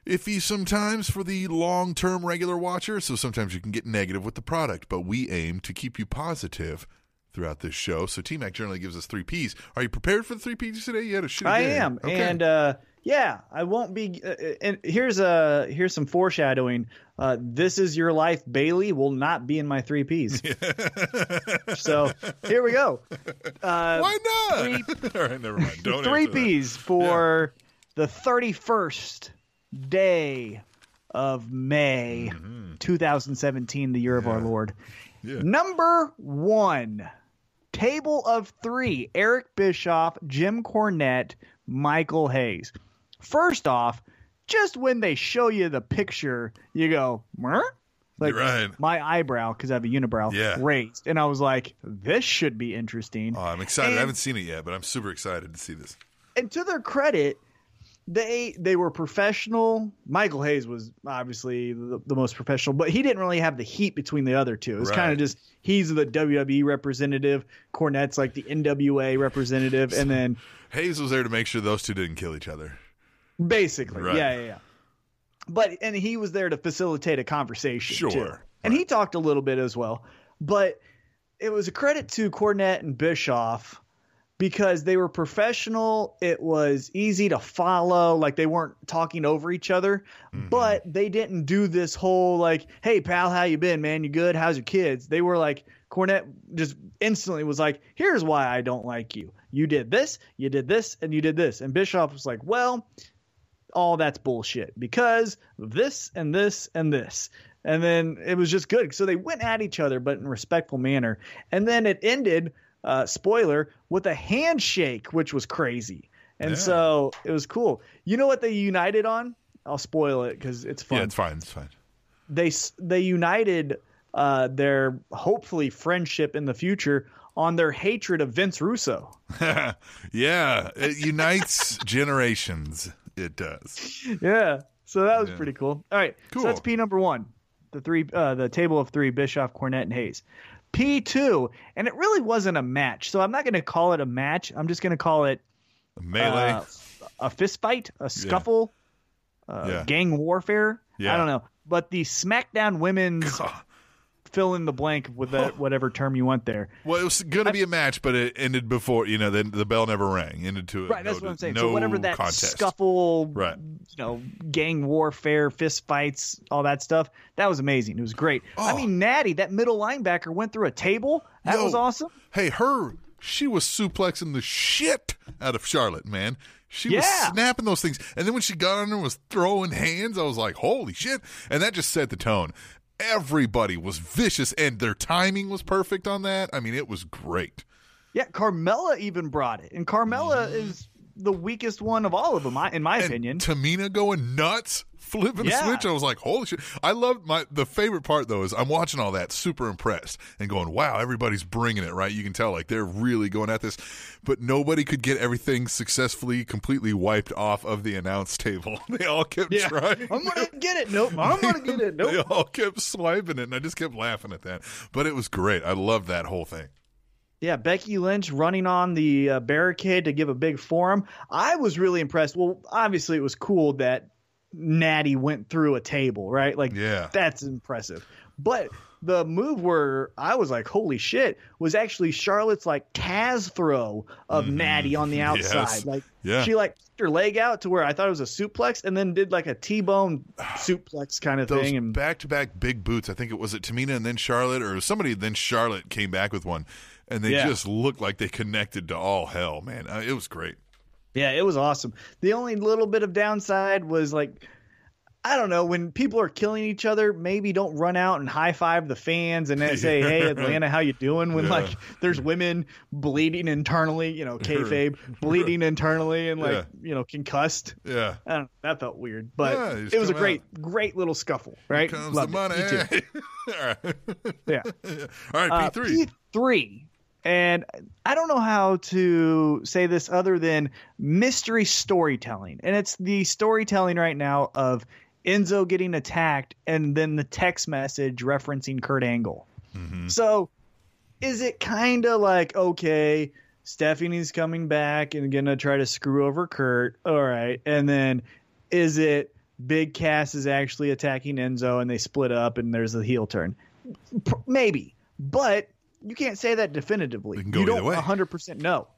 iffy 0.07 0.41
sometimes 0.41 1.09
for 1.11 1.25
the 1.25 1.49
long 1.49 1.95
term 1.95 2.25
regular 2.27 2.57
watcher. 2.59 3.01
So 3.01 3.17
sometimes 3.17 3.55
you 3.55 3.61
can 3.61 3.73
get 3.73 3.87
negative 3.87 4.25
with 4.25 4.35
the 4.35 4.43
product, 4.43 4.89
but 4.89 5.01
we 5.01 5.31
aim 5.31 5.61
to 5.61 5.73
keep 5.73 5.99
you 5.99 6.05
positive 6.07 6.87
throughout 7.35 7.61
this 7.61 7.75
show. 7.75 8.07
So 8.07 8.23
T 8.23 8.39
Mac 8.39 8.53
generally 8.55 8.79
gives 8.79 8.97
us 8.97 9.05
three 9.07 9.25
P's. 9.25 9.55
Are 9.77 9.83
you 9.83 9.89
prepared 9.91 10.25
for 10.25 10.35
the 10.35 10.41
three 10.41 10.55
P's 10.55 10.85
today? 10.85 11.03
You 11.03 11.17
had 11.17 11.25
a 11.25 11.29
shitty 11.29 11.47
I 11.49 11.61
am, 11.61 11.99
Okay. 12.03 12.23
and 12.23 12.43
uh, 12.43 12.75
yeah, 13.03 13.41
I 13.53 13.65
won't 13.65 13.93
be. 13.93 14.23
Uh, 14.25 14.35
and 14.63 14.79
here's 14.83 15.19
a 15.19 15.67
here's 15.69 15.93
some 15.93 16.07
foreshadowing. 16.07 16.87
Uh, 17.19 17.37
this 17.41 17.79
is 17.79 17.97
your 17.97 18.13
life, 18.13 18.43
Bailey 18.51 18.93
will 18.93 19.13
not 19.13 19.47
be 19.47 19.59
in 19.61 19.69
my 19.69 19.83
three 19.83 20.03
Ps. 20.05 20.41
so 21.81 22.11
here 22.47 22.63
we 22.63 22.73
go. 22.73 23.01
Uh, 23.63 23.99
Why 24.01 24.19
not? 24.25 24.59
three- 24.59 25.11
All 25.21 25.29
right, 25.29 25.41
never 25.41 25.59
mind. 25.59 25.83
Don't 25.83 26.03
three 26.05 26.25
answer 26.27 26.33
that. 26.33 26.63
Ps 26.63 26.77
for 26.77 27.55
the 27.95 28.07
31st 28.09 29.31
day 29.89 30.63
of 31.11 31.53
May, 31.53 32.33
2017, 32.81 33.93
the 33.93 34.01
year 34.01 34.17
of 34.17 34.27
our 34.27 34.41
Lord. 34.41 34.73
Mm-hmm. 35.25 35.29
Yeah. 35.37 35.43
Number 35.45 36.13
one, 36.17 37.09
table 37.75 38.23
of 38.27 38.53
three: 38.63 39.11
Eric 39.15 39.55
Bischoff, 39.57 40.17
Jim 40.27 40.63
Cornette, 40.63 41.35
Michael 41.67 42.29
Hayes. 42.29 42.73
First 43.21 43.67
off, 43.69 44.03
just 44.47 44.77
when 44.77 45.01
they 45.01 45.15
show 45.15 45.49
you 45.49 45.69
the 45.69 45.81
picture, 45.81 46.53
you 46.73 46.89
go? 46.91 47.23
Like 48.19 48.35
right. 48.35 48.71
my 48.79 49.05
eyebrow, 49.05 49.53
because 49.55 49.71
I 49.71 49.75
have 49.75 49.85
a 49.85 49.89
unibrow, 49.89 50.33
Yeah. 50.33 50.57
raised, 50.61 51.07
and 51.07 51.19
I 51.19 51.25
was 51.25 51.41
like, 51.41 51.75
"This 51.83 52.25
should 52.25 52.57
be 52.57 52.75
interesting." 52.75 53.35
Oh, 53.37 53.41
I'm 53.41 53.61
excited. 53.61 53.89
And- 53.91 53.97
I 53.99 54.01
haven't 54.01 54.15
seen 54.17 54.37
it 54.37 54.43
yet, 54.43 54.65
but 54.65 54.73
I'm 54.73 54.85
super 54.85 55.11
excited 55.11 55.53
to 55.53 55.59
see 55.61 55.75
this. 55.75 55.97
and 56.37 56.51
to 56.53 56.65
their 56.65 56.81
credit, 56.81 57.39
they 58.07 58.55
they 58.59 58.77
were 58.77 58.91
professional. 58.91 59.91
Michael 60.07 60.43
Hayes 60.43 60.67
was 60.67 60.91
obviously 61.07 61.73
the, 61.73 62.01
the 62.07 62.15
most 62.15 62.35
professional, 62.37 62.75
but 62.75 62.91
he 62.91 63.03
didn't 63.03 63.19
really 63.19 63.41
have 63.41 63.57
the 63.57 63.63
heat 63.65 63.95
between 63.95 64.25
the 64.25 64.35
other 64.35 64.57
two. 64.57 64.77
It 64.77 64.81
was 64.81 64.91
Right. 64.91 64.97
kind 64.97 65.13
of 65.13 65.19
just 65.19 65.39
he's 65.63 65.93
the 65.95 66.05
WWE 66.05 66.65
representative, 66.65 67.45
Cornette's 67.73 68.19
like 68.19 68.35
the 68.35 68.43
NWA 68.43 69.19
representative, 69.19 69.93
and 69.95 70.11
then 70.11 70.37
Hayes 70.71 71.01
was 71.01 71.11
there 71.11 71.23
to 71.23 71.29
make 71.31 71.47
sure 71.47 71.61
those 71.61 71.83
two 71.83 71.95
didn't 71.95 72.17
kill 72.17 72.37
each 72.37 72.49
other. 72.49 72.79
basically, 73.45 74.03
Right. 74.03 74.17
yeah, 74.17 74.35
yeah, 74.37 74.45
yeah. 74.47 74.59
But 75.49 75.79
and 75.83 75.95
he 75.95 76.17
was 76.17 76.33
there 76.33 76.49
to 76.49 76.57
facilitate 76.57 77.19
a 77.19 77.25
conversation, 77.25 77.97
Sure. 77.97 78.11
too. 78.11 78.33
and 78.63 78.73
he 78.73 78.85
talked 78.85 79.15
a 79.15 79.19
little 79.19 79.43
bit 79.43 79.59
as 79.59 79.77
well. 79.77 80.05
But 80.41 80.81
it 81.39 81.51
was 81.51 81.69
a 81.69 81.73
credit 81.73 82.09
to 82.13 82.31
Cornette 82.31 82.81
and 82.81 82.97
Bischoff 82.97 83.81
because 84.45 84.85
they 84.85 84.99
were 84.99 85.09
professional. 85.09 86.19
It 86.21 86.39
was 86.39 86.91
easy 86.93 87.31
to 87.31 87.39
follow. 87.39 88.15
Like 88.15 88.37
they 88.37 88.45
weren't 88.45 88.75
talking 88.87 89.25
over 89.25 89.51
each 89.51 89.71
other, 89.71 90.05
mm-hmm. 90.35 90.51
but 90.51 90.83
they 90.85 91.09
didn't 91.09 91.47
do 91.47 91.67
this 91.67 91.95
whole 91.95 92.37
like, 92.37 92.67
"Hey 92.83 93.01
pal, 93.01 93.31
how 93.31 93.45
you 93.45 93.57
been, 93.57 93.81
man? 93.81 94.05
You 94.05 94.11
good? 94.11 94.37
How's 94.37 94.59
your 94.59 94.65
kids?" 94.65 95.09
They 95.09 95.23
were 95.23 95.39
like, 95.39 95.65
Cornette 95.91 96.27
just 96.55 96.77
instantly 97.01 97.43
was 97.43 97.59
like, 97.59 97.81
"Here's 97.95 98.23
why 98.23 98.47
I 98.47 98.61
don't 98.61 98.85
like 98.85 99.17
you. 99.17 99.33
You 99.51 99.67
did 99.67 99.91
this, 99.91 100.19
you 100.37 100.51
did 100.51 100.69
this, 100.69 100.99
and 101.01 101.15
you 101.15 101.23
did 101.23 101.37
this." 101.37 101.63
And 101.63 101.73
Bischoff 101.73 102.13
was 102.13 102.27
like, 102.27 102.41
"Well." 102.45 102.87
all 103.73 103.97
that's 103.97 104.19
bullshit 104.19 104.73
because 104.79 105.37
this 105.59 106.13
and 106.15 106.33
this 106.33 106.69
and 106.77 106.93
this. 106.93 107.29
And 107.65 107.83
then 107.83 108.19
it 108.25 108.37
was 108.37 108.49
just 108.49 108.69
good. 108.69 108.95
So 108.95 109.05
they 109.05 109.17
went 109.17 109.43
at 109.43 109.63
each 109.63 109.81
other, 109.81 109.99
but 109.99 110.19
in 110.19 110.27
a 110.27 110.29
respectful 110.29 110.79
manner. 110.79 111.19
And 111.51 111.67
then 111.67 111.87
it 111.87 111.99
ended, 112.03 112.53
uh, 112.85 113.07
spoiler, 113.07 113.71
with 113.89 114.07
a 114.07 114.15
handshake, 114.15 115.13
which 115.13 115.33
was 115.35 115.47
crazy. 115.47 116.09
And 116.39 116.51
Yeah. 116.51 116.57
so 116.57 117.11
it 117.25 117.31
was 117.33 117.47
cool. 117.47 117.81
You 118.05 118.17
know 118.17 118.27
what 118.27 118.41
they 118.41 118.51
united 118.53 119.07
on? 119.07 119.35
I'll 119.67 119.79
spoil 119.79 120.25
it 120.25 120.39
because 120.39 120.65
it's 120.65 120.83
fun. 120.83 120.99
Yeah, 120.99 121.05
it's 121.05 121.15
fine. 121.15 121.37
It's 121.39 121.51
fine. 121.51 121.71
they 122.29 122.51
they 122.79 123.01
united 123.01 123.79
uh, 124.13 124.49
their 124.49 124.99
hopefully 125.13 125.71
friendship 125.71 126.37
in 126.37 126.45
the 126.45 126.55
future 126.55 127.07
on 127.37 127.57
their 127.57 127.73
hatred 127.73 128.21
of 128.21 128.31
Vince 128.33 128.61
Russo. 128.61 129.17
yeah, 130.13 130.71
it 130.77 130.99
unites 130.99 131.79
generations. 131.85 132.91
It 133.17 133.37
does. 133.37 134.05
Yeah. 134.21 134.61
So 134.85 135.03
that 135.03 135.21
was 135.21 135.31
Yeah. 135.31 135.37
pretty 135.37 135.53
cool. 135.53 135.85
All 135.91 135.99
right. 135.99 136.17
Cool. 136.33 136.43
So 136.43 136.49
that's 136.49 136.61
P 136.61 136.77
number 136.77 136.99
one. 136.99 137.27
the 137.73 137.81
three, 137.81 138.05
uh, 138.13 138.35
the 138.37 138.49
table 138.49 138.79
of 138.79 138.91
three: 138.91 139.11
Bischoff, 139.11 139.53
Cornette, 139.55 139.83
and 139.83 139.93
Hayes. 139.93 140.23
P 140.75 141.01
two, 141.01 141.51
and 141.77 141.89
it 141.89 141.95
really 141.95 142.21
wasn't 142.21 142.57
a 142.59 142.63
match, 142.63 143.11
so 143.11 143.21
I'm 143.21 143.31
not 143.31 143.45
going 143.45 143.55
to 143.55 143.63
call 143.63 143.93
it 143.95 144.01
a 144.01 144.07
match. 144.07 144.53
I'm 144.55 144.69
just 144.69 144.83
going 144.83 144.91
to 144.91 144.97
call 144.97 145.25
it 145.25 145.41
a 145.99 146.03
Melee. 146.03 146.51
uh, 146.51 146.65
a 147.19 147.31
fist 147.31 147.61
fight, 147.61 147.91
a 148.01 148.11
scuffle, 148.11 148.73
uh, 149.49 149.67
Yeah. 149.69 149.85
gang 149.87 150.17
warfare. 150.19 150.81
Yeah. 150.99 151.15
I 151.15 151.17
don't 151.17 151.27
know, 151.27 151.43
but 151.67 151.91
the 151.91 152.03
SmackDown 152.03 152.79
Women's 152.79 153.41
fill 154.35 154.55
in 154.55 154.65
the 154.67 154.73
blank 154.73 155.09
with 155.15 155.31
that 155.31 155.59
whatever 155.59 155.89
term 155.89 156.17
you 156.17 156.25
want 156.27 156.45
there. 156.45 156.69
well, 156.85 157.01
it 157.01 157.05
was 157.05 157.23
going 157.23 157.47
to 157.47 157.53
be 157.53 157.63
a 157.63 157.67
match, 157.67 158.03
but 158.03 158.15
it 158.15 158.35
ended 158.37 158.69
before. 158.69 159.07
You 159.07 159.17
know, 159.17 159.31
then 159.31 159.51
the 159.53 159.65
bell 159.65 159.87
never 159.87 160.07
rang. 160.09 160.43
Ended 160.45 160.69
to 160.69 160.87
a 160.87 160.89
Right, 160.89 161.05
that's 161.05 161.21
no, 161.21 161.27
what 161.27 161.31
I'm 161.33 161.39
saying. 161.39 161.55
No 161.55 161.61
so 161.63 161.73
whatever 161.73 161.97
that 161.99 162.17
contest. 162.17 162.53
scuffle, 162.53 163.29
Right. 163.29 163.57
you 163.57 163.97
know, 163.97 164.21
gang 164.51 164.87
warfare, 164.87 165.51
fist 165.51 165.87
fights, 165.87 166.41
all 166.51 166.65
that 166.65 166.83
stuff, 166.83 167.09
that 167.37 167.49
was 167.49 167.61
amazing. 167.61 167.97
It 167.99 168.03
was 168.03 168.13
great. 168.13 168.43
I 168.59 168.73
Oh. 168.73 168.77
mean, 168.77 168.99
Natty, 168.99 169.35
that 169.35 169.53
middle 169.53 169.79
linebacker 169.79 170.29
went 170.35 170.53
through 170.53 170.67
a 170.67 170.71
table. 170.73 171.25
That 171.45 171.55
Yo, 171.55 171.65
was 171.65 171.75
awesome. 171.75 172.09
Hey, 172.33 172.51
her, 172.51 172.97
she 173.21 173.47
was 173.47 173.65
suplexing 173.65 174.33
the 174.35 174.41
shit 174.43 175.15
out 175.41 175.55
of 175.55 175.65
Charlotte, 175.67 176.07
man. 176.07 176.37
She 176.69 176.97
was 176.97 177.05
snapping 177.05 177.67
those 177.67 177.81
things. 177.81 178.01
And 178.17 178.27
then 178.27 178.33
when 178.35 178.43
she 178.43 178.57
got 178.57 178.79
on 178.81 178.89
her 178.89 178.95
and 178.95 179.03
was 179.05 179.21
throwing 179.31 179.71
hands, 179.71 180.19
I 180.19 180.23
was 180.23 180.37
like, 180.37 180.57
holy 180.57 180.93
shit. 180.93 181.21
And 181.49 181.63
that 181.63 181.73
just 181.73 181.91
set 181.91 182.11
the 182.11 182.17
tone. 182.17 182.53
Everybody 183.01 183.77
was 183.77 183.99
vicious 183.99 184.53
and 184.55 184.79
their 184.79 184.95
timing 184.95 185.49
was 185.49 185.63
perfect 185.63 186.07
on 186.07 186.23
that. 186.23 186.51
I 186.53 186.61
mean, 186.61 186.75
it 186.75 186.89
was 186.89 187.05
great. 187.05 187.65
Yeah, 188.13 188.27
Carmella 188.27 188.97
even 188.99 189.29
brought 189.29 189.63
it, 189.65 189.73
and 189.73 189.87
Carmella 189.87 190.49
is 190.53 190.89
the 191.17 191.33
weakest 191.33 191.81
one 191.83 192.05
of 192.05 192.15
all 192.15 192.37
of 192.37 192.43
them, 192.43 192.57
I- 192.57 192.71
in 192.71 192.83
my 192.83 192.97
And 192.99 193.07
opinion. 193.07 193.39
Tamina 193.39 193.93
going 193.93 194.35
nuts, 194.35 194.85
flipping 194.99 195.45
Yeah. 195.47 195.61
a 195.63 195.65
switch. 195.67 195.87
I 195.87 195.93
was 195.93 196.03
like, 196.03 196.19
holy 196.19 196.47
shit. 196.47 196.61
I 196.83 196.91
loved 196.93 197.27
my, 197.27 197.45
the 197.51 197.65
favorite 197.67 198.03
part 198.03 198.27
though 198.29 198.43
is 198.43 198.53
I'm 198.53 198.69
watching 198.69 198.99
all 199.01 199.13
that, 199.13 199.31
super 199.33 199.69
impressed 199.69 200.19
and 200.41 200.49
going, 200.49 200.71
wow, 200.71 200.99
everybody's 200.99 201.45
bringing 201.45 201.85
it, 201.85 201.93
right? 201.93 202.11
You 202.11 202.23
can 202.25 202.33
tell 202.33 202.51
like 202.53 202.67
they're 202.67 202.85
really 202.85 203.29
going 203.29 203.49
at 203.51 203.61
this, 203.61 203.77
but 204.25 204.41
nobody 204.41 204.83
could 204.85 205.03
get 205.03 205.19
everything 205.19 205.69
successfully, 205.69 206.45
completely 206.45 206.93
wiped 206.95 207.33
off 207.35 207.65
of 207.65 207.83
the 207.85 207.95
announce 207.97 208.37
table. 208.37 208.79
They 208.89 209.07
all 209.07 209.25
kept 209.25 209.53
yeah, 209.53 209.69
trying. 209.69 210.03
I'm 210.11 210.25
gonna 210.25 210.49
get 210.61 210.77
it. 210.77 210.91
Nope, 210.91 211.13
I'm 211.19 211.41
gonna 211.41 211.61
get 211.61 211.81
it. 211.81 211.95
Nope. 211.97 212.11
they 212.11 212.19
all 212.35 212.45
kept 212.45 212.81
swiping 212.81 213.39
it, 213.39 213.45
and 213.45 213.55
I 213.55 213.59
just 213.59 213.77
kept 213.77 213.95
laughing 213.95 214.33
at 214.33 214.43
that. 214.43 214.63
But 214.93 215.07
it 215.07 215.15
was 215.15 215.29
great. 215.29 215.63
I 215.65 215.73
loved 215.73 216.07
that 216.09 216.27
whole 216.27 216.45
thing. 216.45 216.69
Yeah, 217.45 217.57
Becky 217.57 217.99
Lynch 217.99 218.31
running 218.31 218.67
on 218.67 218.95
the 218.95 219.29
uh, 219.31 219.41
barricade 219.41 220.07
to 220.07 220.13
give 220.13 220.31
a 220.31 220.35
big 220.35 220.59
forum. 220.59 221.05
I 221.31 221.57
was 221.57 221.79
really 221.79 222.01
impressed. 222.01 222.37
Well, 222.37 222.61
obviously 222.73 223.19
it 223.19 223.23
was 223.23 223.35
cool 223.35 223.75
that 223.75 224.09
Natty 224.53 225.15
went 225.17 225.51
through 225.51 225.75
a 225.75 225.81
table, 225.81 226.31
right? 226.31 226.57
Like, 226.57 226.73
Yeah. 226.75 227.11
that's 227.13 227.43
impressive. 227.43 228.07
But 228.39 228.69
the 229.03 229.25
move 229.27 229.61
where 229.61 230.11
I 230.17 230.37
was 230.37 230.51
like, 230.51 230.67
holy 230.67 230.97
shit, 230.97 231.39
was 231.59 231.75
actually 231.75 232.13
Charlotte's 232.13 232.65
like 232.65 232.91
Taz 232.95 233.53
throw 233.53 234.07
of 234.31 234.49
Natty 234.49 234.97
on 234.97 235.11
the 235.11 235.21
outside. 235.29 235.51
Mm-hmm. 235.51 235.59
Yes. 235.59 235.85
Like, 235.87 236.03
Yeah. 236.23 236.43
she 236.45 236.55
like 236.55 236.77
kicked 236.77 237.01
her 237.01 237.11
leg 237.11 237.37
out 237.37 237.61
to 237.63 237.69
where 237.71 237.85
I 237.85 237.93
thought 237.93 238.07
it 238.07 238.17
was 238.19 238.21
a 238.21 238.25
suplex 238.25 238.83
and 238.85 238.97
then 238.97 239.13
did 239.13 239.31
like 239.33 239.47
a 239.47 239.55
T-bone 239.55 240.25
suplex 240.39 241.21
kind 241.21 241.41
of 241.41 241.49
Those 241.49 241.63
thing. 241.63 241.77
And 241.77 241.93
back 241.93 242.21
to 242.21 242.29
back 242.29 242.59
big 242.59 242.83
boots. 242.85 243.11
I 243.11 243.15
think 243.15 243.31
it 243.31 243.39
was 243.39 243.53
it 243.53 243.63
Tamina 243.63 243.95
and 243.97 244.07
then 244.07 244.17
Charlotte, 244.17 244.63
or 244.63 244.81
somebody. 244.81 245.13
Then 245.13 245.35
Charlotte 245.35 245.91
came 245.91 246.11
back 246.11 246.33
with 246.33 246.45
one, 246.47 246.65
and 247.09 247.23
they 247.25 247.31
Yeah. 247.31 247.47
just 247.47 247.67
looked 247.67 248.01
like 248.01 248.19
they 248.19 248.29
connected 248.29 248.89
to 248.89 248.97
all 248.97 249.27
hell. 249.27 249.61
Man, 249.61 249.87
uh, 249.89 250.03
it 250.07 250.13
was 250.13 250.29
great. 250.29 250.57
Yeah, 251.15 251.31
it 251.31 251.45
was 251.45 251.57
awesome. 251.57 251.95
The 252.21 252.33
only 252.33 252.57
little 252.57 252.87
bit 252.87 253.03
of 253.03 253.13
downside 253.13 253.85
was 253.85 254.13
like 254.13 254.45
I 255.27 255.39
don't 255.39 255.49
know, 255.49 255.65
when 255.65 255.91
people 255.91 256.21
are 256.21 256.29
killing 256.29 256.65
each 256.65 256.85
other, 256.85 257.15
maybe 257.15 257.55
don't 257.55 257.75
run 257.77 257.97
out 257.97 258.21
and 258.21 258.29
high 258.29 258.53
five 258.53 258.89
the 258.89 258.95
fans 258.97 259.49
and 259.49 259.59
then 259.59 259.75
say, 259.79 260.03
"Hey, 260.03 260.21
Atlanta, 260.29 260.69
how 260.69 260.81
you 260.81 260.93
doing?" 260.93 261.33
When 261.33 261.45
Yeah. 261.47 261.51
like 261.51 261.71
there's 262.03 262.21
women 262.21 262.67
bleeding 262.93 263.49
internally, 263.49 264.11
you 264.13 264.27
know, 264.27 264.37
kayfabe 264.39 264.99
bleeding 265.23 265.63
internally 265.63 266.29
and 266.29 266.43
like 266.43 266.53
Yeah. 266.53 266.65
you 266.83 266.95
know 266.95 267.05
concussed. 267.05 267.75
Yeah. 267.87 268.17
I 268.27 268.33
don't 268.35 268.43
know, 268.43 268.49
that 268.65 268.81
felt 268.81 268.99
weird, 268.99 269.31
but 269.35 269.55
Yeah, 269.57 269.89
it 269.93 269.99
was 269.99 270.11
a 270.11 270.15
great, 270.15 270.43
great 270.61 270.95
little 270.95 271.15
scuffle, 271.15 271.57
right? 271.69 271.89
Comes 271.91 272.15
Loved 272.15 272.31
the 272.31 272.37
money. 272.37 273.01
All 273.59 273.67
right. 273.67 273.97
Yeah. 274.47 274.63
All 275.33 275.49
right, 275.49 275.51
Uh, 275.51 275.71
P 275.71 276.07
three. 276.35 276.87
P3. 277.25 277.31
And 277.31 277.65
I 278.05 278.15
don't 278.15 278.29
know 278.29 278.41
how 278.41 278.77
to 278.77 279.63
say 279.65 279.87
this 279.87 280.09
other 280.09 280.39
than 280.39 280.71
mystery 280.99 281.65
storytelling. 281.65 282.61
And 282.63 282.77
it's 282.77 282.97
the 282.97 283.25
storytelling 283.25 283.97
right 283.97 284.17
now 284.17 284.51
of 284.55 284.87
Enzo 285.25 285.67
getting 285.67 285.95
attacked 285.95 286.55
and 286.67 286.95
then 286.95 287.17
the 287.17 287.25
text 287.25 287.69
message 287.69 288.23
referencing 288.23 288.83
Kurt 288.83 289.05
Angle. 289.05 289.47
Mm-hmm. 289.77 290.09
So 290.09 290.51
is 291.21 291.41
it 291.41 291.59
kind 291.61 292.05
of 292.05 292.21
like, 292.21 292.55
okay, 292.55 293.33
Stephanie's 293.65 294.33
coming 294.33 294.69
back 294.69 295.15
and 295.15 295.33
going 295.33 295.47
to 295.47 295.57
try 295.57 295.79
to 295.79 295.87
screw 295.87 296.27
over 296.27 296.47
Kurt? 296.47 296.97
All 297.07 297.23
right. 297.23 297.61
And 297.65 297.89
then 297.89 298.23
is 298.71 298.99
it 298.99 299.35
Big 299.65 299.95
Cass 299.95 300.35
is 300.35 300.47
actually 300.47 300.91
attacking 300.91 301.37
Enzo 301.37 301.81
and 301.81 301.89
they 301.89 301.99
split 301.99 302.33
up 302.33 302.59
and 302.59 302.75
there's 302.75 302.95
a 302.95 303.03
heel 303.03 303.27
turn? 303.27 303.57
P- 304.25 304.33
Maybe. 304.47 304.95
But 305.19 305.69
you 306.07 306.15
can't 306.15 306.39
say 306.39 306.55
that 306.57 306.73
definitively. 306.73 307.39
Can 307.39 307.51
go 307.51 307.61
you 307.61 307.67
don't 307.67 307.85
way. 307.85 307.97
100% 307.97 308.61
know. 308.61 308.89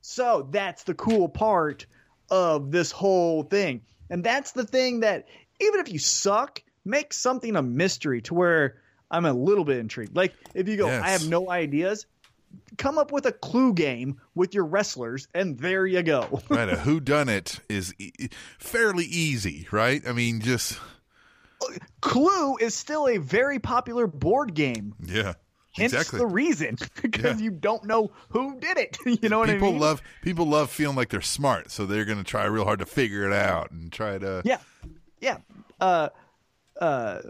So 0.00 0.48
that's 0.50 0.84
the 0.84 0.94
cool 0.94 1.28
part 1.28 1.86
of 2.30 2.70
this 2.70 2.90
whole 2.92 3.42
thing. 3.42 3.82
And 4.10 4.22
that's 4.22 4.52
the 4.52 4.64
thing 4.64 5.00
that 5.00 5.26
even 5.60 5.80
if 5.80 5.90
you 5.92 5.98
suck, 5.98 6.62
make 6.84 7.12
something 7.12 7.56
a 7.56 7.62
mystery 7.62 8.22
to 8.22 8.34
where 8.34 8.76
I'm 9.10 9.24
a 9.24 9.32
little 9.32 9.64
bit 9.64 9.78
intrigued. 9.78 10.14
Like 10.14 10.34
if 10.54 10.68
you 10.68 10.76
go, 10.76 10.86
Yes. 10.86 11.02
I 11.02 11.10
have 11.10 11.28
no 11.28 11.50
ideas, 11.50 12.06
come 12.78 12.98
up 12.98 13.10
with 13.10 13.26
a 13.26 13.32
clue 13.32 13.72
game 13.72 14.20
with 14.34 14.54
your 14.54 14.64
wrestlers, 14.64 15.26
and 15.34 15.58
there 15.58 15.86
you 15.86 16.02
go. 16.02 16.40
right, 16.48 16.68
a 16.68 16.76
who 16.76 17.00
done 17.00 17.28
it 17.28 17.58
is 17.68 17.92
e- 17.98 18.12
fairly 18.58 19.04
easy, 19.04 19.66
right? 19.72 20.02
I 20.06 20.12
mean, 20.12 20.40
just 20.40 20.78
clue 22.00 22.56
is 22.58 22.74
still 22.74 23.08
a 23.08 23.18
very 23.18 23.58
popular 23.58 24.06
board 24.06 24.54
game. 24.54 24.94
yeah, 25.04 25.34
Hence 25.76 25.92
exactly. 25.92 26.18
the 26.18 26.26
reason, 26.26 26.76
because 27.02 27.38
Yeah. 27.40 27.44
you 27.44 27.50
don't 27.50 27.84
know 27.84 28.10
who 28.30 28.58
did 28.60 28.78
it. 28.78 28.96
you 29.22 29.28
know 29.28 29.38
what 29.40 29.48
people 29.48 29.68
I 29.68 29.70
mean? 29.70 29.74
People 29.74 29.78
love 29.80 30.02
people 30.22 30.46
love 30.46 30.70
feeling 30.70 30.96
like 30.96 31.08
they're 31.10 31.20
smart, 31.20 31.70
so 31.70 31.86
they're 31.86 32.04
going 32.04 32.18
to 32.18 32.24
try 32.24 32.44
real 32.46 32.64
hard 32.64 32.78
to 32.80 32.86
figure 32.86 33.24
it 33.26 33.32
out 33.32 33.70
and 33.70 33.92
try 33.92 34.18
to. 34.18 34.42
Yeah, 34.44 34.58
yeah. 35.20 35.38
Uh, 35.80 36.08
uh, 36.80 37.20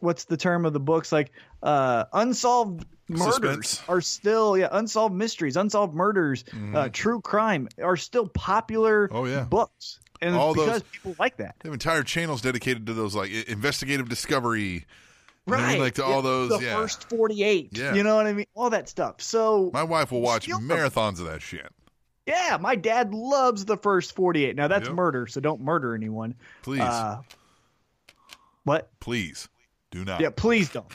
what's 0.00 0.24
the 0.24 0.36
term 0.36 0.64
of 0.66 0.72
the 0.72 0.80
books? 0.80 1.12
Like 1.12 1.32
uh, 1.62 2.04
unsolved 2.12 2.84
murders 3.08 3.34
Suspense. 3.68 3.82
are 3.88 4.00
still 4.00 4.56
yeah 4.58 4.68
unsolved 4.72 5.14
mysteries, 5.14 5.56
unsolved 5.56 5.94
murders, 5.94 6.44
uh, 6.74 6.88
true 6.92 7.20
crime 7.20 7.68
are 7.82 7.96
still 7.96 8.28
popular. 8.28 9.08
Mm-hmm. 9.08 9.16
Oh, 9.16 9.24
yeah. 9.26 9.44
books, 9.44 10.00
and 10.20 10.34
All 10.34 10.54
those- 10.54 10.66
because 10.66 10.82
people 10.84 11.16
like 11.18 11.36
that. 11.38 11.56
They 11.60 11.68
have 11.68 11.74
entire 11.74 12.02
channels 12.02 12.42
dedicated 12.42 12.86
to 12.86 12.94
those, 12.94 13.14
like 13.14 13.30
investigative 13.48 14.08
discovery. 14.08 14.86
What 15.46 15.58
I 15.60 15.62
Right, 15.62 15.72
mean? 15.72 15.80
like 15.80 15.94
to 15.94 16.04
all 16.04 16.16
Yeah, 16.16 16.20
those. 16.22 16.48
The 16.58 16.64
yeah, 16.64 16.74
first 16.76 17.08
forty-eight. 17.10 17.70
Yeah. 17.76 17.94
You 17.94 18.02
know 18.02 18.16
what 18.16 18.26
I 18.26 18.32
mean? 18.32 18.46
All 18.54 18.70
that 18.70 18.88
stuff. 18.88 19.20
So 19.20 19.70
my 19.74 19.82
wife 19.82 20.10
will 20.12 20.22
watch 20.22 20.46
marathons 20.48 21.20
of 21.20 21.26
that 21.26 21.42
shit. 21.42 21.70
yeah, 22.26 22.56
my 22.60 22.76
dad 22.76 23.12
loves 23.12 23.64
the 23.66 23.76
first 23.76 24.14
forty-eight. 24.14 24.56
Now 24.56 24.68
that's 24.68 24.86
Yep. 24.88 24.96
murder, 24.96 25.26
so 25.26 25.40
don't 25.40 25.60
murder 25.60 25.94
anyone. 25.94 26.34
Please, 26.62 26.80
Uh, 26.80 27.20
what? 28.64 28.90
please, 29.00 29.48
do 29.90 30.04
not. 30.04 30.20
Yeah, 30.20 30.30
please 30.30 30.70
don't. 30.70 30.86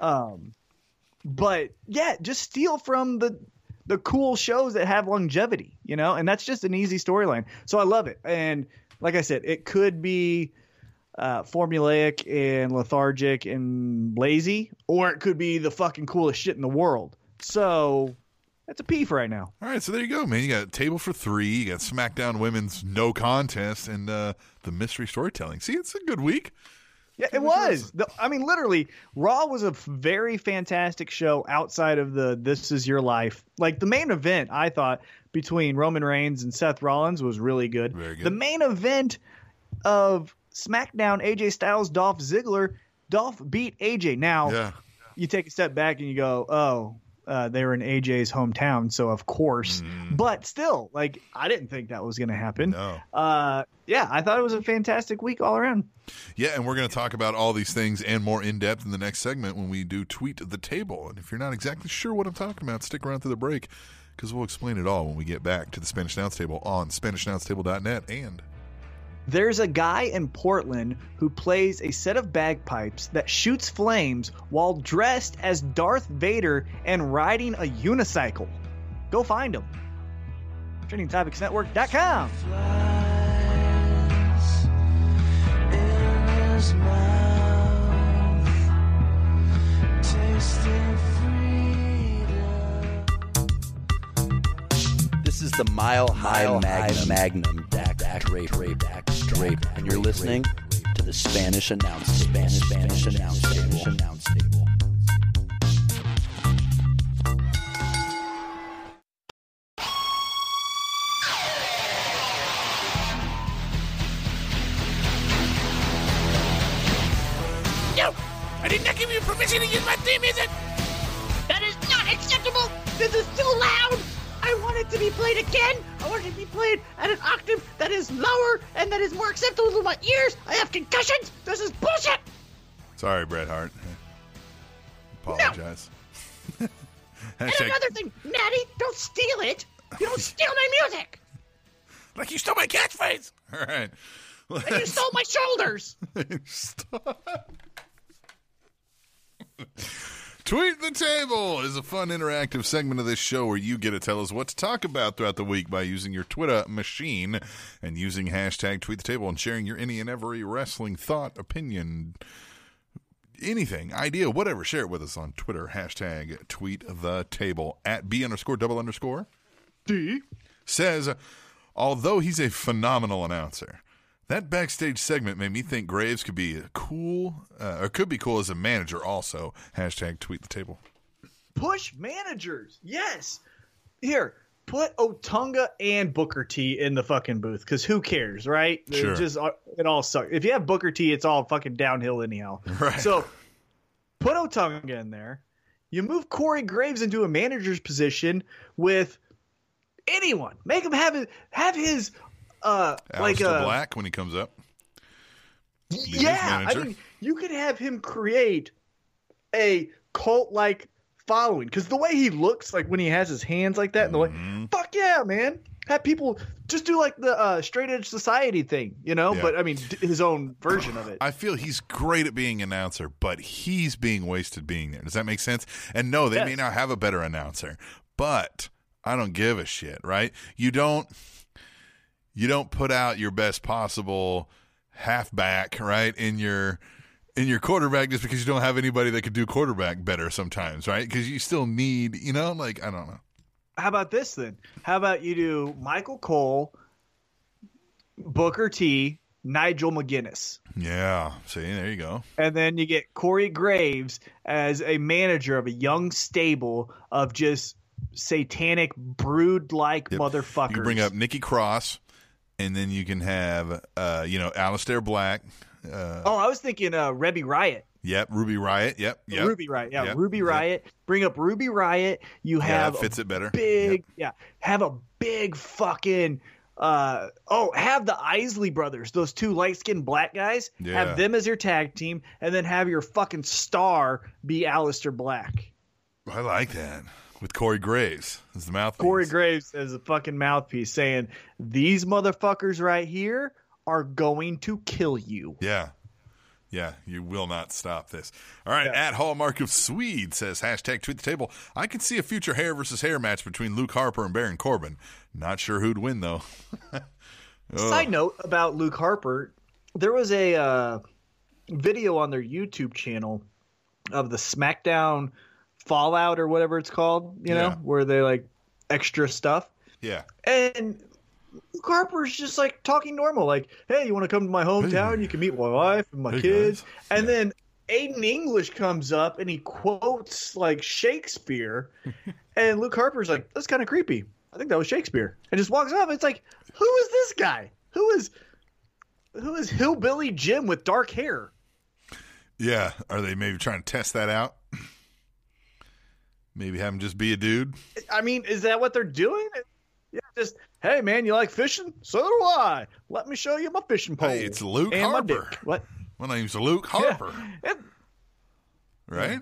Um, 0.00 0.52
but 1.24 1.70
yeah, 1.86 2.16
just 2.22 2.42
steal 2.42 2.78
from 2.78 3.18
the 3.18 3.38
the 3.86 3.98
cool 3.98 4.36
shows 4.36 4.74
that 4.74 4.86
have 4.86 5.08
longevity, 5.08 5.76
you 5.84 5.96
know, 5.96 6.14
and 6.14 6.26
that's 6.28 6.44
just 6.44 6.62
an 6.64 6.74
easy 6.74 6.96
storyline. 6.98 7.44
So 7.66 7.78
I 7.78 7.82
love 7.82 8.06
it. 8.06 8.20
And 8.24 8.66
like 9.00 9.16
I 9.16 9.22
said, 9.22 9.42
it 9.44 9.64
could 9.64 10.00
be 10.00 10.52
uh, 11.18 11.42
formulaic 11.42 12.30
and 12.30 12.72
lethargic 12.72 13.46
and 13.46 14.16
lazy, 14.16 14.70
or 14.86 15.10
it 15.10 15.20
could 15.20 15.38
be 15.38 15.58
the 15.58 15.70
fucking 15.70 16.06
coolest 16.06 16.40
shit 16.40 16.56
in 16.56 16.62
the 16.62 16.68
world. 16.68 17.16
So 17.40 18.16
that's 18.66 18.80
a 18.80 18.84
P 18.84 19.04
for 19.04 19.16
right 19.16 19.30
now. 19.30 19.52
All 19.60 19.68
right, 19.68 19.82
so 19.82 19.92
there 19.92 20.00
you 20.00 20.08
go, 20.08 20.26
man. 20.26 20.42
You 20.42 20.48
got 20.48 20.72
table 20.72 20.98
for 20.98 21.12
three. 21.12 21.48
You 21.48 21.70
got 21.70 21.80
SmackDown 21.80 22.38
Women's 22.38 22.84
No 22.84 23.12
Contest 23.12 23.88
and 23.88 24.08
uh, 24.08 24.34
the 24.62 24.72
mystery 24.72 25.06
storytelling. 25.06 25.60
See, 25.60 25.72
it's 25.72 25.94
a 25.94 26.00
good 26.06 26.20
week. 26.20 26.52
Yeah, 27.16 27.26
it 27.34 27.42
was. 27.42 27.90
The, 27.90 28.06
I 28.18 28.28
mean, 28.28 28.42
literally, 28.42 28.88
Raw 29.14 29.44
was 29.44 29.62
a 29.62 29.72
very 29.72 30.38
fantastic 30.38 31.10
show 31.10 31.44
outside 31.48 31.98
of 31.98 32.14
the 32.14 32.38
"This 32.40 32.72
Is 32.72 32.88
Your 32.88 33.02
Life." 33.02 33.44
Like 33.58 33.78
the 33.78 33.86
main 33.86 34.10
event, 34.10 34.48
I 34.50 34.70
thought 34.70 35.02
between 35.32 35.76
Roman 35.76 36.02
Reigns 36.02 36.44
and 36.44 36.54
Seth 36.54 36.80
Rollins 36.80 37.22
was 37.22 37.38
really 37.38 37.68
good. 37.68 37.94
Very 37.94 38.16
good. 38.16 38.24
The 38.24 38.30
main 38.30 38.62
event 38.62 39.18
of 39.84 40.34
SmackDown, 40.64 41.22
AJ 41.24 41.52
Styles, 41.52 41.90
Dolph 41.90 42.18
Ziggler, 42.18 42.74
Dolph 43.08 43.40
beat 43.48 43.78
AJ. 43.78 44.18
Now 44.18 44.50
Yeah, 44.50 44.72
you 45.16 45.26
take 45.26 45.46
a 45.46 45.50
step 45.50 45.74
back 45.74 45.98
and 45.98 46.08
you 46.08 46.14
go, 46.14 46.46
"Oh, 46.48 46.96
Uh, 47.26 47.48
they 47.48 47.64
were 47.64 47.74
in 47.74 47.80
AJ's 47.80 48.32
hometown, 48.32 48.90
so 48.90 49.10
of 49.10 49.24
course. 49.24 49.82
Mm. 49.82 50.16
But 50.16 50.44
still, 50.46 50.90
like 50.92 51.22
I 51.32 51.46
didn't 51.46 51.68
think 51.68 51.90
that 51.90 52.02
was 52.02 52.18
going 52.18 52.30
to 52.30 52.34
happen. 52.34 52.70
No. 52.70 52.98
Uh, 53.12 53.62
yeah, 53.86 54.08
I 54.10 54.22
thought 54.22 54.38
it 54.40 54.42
was 54.42 54.54
a 54.54 54.62
fantastic 54.62 55.22
week 55.22 55.40
all 55.40 55.56
around. 55.56 55.84
Yeah, 56.34 56.48
and 56.56 56.66
we're 56.66 56.74
going 56.74 56.88
to 56.88 56.94
talk 56.94 57.14
about 57.14 57.36
all 57.36 57.52
these 57.52 57.72
things 57.72 58.02
and 58.02 58.24
more 58.24 58.42
in 58.42 58.58
depth 58.58 58.84
in 58.84 58.90
the 58.90 58.98
next 58.98 59.20
segment 59.20 59.56
when 59.56 59.68
we 59.68 59.84
do 59.84 60.04
Tweet 60.04 60.40
the 60.50 60.58
Table. 60.58 61.08
And 61.08 61.18
if 61.18 61.30
you're 61.30 61.38
not 61.38 61.52
exactly 61.52 61.88
sure 61.88 62.12
what 62.14 62.26
I'm 62.26 62.34
talking 62.34 62.68
about, 62.68 62.82
stick 62.82 63.06
around 63.06 63.20
through 63.20 63.30
the 63.30 63.36
break 63.36 63.68
because 64.16 64.34
we'll 64.34 64.42
explain 64.42 64.76
it 64.76 64.88
all 64.88 65.06
when 65.06 65.14
we 65.14 65.24
get 65.24 65.42
back 65.42 65.70
to 65.72 65.78
the 65.78 65.86
Spanish 65.86 66.16
Announce 66.16 66.36
Table 66.36 66.60
on 66.64 66.88
SpanishAnnounceTable.net 66.88 68.10
and 68.10 68.42
There's 69.30 69.60
a 69.60 69.68
guy 69.68 70.02
in 70.02 70.26
Portland 70.26 70.96
who 71.18 71.30
plays 71.30 71.80
a 71.82 71.92
set 71.92 72.16
of 72.16 72.32
bagpipes 72.32 73.06
that 73.12 73.30
shoots 73.30 73.68
flames 73.68 74.30
while 74.48 74.74
dressed 74.74 75.36
as 75.40 75.60
Darth 75.60 76.08
Vader 76.08 76.66
and 76.84 77.14
riding 77.14 77.54
a 77.54 77.58
unicycle. 77.58 78.48
Go 79.12 79.22
find 79.22 79.54
him. 79.54 79.62
TrainingTopicsNetwork.com. 80.88 82.30
This 95.40 95.52
is 95.52 95.56
the 95.56 95.72
Mile 95.72 96.12
High 96.12 96.60
Magnum, 96.60 97.08
Magnum 97.08 97.66
Dak 97.70 97.96
Dak 97.96 98.24
Drape 98.24 98.50
Drape 98.50 98.78
Dak 98.78 99.06
Drape, 99.06 99.58
and 99.74 99.86
you're 99.86 99.98
listening 99.98 100.44
to 100.96 101.02
the 101.02 101.14
Spanish 101.14 101.70
Announce 101.70 102.12
Spanish 102.12 102.60
Spanish 102.60 103.06
Announce 103.06 103.40
Table. 103.40 103.82
Announce 103.86 104.24
Table. 104.24 104.68
No! 117.96 118.14
I 118.60 118.68
did 118.68 118.84
not 118.84 118.94
give 118.96 119.10
you 119.10 119.20
permission 119.20 119.60
to 119.60 119.66
use 119.66 119.86
my 119.86 119.96
theme 119.96 120.20
music! 120.20 120.50
That 121.48 121.62
is 121.62 121.74
not 121.88 122.12
acceptable! 122.12 122.70
This 122.98 123.14
is 123.14 123.26
too 123.38 123.58
loud! 123.58 124.09
Want 124.80 124.94
it 124.94 124.98
to 124.98 125.04
be 125.04 125.10
played 125.10 125.36
again! 125.36 125.76
I 126.00 126.08
want 126.08 126.24
it 126.24 126.30
to 126.30 126.36
be 126.38 126.46
played 126.46 126.80
at 126.96 127.10
an 127.10 127.18
octave 127.22 127.62
that 127.76 127.90
is 127.90 128.10
lower 128.10 128.60
and 128.76 128.90
that 128.90 129.02
is 129.02 129.12
more 129.12 129.28
acceptable 129.28 129.70
to 129.72 129.82
my 129.82 129.94
ears! 130.00 130.38
I 130.46 130.54
have 130.54 130.72
concussions! 130.72 131.30
This 131.44 131.60
is 131.60 131.70
bullshit! 131.72 132.18
sorry, 132.96 133.26
Bret 133.26 133.46
Hart. 133.46 133.72
Apologize. 135.22 135.90
And 137.38 137.50
Hashtag- 137.50 137.66
another 137.66 137.90
thing, 137.90 138.10
Natty, 138.24 138.56
don't 138.78 138.96
steal 138.96 139.40
it! 139.40 139.66
You 140.00 140.06
don't 140.06 140.18
steal 140.18 140.48
my 140.48 140.68
music! 140.88 141.20
Like 142.16 142.30
you 142.30 142.38
stole 142.38 142.54
my 142.54 142.66
catchphrase! 142.66 143.32
all 143.52 143.60
right. 143.60 143.90
And 144.48 144.80
you 144.80 144.86
stole 144.86 145.10
my 145.12 145.24
shoulders! 145.24 145.96
Stop. 146.46 147.52
Tweet 150.50 150.80
the 150.80 150.90
Table 150.90 151.60
is 151.60 151.76
a 151.76 151.82
fun 151.84 152.08
interactive 152.08 152.64
segment 152.64 152.98
of 152.98 153.06
this 153.06 153.20
show 153.20 153.46
where 153.46 153.56
you 153.56 153.78
get 153.78 153.92
to 153.92 154.00
tell 154.00 154.20
us 154.20 154.32
what 154.32 154.48
to 154.48 154.56
talk 154.56 154.84
about 154.84 155.16
throughout 155.16 155.36
the 155.36 155.44
week 155.44 155.70
by 155.70 155.82
using 155.82 156.12
your 156.12 156.24
Twitter 156.24 156.64
machine 156.66 157.38
and 157.80 157.96
using 157.96 158.26
hashtag 158.26 158.80
Tweet 158.80 158.98
the 158.98 159.04
Table 159.04 159.28
and 159.28 159.38
sharing 159.38 159.64
your 159.64 159.78
any 159.78 160.00
and 160.00 160.10
every 160.10 160.42
wrestling 160.42 160.96
thought, 160.96 161.38
opinion, 161.38 162.16
anything, 163.40 163.94
idea, 163.94 164.28
whatever. 164.28 164.64
Share 164.64 164.80
it 164.80 164.90
with 164.90 165.04
us 165.04 165.16
on 165.16 165.34
Twitter. 165.36 165.70
Hashtag 165.72 166.48
Tweet 166.48 166.82
the 166.84 167.28
Table 167.30 167.78
at 167.84 168.08
B 168.08 168.24
underscore 168.24 168.56
double 168.56 168.80
underscore 168.80 169.28
D. 169.86 170.22
says, 170.64 171.14
although 171.76 172.18
he's 172.18 172.40
a 172.40 172.50
phenomenal 172.50 173.24
announcer, 173.24 173.82
that 174.30 174.48
backstage 174.48 174.98
segment 174.98 175.36
made 175.38 175.52
me 175.52 175.60
think 175.62 175.86
Graves 175.86 176.22
could 176.22 176.34
be 176.34 176.62
cool, 176.72 177.44
uh, 177.60 177.78
or 177.82 177.88
could 177.88 178.08
be 178.08 178.16
cool 178.16 178.38
as 178.38 178.48
a 178.48 178.54
manager. 178.54 179.02
Also, 179.04 179.52
hashtag 179.76 180.18
tweet 180.20 180.40
the 180.42 180.48
table. 180.48 180.78
Push 181.54 181.92
managers. 181.98 182.78
Yes. 182.82 183.40
Here, 184.00 184.34
put 184.66 184.96
Otunga 184.96 185.68
and 185.80 186.14
Booker 186.14 186.44
T 186.44 186.78
in 186.78 186.94
the 186.94 187.02
fucking 187.02 187.40
booth 187.40 187.60
because 187.60 187.84
who 187.84 188.00
cares, 188.00 188.46
right? 188.46 188.80
It 188.86 188.94
Sure. 188.94 189.14
just 189.16 189.36
uh, 189.36 189.50
it 189.76 189.84
all 189.84 190.02
sucks. 190.02 190.28
If 190.30 190.44
you 190.44 190.52
have 190.52 190.64
Booker 190.64 190.90
T, 190.90 191.12
it's 191.12 191.24
all 191.24 191.44
fucking 191.44 191.74
downhill 191.76 192.22
anyhow. 192.22 192.60
Right. 192.80 192.98
So 193.00 193.24
put 194.20 194.36
Otunga 194.36 195.00
in 195.00 195.10
there. 195.10 195.40
You 195.90 196.04
move 196.04 196.28
Corey 196.28 196.62
Graves 196.62 197.02
into 197.02 197.24
a 197.24 197.28
manager's 197.28 197.80
position 197.80 198.44
with 198.76 199.18
anyone. 200.06 200.54
Make 200.64 200.84
him 200.84 200.92
have 200.92 201.14
his 201.14 201.26
have 201.50 201.74
his 201.74 202.12
uh 202.62 202.96
like 203.18 203.40
a 203.40 203.62
Black 203.64 203.96
when 203.96 204.04
he 204.04 204.10
comes 204.10 204.34
up. 204.34 204.50
yeah. 205.90 206.66
I 206.68 206.74
mean, 206.74 206.96
you 207.20 207.34
could 207.34 207.50
have 207.50 207.78
him 207.78 208.00
create 208.00 208.70
a 209.54 209.90
cult 210.12 210.52
like 210.52 210.88
following 211.26 211.66
because 211.66 211.86
the 211.88 211.96
way 211.96 212.14
he 212.14 212.30
looks 212.30 212.72
like 212.72 212.86
when 212.86 212.98
he 213.00 213.06
has 213.06 213.28
his 213.28 213.42
hands 213.42 213.76
like 213.78 213.92
that 213.92 214.06
and 214.06 214.14
the 214.14 214.18
way 214.18 214.28
Mm-hmm. 214.28 214.64
fuck 214.66 214.92
yeah 214.94 215.22
man 215.24 215.60
have 215.86 216.02
people 216.02 216.38
just 216.66 216.84
do 216.84 216.98
like 216.98 217.16
the 217.16 217.38
uh, 217.38 217.62
straight 217.62 217.88
edge 217.88 218.08
society 218.08 218.62
thing 218.64 218.96
you 219.04 219.14
know 219.14 219.34
Yeah. 219.34 219.42
but 219.42 219.56
i 219.58 219.62
mean 219.62 219.76
d- 219.76 220.04
his 220.06 220.20
own 220.20 220.56
version 220.60 220.96
of 220.96 221.06
it 221.08 221.18
I 221.20 221.30
feel 221.30 221.54
he's 221.54 221.78
great 221.80 222.26
at 222.26 222.34
being 222.34 222.62
an 222.62 222.72
announcer, 222.72 223.08
but 223.08 223.40
he's 223.40 223.94
being 223.96 224.26
wasted 224.26 224.66
being 224.66 224.90
there. 224.90 225.02
Does 225.02 225.12
that 225.14 225.26
make 225.26 225.38
sense? 225.40 225.66
And 225.94 226.10
no, 226.10 226.28
they 226.28 226.42
may 226.44 226.50
Yes. 226.50 226.58
not 226.58 226.72
have 226.72 226.90
a 226.90 226.96
better 226.96 227.20
announcer, 227.22 227.76
but 228.16 228.68
I 229.04 229.14
don't 229.16 229.32
give 229.32 229.58
a 229.58 229.64
shit, 229.64 229.98
right? 230.02 230.32
You 230.56 230.70
don't 230.72 231.06
you 232.34 232.46
don't 232.48 232.70
put 232.70 232.90
out 232.92 233.18
your 233.18 233.30
best 233.30 233.62
possible 233.62 234.48
halfback, 234.90 235.78
right, 235.80 236.14
in 236.16 236.38
your 236.38 236.78
in 237.36 237.46
your 237.48 237.60
quarterback 237.60 238.10
just 238.10 238.22
because 238.22 238.40
you 238.40 238.46
don't 238.46 238.60
have 238.60 238.76
anybody 238.76 239.10
that 239.10 239.22
could 239.22 239.32
do 239.32 239.46
quarterback 239.46 240.04
better 240.04 240.30
sometimes, 240.30 240.86
right? 240.88 241.08
Because 241.08 241.30
you 241.30 241.38
still 241.38 241.66
need, 241.66 242.16
you 242.16 242.32
know, 242.32 242.52
like 242.52 242.82
I 242.84 242.90
don't 242.90 243.06
know. 243.06 243.20
how 243.78 243.88
about 243.88 244.10
this 244.10 244.34
then 244.34 244.56
how 244.82 244.96
about 244.96 245.22
you 245.22 245.34
do 245.34 245.74
michael 245.80 246.18
cole 246.18 246.74
booker 248.18 248.68
t 248.68 249.18
nigel 249.42 249.90
mcguinness 249.90 250.58
Yeah. 250.76 251.32
See, 251.46 251.62
there 251.62 251.88
you 251.88 251.96
go. 251.96 252.22
and 252.36 252.54
then 252.54 252.76
you 252.76 252.84
get 252.86 253.12
Corey 253.14 253.48
Graves 253.48 254.20
as 254.44 254.82
a 254.82 254.98
manager 254.98 255.56
of 255.56 255.66
a 255.66 255.70
young 255.70 256.10
stable 256.10 256.92
of 257.10 257.32
just 257.32 257.76
satanic 258.12 258.94
brood 258.96 259.72
like 259.72 260.08
Yep. 260.10 260.20
motherfuckers. 260.20 260.76
You 260.76 260.82
bring 260.82 261.00
up 261.00 261.12
Nikki 261.14 261.38
Cross, 261.38 262.00
and 262.60 262.76
then 262.76 262.90
you 262.90 263.04
can 263.04 263.20
have, 263.20 263.84
uh, 263.96 264.24
you 264.28 264.38
know, 264.38 264.50
Aleister 264.50 265.02
Black. 265.02 265.42
Uh, 265.84 266.22
Oh, 266.26 266.36
I 266.36 266.46
was 266.46 266.60
thinking 266.60 266.94
uh 266.94 267.10
Ruby 267.12 267.42
Riot. 267.42 267.84
Yep, 268.02 268.28
Ruby 268.30 268.56
Riot. 268.56 268.98
Yep, 268.98 269.22
yep. 269.26 269.46
Ruby 269.46 269.68
Riot. 269.68 269.92
Yeah, 269.92 270.04
Yep, 270.04 270.16
Ruby 270.16 270.38
yep. 270.38 270.46
Riot. 270.46 270.86
Bring 271.06 271.24
up 271.24 271.36
Ruby 271.36 271.68
Riot. 271.68 272.22
You 272.42 272.60
have 272.60 272.94
that 272.94 273.00
fits 273.00 273.18
it 273.18 273.28
better. 273.28 273.50
big 273.50 274.04
yeah, 274.16 274.32
have 274.58 274.82
a 274.82 274.92
big 275.18 275.56
fucking 275.56 276.40
uh 276.76 277.28
oh, 277.48 277.72
have 277.74 278.06
the 278.06 278.18
Isley 278.18 278.70
brothers, 278.70 279.10
those 279.10 279.32
two 279.34 279.52
light 279.52 279.76
skinned 279.76 280.04
black 280.06 280.32
guys, 280.32 280.70
Yeah. 280.80 280.94
have 281.04 281.16
them 281.18 281.34
as 281.34 281.46
your 281.46 281.56
tag 281.56 281.94
team, 281.94 282.22
and 282.40 282.54
then 282.54 282.64
have 282.64 282.88
your 282.88 283.02
fucking 283.02 283.42
star 283.42 284.22
be 284.46 284.62
Aleister 284.62 285.14
Black. 285.14 285.72
I 286.30 286.40
like 286.40 286.70
that 286.72 287.02
with 287.40 287.52
Corey 287.54 287.78
Graves 287.78 288.40
as 288.54 288.66
the 288.66 288.72
mouthpiece. 288.72 289.02
Corey 289.02 289.26
Graves 289.26 289.74
as 289.74 289.92
a 289.94 289.98
fucking 289.98 290.36
mouthpiece 290.36 290.92
saying, 290.92 291.28
These 291.58 292.04
motherfuckers 292.04 292.80
right 292.80 293.06
here 293.08 293.52
are 293.86 294.02
going 294.04 294.58
to 294.58 294.78
kill 294.78 295.16
you. 295.18 295.56
Yeah. 295.60 295.90
Yeah, 296.72 296.92
you 297.04 297.24
will 297.24 297.48
not 297.48 297.72
stop 297.72 298.10
this. 298.10 298.30
All 298.64 298.72
right, 298.72 298.86
Yeah. 298.86 299.08
at 299.08 299.14
Hallmark 299.14 299.60
of 299.60 299.70
Swede 299.70 300.34
says 300.34 300.60
hashtag 300.60 301.02
tweet 301.02 301.16
the 301.16 301.22
table. 301.24 301.50
I 301.74 301.88
can 301.88 301.98
see 301.98 302.16
a 302.18 302.22
future 302.22 302.54
hair 302.54 302.76
versus 302.76 303.00
hair 303.00 303.18
match 303.18 303.44
between 303.44 303.74
Luke 303.74 303.90
Harper 303.90 304.24
and 304.24 304.32
Baron 304.32 304.56
Corbin. 304.56 304.96
Not 305.34 305.58
sure 305.58 305.80
who'd 305.80 305.98
win 305.98 306.20
though. 306.20 306.42
Side 307.76 308.10
note 308.10 308.36
about 308.44 308.76
Luke 308.76 308.94
Harper, 308.96 309.52
there 309.96 310.12
was 310.12 310.30
a 310.30 310.54
uh, 310.54 310.98
video 311.68 312.18
on 312.18 312.30
their 312.30 312.42
YouTube 312.42 312.94
channel 312.94 313.42
of 314.12 314.30
the 314.30 314.36
SmackDown 314.36 315.30
Fallout 315.84 316.38
or 316.38 316.46
whatever 316.48 316.78
it's 316.78 316.90
called, 316.90 317.36
you 317.42 317.54
know, 317.54 317.70
where 317.82 318.04
they 318.04 318.20
like 318.22 318.46
extra 318.90 319.28
stuff. 319.28 319.68
Yeah. 320.00 320.22
And 320.44 321.02
Luke 321.74 321.84
Harper's 321.84 322.34
just 322.36 322.58
like 322.58 322.82
talking 322.82 323.16
normal, 323.16 323.46
like, 323.46 323.68
hey, 323.88 324.06
you 324.06 324.14
want 324.14 324.24
to 324.24 324.28
come 324.28 324.44
to 324.44 324.50
my 324.50 324.64
hometown? 324.64 325.20
You 325.20 325.28
can 325.28 325.40
meet 325.40 325.58
my 325.58 325.68
wife 325.68 326.06
and 326.12 326.22
my 326.22 326.32
Hey, 326.32 326.40
kids. 326.42 326.82
guys. 326.82 327.18
And 327.18 327.28
then 327.28 327.52
Aiden 327.88 328.24
English 328.24 328.70
comes 328.70 329.12
up 329.12 329.38
and 329.40 329.50
he 329.50 329.58
quotes 329.58 330.54
like 330.54 330.82
Shakespeare. 330.82 331.90
and 332.56 332.78
Luke 332.78 332.94
Harper's 332.94 333.28
like, 333.28 333.52
that's 333.52 333.66
kind 333.66 333.82
of 333.82 333.88
creepy. 333.88 334.24
I 334.52 334.58
think 334.58 334.68
that 334.70 334.78
was 334.78 334.86
Shakespeare. 334.86 335.36
And 335.50 335.58
just 335.58 335.70
walks 335.70 335.92
off. 335.92 336.10
It's 336.10 336.22
like, 336.22 336.42
who 336.74 336.84
is 336.84 337.08
this 337.08 337.32
guy? 337.34 337.70
Who 337.90 338.10
is 338.10 338.30
who 339.32 339.54
is 339.56 339.70
Hillbilly 339.70 340.32
Jim 340.32 340.66
with 340.66 340.84
dark 340.84 341.10
hair? 341.10 341.52
Yeah. 342.58 342.92
Are 343.08 343.20
they 343.20 343.34
maybe 343.34 343.58
trying 343.58 343.82
to 343.82 343.84
test 343.84 344.12
that 344.12 344.28
out? 344.28 344.56
Maybe 346.54 346.78
have 346.78 346.92
him 346.94 347.00
just 347.00 347.16
be 347.16 347.32
a 347.32 347.36
dude. 347.36 347.74
I 348.10 348.20
mean, 348.22 348.44
is 348.44 348.62
that 348.62 348.80
what 348.80 348.92
they're 348.92 349.04
doing? 349.04 349.48
Yeah, 350.12 350.20
just 350.36 350.56
hey 350.82 351.00
man, 351.00 351.24
you 351.24 351.32
like 351.34 351.50
fishing? 351.50 351.92
So 352.02 352.18
do 352.20 352.44
I. 352.44 352.86
Let 353.08 353.28
me 353.28 353.36
show 353.36 353.56
you 353.58 353.70
my 353.70 353.80
fishing 353.88 354.16
pole. 354.16 354.30
Hey, 354.30 354.44
it's 354.44 354.60
Luke 354.60 354.92
and 354.92 355.02
Harper. 355.02 355.48
What? 355.64 355.84
My 356.18 356.26
name's 356.26 356.54
Luke 356.56 356.86
Harper, 356.86 357.32
It- 357.62 357.78
right? 359.08 359.40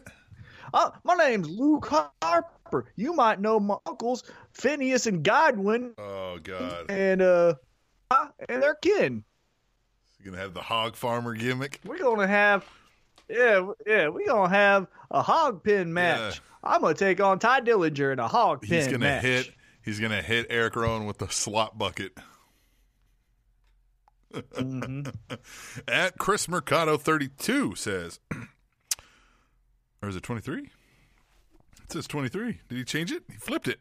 uh, 0.75 0.91
my 1.05 1.15
name's 1.15 1.49
Luke 1.49 1.91
Harper. 2.23 2.87
You 2.97 3.15
might 3.15 3.41
know 3.41 3.59
my 3.59 3.77
uncles 3.87 4.25
Phineas 4.53 5.07
and 5.07 5.23
Godwin, 5.25 5.95
Oh 5.99 6.39
God, 6.43 6.91
and 6.91 7.23
uh, 7.23 7.55
uh, 8.11 8.27
and 8.49 8.63
their 8.63 8.75
kin. 8.75 9.25
you're 10.21 10.31
gonna 10.33 10.43
have 10.43 10.55
the 10.55 10.61
hog 10.63 10.95
farmer 10.97 11.35
gimmick. 11.35 11.81
We're 11.85 11.99
gonna 11.99 12.27
have, 12.27 12.65
yeah, 13.29 13.67
yeah, 13.87 14.09
we're 14.09 14.27
gonna 14.27 14.49
have 14.49 14.87
a 15.11 15.23
hog 15.23 15.63
pin 15.63 15.93
match. 15.93 16.37
Yeah. 16.37 16.41
I'm 16.71 16.81
gonna 16.81 16.95
take 16.95 17.21
on 17.21 17.39
Tye 17.39 17.61
Dillinger 17.61 18.13
in 18.13 18.19
a 18.19 18.29
hog 18.29 18.63
pin 18.63 18.75
He's 18.79 18.87
gonna 18.87 18.99
match. 18.99 19.23
hit. 19.23 19.51
He's 19.83 20.01
gonna 20.01 20.23
hit 20.23 20.47
Eric 20.51 20.77
Rowan 20.77 21.07
with 21.07 21.19
the 21.19 21.29
slot 21.29 21.79
bucket. 21.79 22.13
Mm-hmm. 24.35 25.09
At 25.89 26.19
Chris 26.19 26.49
Mercado 26.49 26.97
thirty 26.99 27.29
two 27.29 27.75
says, 27.75 28.21
or 30.03 30.09
is 30.09 30.17
it 30.17 30.23
twenty 30.23 30.43
three? 30.43 30.71
It 31.85 31.93
says 31.93 32.07
twenty 32.07 32.29
three. 32.29 32.61
Did 32.69 32.79
he 32.79 32.85
change 32.85 33.11
it? 33.13 33.23
He 33.31 33.39
flipped 33.39 33.69
it. 33.69 33.81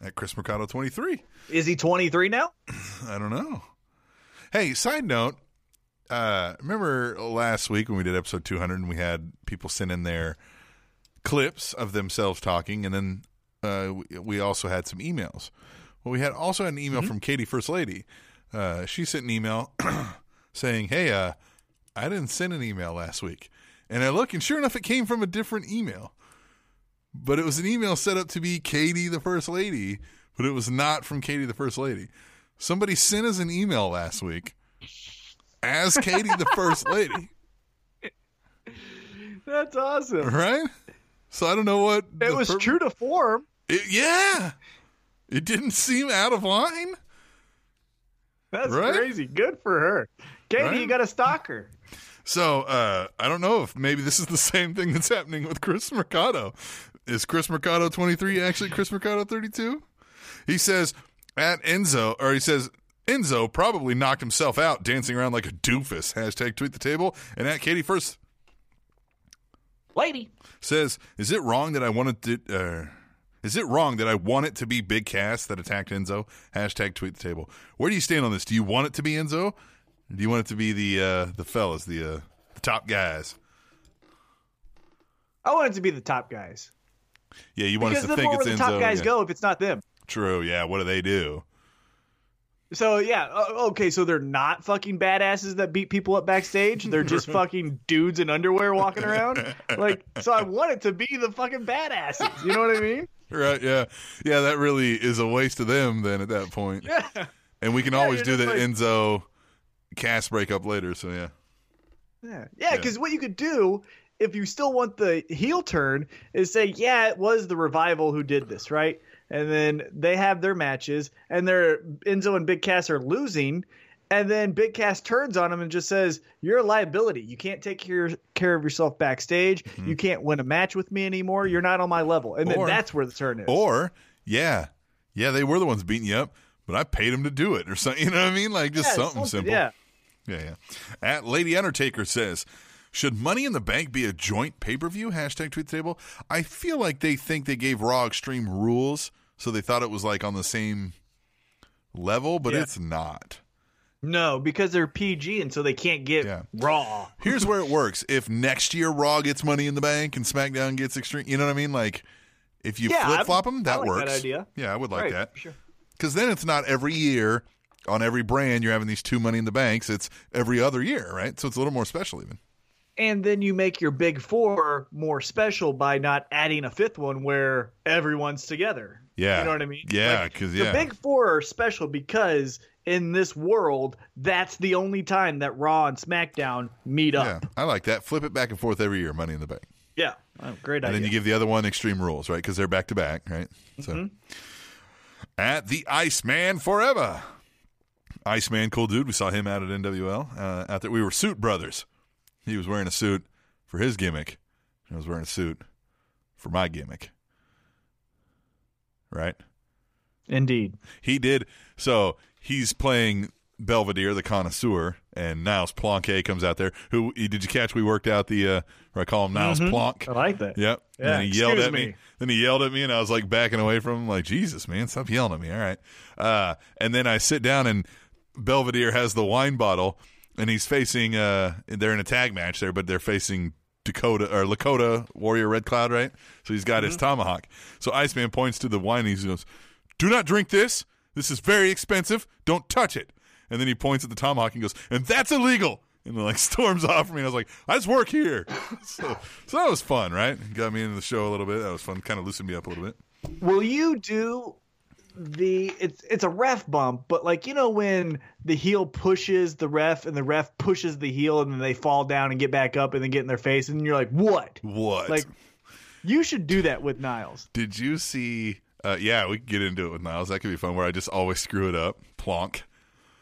At 0.00 0.14
Chris 0.14 0.36
Mercado 0.36 0.66
twenty 0.66 0.90
three. 0.90 1.22
Is 1.50 1.66
he 1.66 1.76
23 1.76 2.28
now? 2.30 2.52
I 3.08 3.18
don't 3.18 3.30
know. 3.30 3.62
Hey, 4.52 4.72
side 4.74 5.04
note. 5.04 5.36
Uh, 6.10 6.54
remember 6.60 7.16
last 7.18 7.70
week 7.70 7.88
when 7.88 7.96
we 7.96 8.04
did 8.04 8.14
episode 8.14 8.44
200 8.44 8.74
and 8.74 8.88
we 8.88 8.96
had 8.96 9.32
people 9.46 9.70
send 9.70 9.90
in 9.90 10.02
their 10.02 10.36
clips 11.24 11.72
of 11.72 11.92
themselves 11.92 12.40
talking, 12.40 12.84
and 12.84 12.94
then 12.94 13.22
uh, 13.62 13.92
we, 13.92 14.18
we 14.18 14.40
also 14.40 14.68
had 14.68 14.86
some 14.86 14.98
emails. 14.98 15.50
Well, 16.02 16.12
we 16.12 16.20
had 16.20 16.32
also 16.32 16.64
had 16.64 16.74
an 16.74 16.78
email 16.78 17.02
from 17.02 17.20
Katie, 17.20 17.46
First 17.46 17.68
Lady. 17.68 18.04
Uh, 18.52 18.84
she 18.84 19.04
sent 19.04 19.24
an 19.24 19.30
email 19.30 19.72
saying, 20.52 20.88
"Hey, 20.88 21.10
uh, 21.10 21.32
I 21.96 22.08
didn't 22.08 22.28
send 22.28 22.52
an 22.52 22.62
email 22.62 22.92
last 22.92 23.22
week," 23.22 23.50
and 23.88 24.04
I 24.04 24.10
look, 24.10 24.34
and 24.34 24.42
sure 24.42 24.58
enough, 24.58 24.76
it 24.76 24.82
came 24.82 25.06
from 25.06 25.22
a 25.22 25.26
different 25.26 25.70
email. 25.70 26.12
But 27.14 27.38
it 27.38 27.44
was 27.44 27.58
an 27.58 27.66
email 27.66 27.96
set 27.96 28.16
up 28.16 28.28
to 28.28 28.40
be 28.40 28.58
Katie, 28.58 29.08
the 29.08 29.20
First 29.20 29.48
Lady, 29.48 29.98
but 30.36 30.44
it 30.44 30.50
was 30.50 30.68
not 30.68 31.04
from 31.04 31.20
Katie, 31.20 31.46
the 31.46 31.54
First 31.54 31.78
Lady. 31.78 32.08
Somebody 32.58 32.94
sent 32.94 33.26
us 33.26 33.38
an 33.38 33.50
email 33.50 33.88
last 33.88 34.20
week 34.20 34.54
as 35.64 35.96
Katie, 35.96 36.28
the 36.28 36.46
First 36.54 36.88
Lady, 36.88 37.30
That's 39.46 39.76
awesome. 39.76 40.28
right? 40.34 40.66
So 41.30 41.46
I 41.46 41.54
don't 41.54 41.64
know 41.64 41.82
what 41.82 42.04
It 42.20 42.34
was 42.34 42.48
pur- 42.50 42.58
true 42.58 42.78
to 42.78 42.90
form. 42.90 43.44
It, 43.68 43.82
yeah, 43.90 44.52
it 45.28 45.44
didn't 45.44 45.72
seem 45.72 46.10
out 46.10 46.32
of 46.32 46.42
line. 46.44 46.94
That's 48.52 48.70
Right? 48.72 48.94
crazy. 48.94 49.26
Good 49.26 49.58
for 49.62 49.78
her. 49.80 50.08
Katie, 50.48 50.62
Right? 50.62 50.80
you 50.80 50.86
got 50.86 51.00
a 51.00 51.06
stalker. 51.06 51.68
So 52.24 52.62
uh, 52.62 53.08
I 53.18 53.28
don't 53.28 53.40
know 53.40 53.62
if 53.64 53.76
maybe 53.76 54.00
this 54.02 54.18
is 54.18 54.26
the 54.26 54.36
same 54.38 54.74
thing 54.74 54.92
that's 54.92 55.08
happening 55.08 55.46
with 55.46 55.60
Chris 55.60 55.92
Mercado. 55.92 56.54
Is 57.06 57.24
Chris 57.26 57.50
Mercado 57.50 57.88
23 57.90 58.40
actually 58.40 58.70
Chris 58.70 58.90
Mercado 58.90 59.24
32? 59.24 59.82
He 60.46 60.56
says 60.56 60.94
at 61.36 61.62
Enzo, 61.64 62.14
or 62.18 62.32
he 62.32 62.40
says 62.40 62.70
Enzo 63.06 63.52
probably 63.52 63.94
knocked 63.94 64.20
himself 64.20 64.58
out 64.58 64.82
dancing 64.82 65.16
around 65.16 65.32
like 65.32 65.46
a 65.46 65.50
doofus. 65.52 66.14
Hashtag 66.14 66.56
tweet 66.56 66.72
the 66.72 66.78
table. 66.78 67.14
And 67.36 67.46
at 67.46 67.60
Katie 67.60 67.82
first 67.82 68.18
Lady. 69.94 70.30
says, 70.60 70.98
"Is 71.18 71.30
it 71.30 71.40
wrong 71.42 71.72
that 71.72 71.82
I 71.82 71.90
wanted 71.90 72.22
to? 72.22 72.40
Uh, 72.48 72.86
is 73.42 73.56
it 73.56 73.66
wrong 73.66 73.96
that 73.98 74.08
I 74.08 74.14
want 74.14 74.46
it 74.46 74.54
to 74.56 74.66
be 74.66 74.80
Big 74.80 75.04
Cass 75.06 75.44
that 75.46 75.60
attacked 75.60 75.90
Enzo?" 75.90 76.26
Hashtag 76.54 76.94
tweet 76.94 77.14
the 77.16 77.22
table. 77.22 77.50
Where 77.76 77.90
do 77.90 77.94
you 77.94 78.00
stand 78.00 78.24
on 78.24 78.32
this? 78.32 78.44
Do 78.44 78.54
you 78.54 78.62
want 78.62 78.86
it 78.86 78.94
to 78.94 79.02
be 79.02 79.12
Enzo? 79.12 79.52
Do 80.14 80.22
you 80.22 80.30
want 80.30 80.40
it 80.40 80.46
to 80.48 80.56
be 80.56 80.72
the 80.72 81.02
uh, 81.02 81.24
the 81.36 81.44
fellas, 81.44 81.84
the 81.84 82.02
uh, 82.02 82.20
the 82.54 82.60
top 82.62 82.86
guys? 82.88 83.34
I 85.44 85.52
want 85.54 85.70
it 85.70 85.74
to 85.74 85.82
be 85.82 85.90
the 85.90 86.00
top 86.00 86.30
guys. 86.30 86.70
Yeah, 87.54 87.66
you 87.66 87.80
want 87.80 87.96
us 87.96 88.02
Because 88.02 88.04
to 88.04 88.08
then 88.08 88.16
think 88.16 88.30
where 88.30 88.40
it's 88.40 88.48
would 88.48 88.58
the 88.58 88.62
Enzo. 88.62 88.70
top 88.70 88.80
guys 88.80 88.98
yeah. 89.00 89.04
go 89.04 89.20
if 89.22 89.28
it's 89.30 89.42
not 89.42 89.58
them? 89.60 89.80
True. 90.06 90.40
Yeah. 90.42 90.64
What 90.64 90.78
do 90.78 90.84
they 90.84 91.02
do? 91.02 91.42
So 92.74 92.98
yeah, 92.98 93.28
okay, 93.50 93.90
so 93.90 94.04
they're 94.04 94.18
not 94.18 94.64
fucking 94.64 94.98
badasses 94.98 95.56
that 95.56 95.72
beat 95.72 95.90
people 95.90 96.16
up 96.16 96.26
backstage. 96.26 96.84
They're 96.84 97.04
just 97.04 97.26
fucking 97.30 97.80
dudes 97.86 98.20
in 98.20 98.28
underwear 98.30 98.74
walking 98.74 99.04
around. 99.04 99.54
Like, 99.76 100.04
so 100.20 100.32
I 100.32 100.42
want 100.42 100.72
it 100.72 100.80
to 100.82 100.92
be 100.92 101.08
the 101.18 101.32
fucking 101.32 101.64
badasses. 101.66 102.44
You 102.44 102.52
know 102.52 102.60
what 102.60 102.76
I 102.76 102.80
mean? 102.80 103.08
Right. 103.30 103.62
Yeah. 103.62 103.86
Yeah. 104.24 104.40
That 104.42 104.58
really 104.58 104.92
is 104.92 105.18
a 105.18 105.26
waste 105.26 105.60
of 105.60 105.66
them 105.66 106.02
then 106.02 106.20
at 106.20 106.28
that 106.28 106.50
point. 106.50 106.84
Yeah. 106.88 107.26
And 107.62 107.74
we 107.74 107.82
can 107.82 107.94
always 107.94 108.20
do 108.22 108.36
the 108.36 108.46
like- 108.46 108.56
Enzo 108.56 109.22
Cass 109.96 110.28
breakup 110.28 110.66
later. 110.66 110.94
So 110.94 111.08
yeah. 111.08 111.28
Yeah, 112.22 112.46
yeah, 112.56 112.76
because 112.76 112.98
what 112.98 113.10
you 113.12 113.18
could 113.18 113.36
do 113.36 113.82
if 114.18 114.34
you 114.34 114.46
still 114.46 114.72
want 114.72 114.96
the 114.96 115.24
heel 115.28 115.62
turn 115.62 116.06
is 116.32 116.52
say, 116.52 116.66
yeah, 116.76 117.08
it 117.08 117.18
was 117.18 117.48
the 117.48 117.56
revival 117.56 118.12
who 118.12 118.22
did 118.22 118.48
this, 118.48 118.70
right? 118.70 119.00
And 119.30 119.50
then 119.50 119.82
they 119.92 120.16
have 120.16 120.40
their 120.40 120.54
matches, 120.54 121.10
and 121.30 121.48
their 121.48 121.78
Enzo 122.06 122.36
and 122.36 122.46
Big 122.46 122.62
Cass 122.62 122.90
are 122.90 123.00
losing, 123.00 123.64
and 124.10 124.30
then 124.30 124.52
Big 124.52 124.74
Cass 124.74 125.00
turns 125.00 125.36
on 125.36 125.52
him 125.52 125.60
and 125.60 125.70
just 125.70 125.88
says, 125.88 126.20
"You're 126.40 126.58
a 126.58 126.62
liability. 126.62 127.22
You 127.22 127.36
can't 127.36 127.62
take 127.62 127.78
care 127.78 128.10
care 128.34 128.54
of 128.54 128.62
yourself 128.62 128.98
backstage. 128.98 129.64
Mm-hmm. 129.64 129.88
You 129.88 129.96
can't 129.96 130.22
win 130.22 130.40
a 130.40 130.44
match 130.44 130.76
with 130.76 130.92
me 130.92 131.06
anymore. 131.06 131.46
You're 131.46 131.62
not 131.62 131.80
on 131.80 131.88
my 131.88 132.02
level." 132.02 132.36
And 132.36 132.50
then 132.50 132.66
that's 132.66 132.92
where 132.92 133.06
the 133.06 133.12
turn 133.12 133.40
is. 133.40 133.46
Or 133.48 133.92
yeah, 134.24 134.66
yeah, 135.14 135.30
they 135.30 135.42
were 135.42 135.58
the 135.58 135.66
ones 135.66 135.82
beating 135.82 136.06
you 136.06 136.16
up, 136.16 136.34
but 136.66 136.76
I 136.76 136.84
paid 136.84 137.10
them 137.10 137.24
to 137.24 137.30
do 137.30 137.54
it 137.54 137.68
or 137.68 137.76
something. 137.76 138.04
You 138.04 138.10
know 138.10 138.22
what 138.22 138.32
I 138.32 138.34
mean? 138.34 138.52
Like 138.52 138.72
just 138.72 138.90
Yeah, 138.90 139.04
something, 139.04 139.24
simple. 139.26 139.52
Yeah. 139.52 139.70
Yeah, 140.26 140.42
yeah. 140.42 140.54
At 141.02 141.24
Lady 141.24 141.56
Undertaker 141.56 142.04
says, 142.04 142.46
should 142.94 143.14
Money 143.18 143.44
in 143.44 143.52
the 143.52 143.60
Bank 143.60 143.90
be 143.92 144.04
a 144.04 144.12
joint 144.12 144.60
pay 144.60 144.76
per 144.76 144.88
view? 144.88 145.10
Hashtag 145.10 145.50
tweet 145.50 145.66
the 145.66 145.76
table. 145.76 145.98
I 146.30 146.42
feel 146.42 146.78
like 146.78 147.00
they 147.00 147.16
think 147.16 147.44
they 147.44 147.56
gave 147.56 147.80
Raw 147.80 148.06
Extreme 148.06 148.48
rules, 148.48 149.10
so 149.36 149.50
they 149.50 149.60
thought 149.60 149.82
it 149.82 149.90
was 149.90 150.04
like 150.04 150.22
on 150.22 150.34
the 150.34 150.44
same 150.44 150.92
level, 151.94 152.38
but 152.38 152.54
Yeah. 152.54 152.62
it's 152.62 152.78
not. 152.78 153.40
No, 154.02 154.38
because 154.38 154.70
they're 154.70 154.86
PG, 154.86 155.40
and 155.40 155.52
so 155.52 155.62
they 155.62 155.72
can't 155.72 156.04
get 156.04 156.26
Yeah. 156.26 156.42
raw. 156.52 157.08
Here's 157.22 157.46
where 157.46 157.58
it 157.64 157.68
works. 157.68 158.04
If 158.08 158.28
next 158.28 158.74
year 158.74 158.90
Raw 158.90 159.22
gets 159.22 159.42
Money 159.42 159.66
in 159.66 159.74
the 159.74 159.80
Bank 159.80 160.16
and 160.16 160.24
SmackDown 160.26 160.76
gets 160.76 160.96
Extreme, 160.96 161.24
you 161.26 161.36
know 161.38 161.46
what 161.46 161.50
I 161.50 161.54
mean? 161.54 161.72
Like, 161.72 162.02
if 162.62 162.78
you 162.78 162.90
Yeah, 162.90 163.06
flip 163.06 163.26
flop 163.26 163.44
them, 163.44 163.60
I 163.60 163.62
that 163.62 163.80
like 163.80 163.88
that 163.88 163.96
works. 164.06 164.18
idea. 164.18 164.46
Yeah, 164.56 164.72
I 164.72 164.76
would 164.76 164.90
like 164.90 165.02
Right, 165.04 165.12
that. 165.12 165.30
Sure. 165.34 165.54
Because 165.92 166.14
then 166.14 166.28
it's 166.30 166.44
not 166.44 166.64
every 166.66 166.92
year 166.94 167.44
on 167.88 168.02
every 168.02 168.22
brand 168.22 168.62
you're 168.62 168.72
having 168.72 168.88
these 168.88 169.02
two 169.02 169.18
Money 169.18 169.38
in 169.38 169.44
the 169.46 169.52
Banks. 169.52 169.88
It's 169.88 170.10
every 170.32 170.60
other 170.60 170.82
year, 170.82 171.10
right? 171.14 171.38
So 171.40 171.48
it's 171.48 171.56
a 171.56 171.60
little 171.60 171.72
more 171.72 171.84
special 171.86 172.20
even. 172.22 172.38
And 172.96 173.24
then 173.24 173.42
you 173.42 173.54
make 173.54 173.80
your 173.80 173.90
big 173.90 174.20
four 174.20 174.86
more 174.92 175.20
special 175.20 175.72
by 175.72 175.98
not 175.98 176.26
adding 176.30 176.64
a 176.64 176.70
fifth 176.70 176.96
one 176.98 177.24
where 177.24 177.72
everyone's 177.84 178.46
together. 178.46 179.00
Yeah. 179.16 179.38
You 179.40 179.44
know 179.44 179.50
what 179.50 179.62
I 179.62 179.66
mean? 179.66 179.84
Yeah, 179.90 180.20
Like, 180.22 180.34
'cause, 180.34 180.54
yeah. 180.54 180.66
The 180.66 180.72
big 180.72 180.94
four 180.94 181.36
are 181.36 181.40
special 181.40 181.88
because 181.88 182.60
in 182.86 183.12
this 183.12 183.34
world, 183.34 183.96
that's 184.16 184.56
the 184.58 184.74
only 184.76 185.02
time 185.02 185.40
that 185.40 185.56
Raw 185.58 185.86
and 185.86 185.96
SmackDown 185.96 186.68
meet 186.84 187.14
up. 187.16 187.26
Yeah. 187.42 187.48
I 187.56 187.64
like 187.64 187.84
that. 187.84 188.04
Flip 188.04 188.22
it 188.24 188.32
back 188.32 188.50
and 188.50 188.60
forth 188.60 188.80
every 188.80 189.00
year, 189.00 189.12
Money 189.12 189.34
in 189.34 189.40
the 189.40 189.46
Bank. 189.48 189.62
Yeah. 189.96 190.14
Oh, 190.42 190.56
great 190.62 190.78
And 190.78 190.86
idea. 190.86 190.92
then 191.00 191.04
you 191.04 191.10
give 191.10 191.24
the 191.24 191.32
other 191.32 191.46
one 191.46 191.64
Extreme 191.64 192.00
Rules, 192.02 192.28
right? 192.28 192.36
Because 192.36 192.56
they're 192.56 192.68
back 192.68 192.88
to 192.88 192.94
back, 192.94 193.22
right? 193.30 193.48
So 193.80 193.92
Mm-hmm. 193.92 194.06
at 195.38 195.66
the 195.68 195.84
Iceman 195.88 196.58
Forever. 196.60 197.22
Iceman, 198.26 198.70
cool 198.70 198.86
dude. 198.86 199.06
We 199.06 199.12
saw 199.12 199.30
him 199.30 199.46
out 199.46 199.62
at 199.62 199.68
NWL. 199.68 200.28
Uh, 200.38 200.64
out 200.68 200.82
there, 200.82 200.90
we 200.90 201.02
were 201.02 201.10
suit 201.10 201.40
brothers. 201.40 201.86
He 202.44 202.56
was 202.56 202.66
wearing 202.68 202.86
a 202.86 202.90
suit 202.90 203.24
for 203.66 203.78
his 203.78 203.96
gimmick. 203.96 204.38
I 204.92 204.96
was 204.96 205.06
wearing 205.08 205.22
a 205.22 205.26
suit 205.26 205.62
for 206.36 206.50
my 206.50 206.68
gimmick. 206.68 207.10
Right? 209.10 209.34
Indeed. 210.28 210.76
He 211.00 211.18
did. 211.18 211.46
So 211.76 212.16
he's 212.40 212.72
playing 212.72 213.30
Belvedere, 213.58 214.14
the 214.14 214.22
connoisseur, 214.22 214.96
and 215.12 215.44
Niles 215.44 215.72
Planquet 215.72 216.24
comes 216.24 216.42
out 216.42 216.56
there. 216.56 216.72
Who 216.90 217.12
did 217.12 217.42
you 217.42 217.48
catch? 217.48 217.74
We 217.74 217.82
worked 217.82 218.06
out 218.06 218.26
the. 218.26 218.48
Uh, 218.48 218.60
or 218.96 219.02
I 219.02 219.04
call 219.04 219.26
him 219.26 219.32
Niles 219.32 219.58
Plank. 219.60 220.08
I 220.08 220.12
like 220.12 220.38
that. 220.38 220.56
Yep. 220.56 220.82
And 220.98 221.06
Yeah, 221.06 221.16
then 221.16 221.22
he 221.32 221.38
yelled 221.38 221.58
at 221.58 221.72
me. 221.72 221.86
me. 221.86 221.94
Then 222.18 222.28
he 222.28 222.42
yelled 222.42 222.62
at 222.62 222.72
me, 222.72 222.82
and 222.82 222.92
I 222.92 223.00
was 223.00 223.10
like 223.10 223.28
backing 223.28 223.58
away 223.60 223.80
from 223.80 224.02
him, 224.02 224.08
like 224.08 224.24
Jesus, 224.24 224.68
man, 224.68 224.86
stop 224.88 225.10
yelling 225.10 225.32
at 225.32 225.40
me. 225.40 225.50
All 225.50 225.58
right. 225.58 225.78
Uh, 226.16 226.54
and 226.80 226.94
then 226.94 227.06
I 227.06 227.18
sit 227.18 227.42
down, 227.42 227.66
and 227.66 227.86
Belvedere 228.36 228.92
has 228.92 229.14
the 229.14 229.24
wine 229.24 229.56
bottle, 229.56 229.98
and 230.38 230.50
he's 230.50 230.66
facing. 230.66 231.14
Uh, 231.16 231.54
they're 231.66 231.92
in 231.92 232.00
a 232.00 232.04
tag 232.04 232.34
match 232.34 232.60
there, 232.60 232.72
but 232.72 232.86
they're 232.86 232.98
facing 232.98 233.52
Dakota 233.84 234.24
or 234.34 234.44
Lakota 234.44 235.06
Warrior 235.14 235.48
Red 235.48 235.66
Cloud, 235.66 235.92
right? 235.92 236.10
So 236.44 236.54
he's 236.54 236.64
got 236.64 236.78
Mm-hmm. 236.78 236.86
his 236.86 236.96
tomahawk. 236.96 237.46
So 237.80 237.92
Iceman 237.92 238.30
points 238.30 238.58
to 238.60 238.68
the 238.68 238.78
wine. 238.78 239.06
And 239.06 239.18
he 239.18 239.26
goes, 239.26 239.44
"Do 239.98 240.08
not 240.08 240.24
drink 240.26 240.48
this. 240.48 240.84
This 241.14 241.30
is 241.30 241.40
very 241.40 241.70
expensive. 241.70 242.26
Don't 242.44 242.68
touch 242.68 242.96
it." 242.96 243.10
And 243.50 243.60
then 243.60 243.68
he 243.68 243.74
points 243.74 244.04
at 244.04 244.10
the 244.10 244.16
tomahawk 244.16 244.54
and 244.54 244.62
goes, 244.62 244.74
"And 244.90 245.04
that's 245.06 245.30
illegal. 245.30 245.82
and 246.06 246.16
then 246.16 246.24
like 246.24 246.38
storms 246.50 246.84
off 246.84 247.06
from 247.06 247.16
me. 247.16 247.20
And 247.20 247.26
I 247.26 247.28
was 247.28 247.34
like, 247.34 247.48
I 247.68 247.74
just 247.76 247.86
work 247.86 248.08
here. 248.08 248.46
so, 248.82 249.16
so 249.46 249.56
that 249.58 249.70
was 249.70 249.80
fun, 249.80 250.12
right? 250.12 250.36
Got 250.54 250.72
me 250.72 250.82
into 250.82 250.96
the 250.96 251.00
show 251.02 251.28
a 251.28 251.30
little 251.30 251.46
bit. 251.46 251.60
That 251.62 251.70
was 251.72 251.82
fun. 251.82 252.00
Kind 252.00 252.18
of 252.20 252.26
loosened 252.26 252.48
me 252.48 252.54
up 252.54 252.66
a 252.66 252.70
little 252.70 252.84
bit. 252.84 252.96
Will 253.40 253.62
you 253.62 253.96
do 253.98 254.54
the 255.16 255.72
it's 255.78 256.02
it's 256.04 256.24
a 256.24 256.28
ref 256.28 256.68
bump, 256.68 257.04
but 257.08 257.24
like 257.24 257.46
you 257.46 257.54
know 257.54 257.70
when 257.70 258.18
the 258.44 258.54
heel 258.54 258.84
pushes 258.86 259.56
the 259.56 259.68
ref 259.68 260.06
and 260.06 260.16
the 260.16 260.22
ref 260.22 260.56
pushes 260.58 260.98
the 260.98 261.10
heel 261.10 261.40
and 261.40 261.52
then 261.52 261.60
they 261.60 261.74
fall 261.74 262.04
down 262.04 262.30
and 262.30 262.40
get 262.40 262.50
back 262.50 262.76
up 262.76 262.94
and 262.94 263.02
then 263.02 263.10
get 263.10 263.20
in 263.20 263.26
their 263.26 263.38
face 263.38 263.68
and 263.68 263.84
you're 263.84 263.94
like, 263.94 264.10
what? 264.10 264.58
What? 264.62 265.08
Like 265.08 265.26
you 266.02 266.22
should 266.22 266.46
do 266.46 266.62
that 266.62 266.82
with 266.82 267.00
Niles. 267.00 267.48
Did 267.52 267.78
you 267.78 267.98
see? 267.98 268.60
Uh, 268.84 268.98
yeah, 269.00 269.26
we 269.26 269.38
could 269.38 269.46
get 269.46 269.62
into 269.62 269.86
it 269.86 269.92
with 269.92 270.02
Niles. 270.02 270.28
That 270.28 270.40
could 270.40 270.50
be 270.50 270.56
fun. 270.56 270.76
Where 270.76 270.86
I 270.86 270.90
just 270.90 271.08
always 271.08 271.40
screw 271.40 271.68
it 271.68 271.74
up. 271.74 271.98
Plonk. 272.16 272.64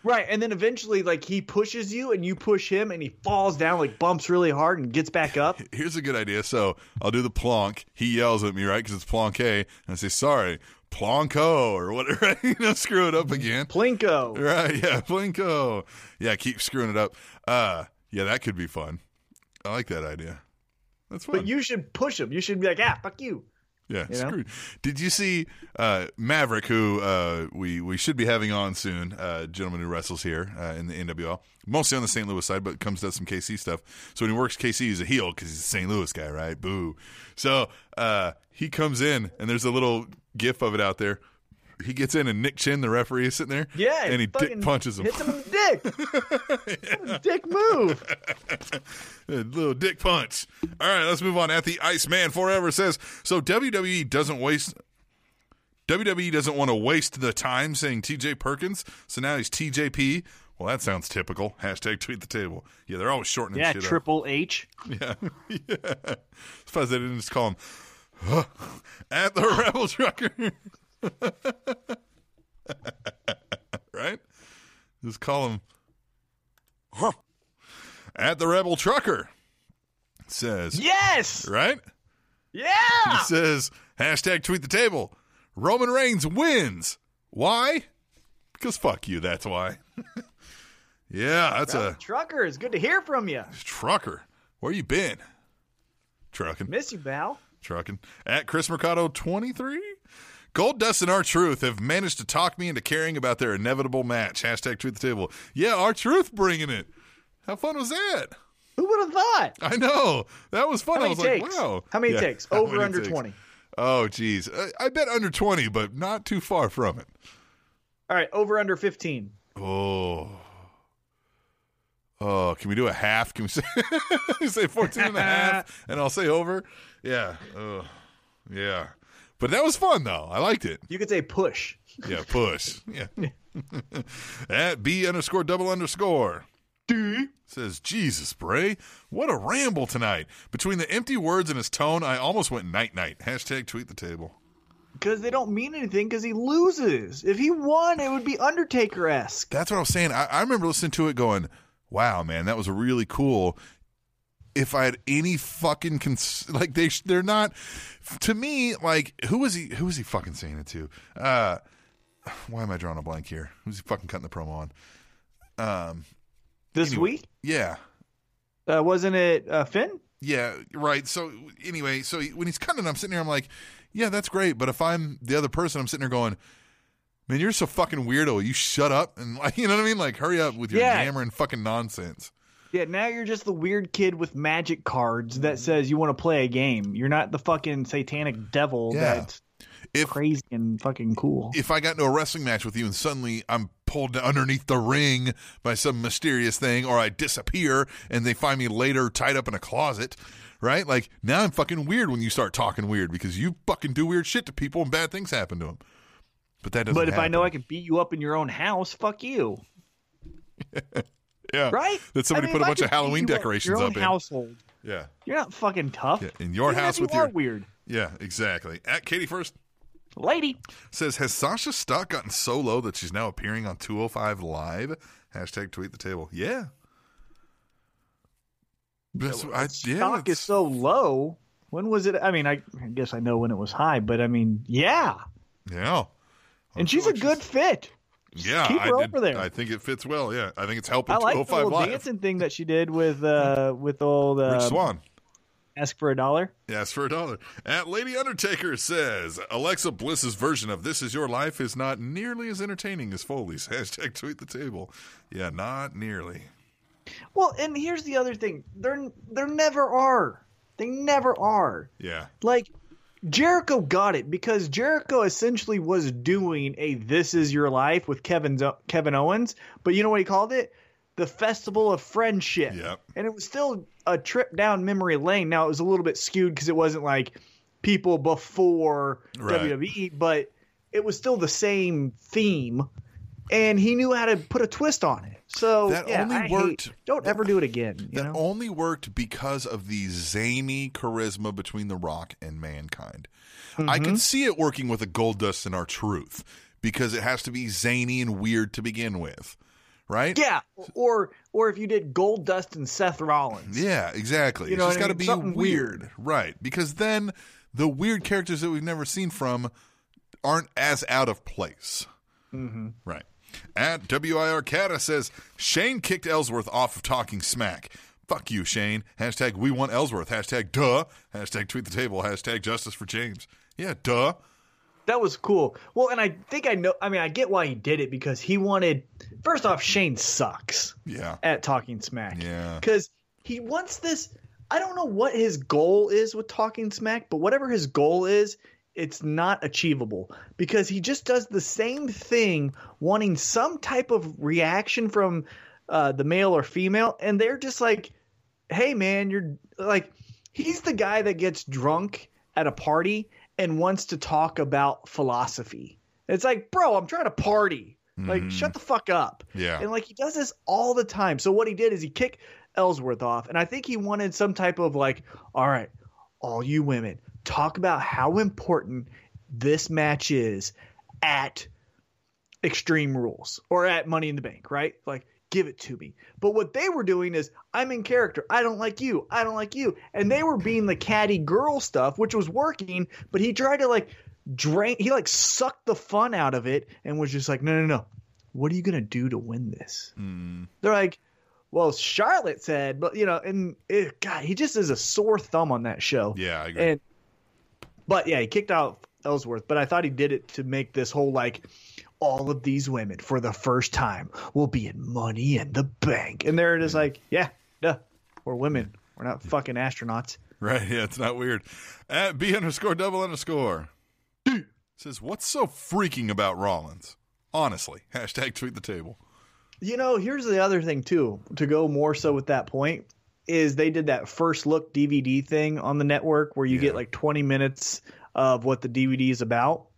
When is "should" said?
21.62-21.93, 22.40-22.61, 27.97-28.16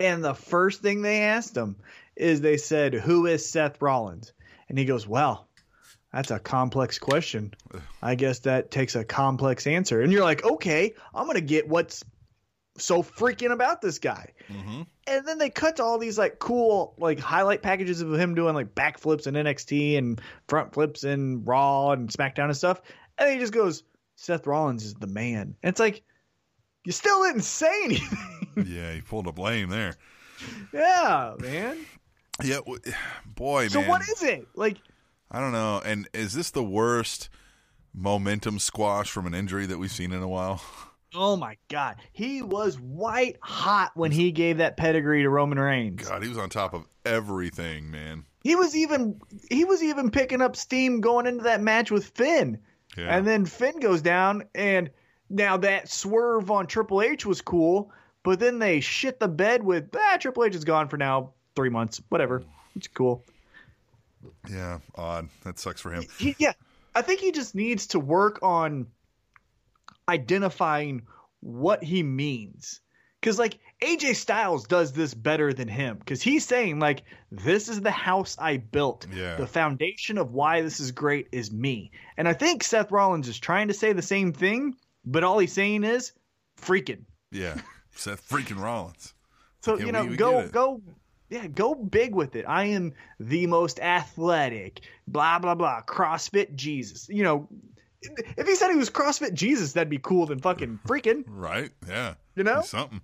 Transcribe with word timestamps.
And 0.00 0.24
the 0.24 0.34
first 0.34 0.80
thing 0.80 1.02
they 1.02 1.22
asked 1.24 1.54
him 1.56 1.76
is 2.16 2.40
they 2.40 2.56
said, 2.56 2.94
Who 2.94 3.26
is 3.26 3.48
Seth 3.48 3.82
Rollins? 3.82 4.32
And 4.68 4.78
he 4.78 4.86
goes, 4.86 5.06
Well, 5.06 5.46
that's 6.12 6.30
a 6.30 6.38
complex 6.38 6.98
question. 6.98 7.52
I 8.00 8.14
guess 8.14 8.38
that 8.40 8.70
takes 8.70 8.96
a 8.96 9.04
complex 9.04 9.66
answer. 9.66 10.00
And 10.00 10.10
you're 10.12 10.22
like, 10.24 10.44
Okay, 10.44 10.94
I'm 11.14 11.24
going 11.26 11.34
to 11.34 11.40
get 11.42 11.68
what's 11.68 12.02
so 12.78 13.02
freaking 13.02 13.52
about 13.52 13.80
this 13.82 13.98
guy. 13.98 14.32
Mm-hmm. 14.50 14.82
And 15.06 15.26
then 15.26 15.38
they 15.38 15.50
cut 15.50 15.76
to 15.76 15.84
all 15.84 15.98
these 15.98 16.18
like 16.18 16.38
cool 16.38 16.94
like 16.98 17.18
highlight 17.18 17.62
packages 17.62 18.00
of 18.00 18.12
him 18.14 18.34
doing 18.34 18.54
like 18.54 18.74
backflips 18.74 19.26
in 19.26 19.34
NXT 19.34 19.98
and 19.98 20.20
front 20.48 20.72
flips 20.72 21.04
in 21.04 21.44
Raw 21.44 21.90
and 21.92 22.08
SmackDown 22.08 22.44
and 22.46 22.56
stuff. 22.56 22.80
And 23.18 23.30
he 23.32 23.38
just 23.38 23.52
goes, 23.52 23.82
Seth 24.16 24.46
Rollins 24.46 24.84
is 24.84 24.94
the 24.94 25.06
man. 25.06 25.56
And 25.62 25.70
it's 25.70 25.80
like, 25.80 26.02
you 26.84 26.92
still 26.92 27.22
didn't 27.24 27.42
say 27.42 27.84
anything. 27.84 28.18
yeah, 28.66 28.92
he 28.92 29.00
pulled 29.00 29.26
a 29.26 29.32
blame 29.32 29.68
there. 29.68 29.94
yeah, 30.72 31.34
man. 31.38 31.76
Yeah, 32.42 32.56
w- 32.58 32.80
boy, 33.26 33.68
So 33.68 33.80
man. 33.80 33.88
what 33.88 34.02
is 34.02 34.22
it? 34.22 34.46
Like, 34.54 34.78
I 35.30 35.40
don't 35.40 35.52
know. 35.52 35.82
And 35.84 36.08
is 36.14 36.32
this 36.34 36.50
the 36.50 36.62
worst 36.62 37.28
momentum 37.92 38.58
squash 38.58 39.10
from 39.10 39.26
an 39.26 39.34
injury 39.34 39.66
that 39.66 39.78
we've 39.78 39.90
seen 39.90 40.12
in 40.12 40.22
a 40.22 40.28
while? 40.28 40.62
oh 41.14 41.36
my 41.36 41.56
God. 41.68 41.96
He 42.12 42.42
was 42.42 42.78
white 42.78 43.36
hot 43.40 43.92
when 43.94 44.10
he 44.10 44.32
gave 44.32 44.58
that 44.58 44.76
pedigree 44.76 45.22
to 45.22 45.30
Roman 45.30 45.58
Reigns. 45.58 46.08
God, 46.08 46.22
he 46.22 46.28
was 46.28 46.38
on 46.38 46.50
top 46.50 46.74
of 46.74 46.86
everything, 47.04 47.90
man. 47.90 48.24
He 48.42 48.54
was 48.56 48.74
even 48.76 49.20
he 49.50 49.64
was 49.64 49.82
even 49.82 50.10
picking 50.10 50.40
up 50.40 50.56
steam 50.56 51.00
going 51.00 51.26
into 51.26 51.44
that 51.44 51.60
match 51.60 51.90
with 51.90 52.06
Finn. 52.06 52.58
Yeah. 52.96 53.16
And 53.16 53.26
then 53.26 53.44
Finn 53.44 53.80
goes 53.80 54.00
down, 54.02 54.44
and 54.54 54.90
now 55.28 55.58
that 55.58 55.90
swerve 55.90 56.50
on 56.50 56.66
Triple 56.66 57.02
H 57.02 57.26
was 57.26 57.42
cool, 57.42 57.92
but 58.22 58.40
then 58.40 58.58
they 58.58 58.80
shit 58.80 59.20
the 59.20 59.28
bed 59.28 59.62
with 59.62 59.94
ah, 59.94 60.16
Triple 60.18 60.44
H 60.44 60.54
is 60.54 60.64
gone 60.64 60.88
for 60.88 60.96
now 60.96 61.32
three 61.54 61.70
months, 61.70 62.00
whatever. 62.08 62.42
It's 62.76 62.88
cool. 62.88 63.24
Yeah, 64.50 64.78
odd. 64.94 65.28
That 65.44 65.58
sucks 65.58 65.80
for 65.80 65.92
him. 65.92 66.04
He, 66.18 66.34
yeah, 66.38 66.52
I 66.94 67.02
think 67.02 67.20
he 67.20 67.32
just 67.32 67.54
needs 67.54 67.88
to 67.88 68.00
work 68.00 68.40
on 68.42 68.86
identifying 70.08 71.02
what 71.40 71.82
he 71.82 72.02
means. 72.02 72.80
Because, 73.20 73.38
like, 73.38 73.58
AJ 73.82 74.16
Styles 74.16 74.66
does 74.66 74.92
this 74.92 75.12
better 75.12 75.52
than 75.52 75.68
him. 75.68 75.98
Because 75.98 76.22
he's 76.22 76.44
saying, 76.44 76.78
like, 76.78 77.02
this 77.30 77.68
is 77.68 77.80
the 77.80 77.90
house 77.90 78.36
I 78.38 78.58
built. 78.58 79.06
Yeah. 79.12 79.36
The 79.36 79.46
foundation 79.46 80.18
of 80.18 80.32
why 80.32 80.62
this 80.62 80.78
is 80.78 80.92
great 80.92 81.28
is 81.32 81.52
me. 81.52 81.90
And 82.16 82.28
I 82.28 82.32
think 82.32 82.62
Seth 82.62 82.92
Rollins 82.92 83.28
is 83.28 83.38
trying 83.38 83.68
to 83.68 83.74
say 83.74 83.92
the 83.92 84.02
same 84.02 84.32
thing, 84.32 84.74
but 85.04 85.24
all 85.24 85.38
he's 85.38 85.52
saying 85.52 85.84
is 85.84 86.12
freaking. 86.60 87.04
Yeah, 87.32 87.60
Seth 87.96 88.26
freaking 88.28 88.60
Rollins. 88.60 89.14
So, 89.62 89.76
Yeah, 89.76 89.86
you 89.86 89.92
know, 89.92 90.16
go, 90.16 90.48
go, 90.48 90.80
yeah, 91.28 91.48
go 91.48 91.74
big 91.74 92.14
with 92.14 92.36
it. 92.36 92.44
I 92.48 92.66
am 92.66 92.94
the 93.18 93.46
most 93.48 93.80
athletic, 93.80 94.80
blah, 95.08 95.40
blah, 95.40 95.56
blah, 95.56 95.82
CrossFit 95.82 96.54
Jesus. 96.54 97.08
You 97.08 97.24
know, 97.24 97.48
if 98.02 98.46
he 98.46 98.54
said 98.54 98.70
he 98.70 98.76
was 98.76 98.90
CrossFit 98.90 99.34
Jesus, 99.34 99.72
that'd 99.72 99.88
be 99.88 99.98
cool 99.98 100.26
than 100.26 100.38
fucking 100.40 100.80
freaking. 100.86 101.24
Right? 101.26 101.70
Yeah. 101.86 102.14
You 102.34 102.44
know? 102.44 102.62
Something. 102.62 103.00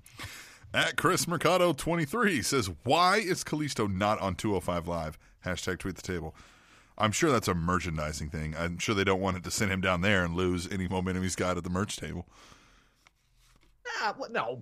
At 0.73 0.97
Chris 0.97 1.29
Mercado 1.29 1.73
23 1.73 2.43
says, 2.43 2.71
Why 2.83 3.19
is 3.19 3.45
Kalisto 3.45 3.93
not 3.93 4.21
on 4.21 4.35
205 4.35 4.89
Live? 4.89 5.19
Hashtag 5.45 5.79
tweet 5.79 5.97
the 5.97 6.03
table. 6.03 6.35
I'm 6.97 7.13
sure 7.13 7.31
that's 7.31 7.49
a 7.49 7.55
merchandising 7.55 8.31
thing. 8.31 8.55
I'm 8.57 8.79
sure 8.79 8.95
they 8.95 9.05
don't 9.05 9.21
want 9.21 9.37
it 9.37 9.45
to 9.45 9.51
send 9.51 9.71
him 9.71 9.81
down 9.81 10.01
there 10.01 10.25
and 10.25 10.35
lose 10.35 10.71
any 10.71 10.89
momentum 10.89 11.23
he's 11.23 11.37
got 11.37 11.57
at 11.57 11.65
the 11.65 11.71
merch 11.71 11.97
table. 11.97 12.27
Ah? 14.01 14.15
No. 14.31 14.61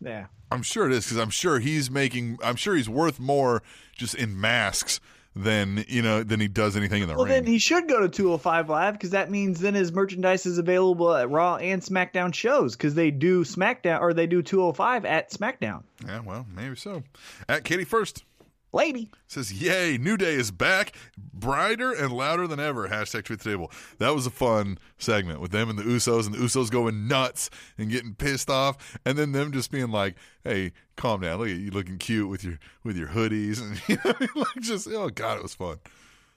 Yeah. 0.00 0.26
I'm 0.50 0.62
sure 0.62 0.86
it 0.86 0.92
is 0.92 1.04
because 1.06 1.18
I'm 1.18 1.30
sure 1.30 1.60
he's 1.60 1.90
making. 1.90 2.38
I'm 2.42 2.56
sure 2.56 2.74
he's 2.74 2.88
worth 2.88 3.18
more 3.20 3.62
just 3.96 4.14
in 4.14 4.38
masks 4.38 5.00
than 5.34 5.84
you 5.88 6.02
know 6.02 6.22
than 6.22 6.40
he 6.40 6.48
does 6.48 6.76
anything 6.76 7.02
in 7.02 7.08
the 7.08 7.14
Well, 7.14 7.24
ring. 7.24 7.32
then 7.32 7.46
he 7.46 7.58
should 7.58 7.88
go 7.88 8.00
to 8.00 8.08
205 8.08 8.68
Live 8.68 8.94
because 8.94 9.10
that 9.10 9.30
means 9.30 9.60
then 9.60 9.74
his 9.74 9.90
merchandise 9.92 10.44
is 10.46 10.58
available 10.58 11.14
at 11.14 11.30
Raw 11.30 11.56
and 11.56 11.80
SmackDown 11.82 12.34
shows 12.34 12.76
because 12.76 12.94
they 12.94 13.10
do 13.10 13.42
SmackDown 13.44 14.00
or 14.00 14.12
they 14.12 14.26
do 14.26 14.42
205 14.42 15.04
at 15.06 15.30
SmackDown. 15.30 15.84
yeah, 16.06 16.20
well, 16.20 16.46
maybe 16.54 16.76
so. 16.76 17.02
At 17.48 17.64
Katie 17.64 17.84
first 17.84 18.24
Lady. 18.72 19.10
says, 19.26 19.52
"Yay, 19.52 19.98
New 19.98 20.16
Day 20.16 20.34
is 20.34 20.50
back, 20.50 20.92
brighter 21.16 21.92
and 21.92 22.12
louder 22.12 22.46
than 22.46 22.58
ever." 22.58 22.88
Hashtag 22.88 23.24
tweet 23.24 23.40
the 23.40 23.50
table. 23.50 23.70
That 23.98 24.14
was 24.14 24.26
a 24.26 24.30
fun 24.30 24.78
segment 24.98 25.40
with 25.40 25.50
them 25.50 25.68
and 25.68 25.78
the 25.78 25.84
Usos, 25.84 26.26
and 26.26 26.34
the 26.34 26.38
Usos 26.38 26.70
going 26.70 27.06
nuts 27.06 27.50
and 27.76 27.90
getting 27.90 28.14
pissed 28.14 28.48
off, 28.50 28.98
and 29.04 29.18
then 29.18 29.32
them 29.32 29.52
just 29.52 29.70
being 29.70 29.90
like, 29.90 30.16
"Hey, 30.44 30.72
calm 30.96 31.20
down. 31.20 31.38
Look 31.38 31.48
at 31.48 31.56
you 31.56 31.70
looking 31.70 31.98
cute 31.98 32.28
with 32.28 32.44
your 32.44 32.58
with 32.82 32.96
your 32.96 33.08
hoodies 33.08 33.60
and 33.62 33.80
you 33.88 33.98
know, 34.04 34.26
like 34.42 34.62
just 34.62 34.88
oh 34.88 35.10
god, 35.10 35.38
it 35.38 35.42
was 35.42 35.54
fun." 35.54 35.78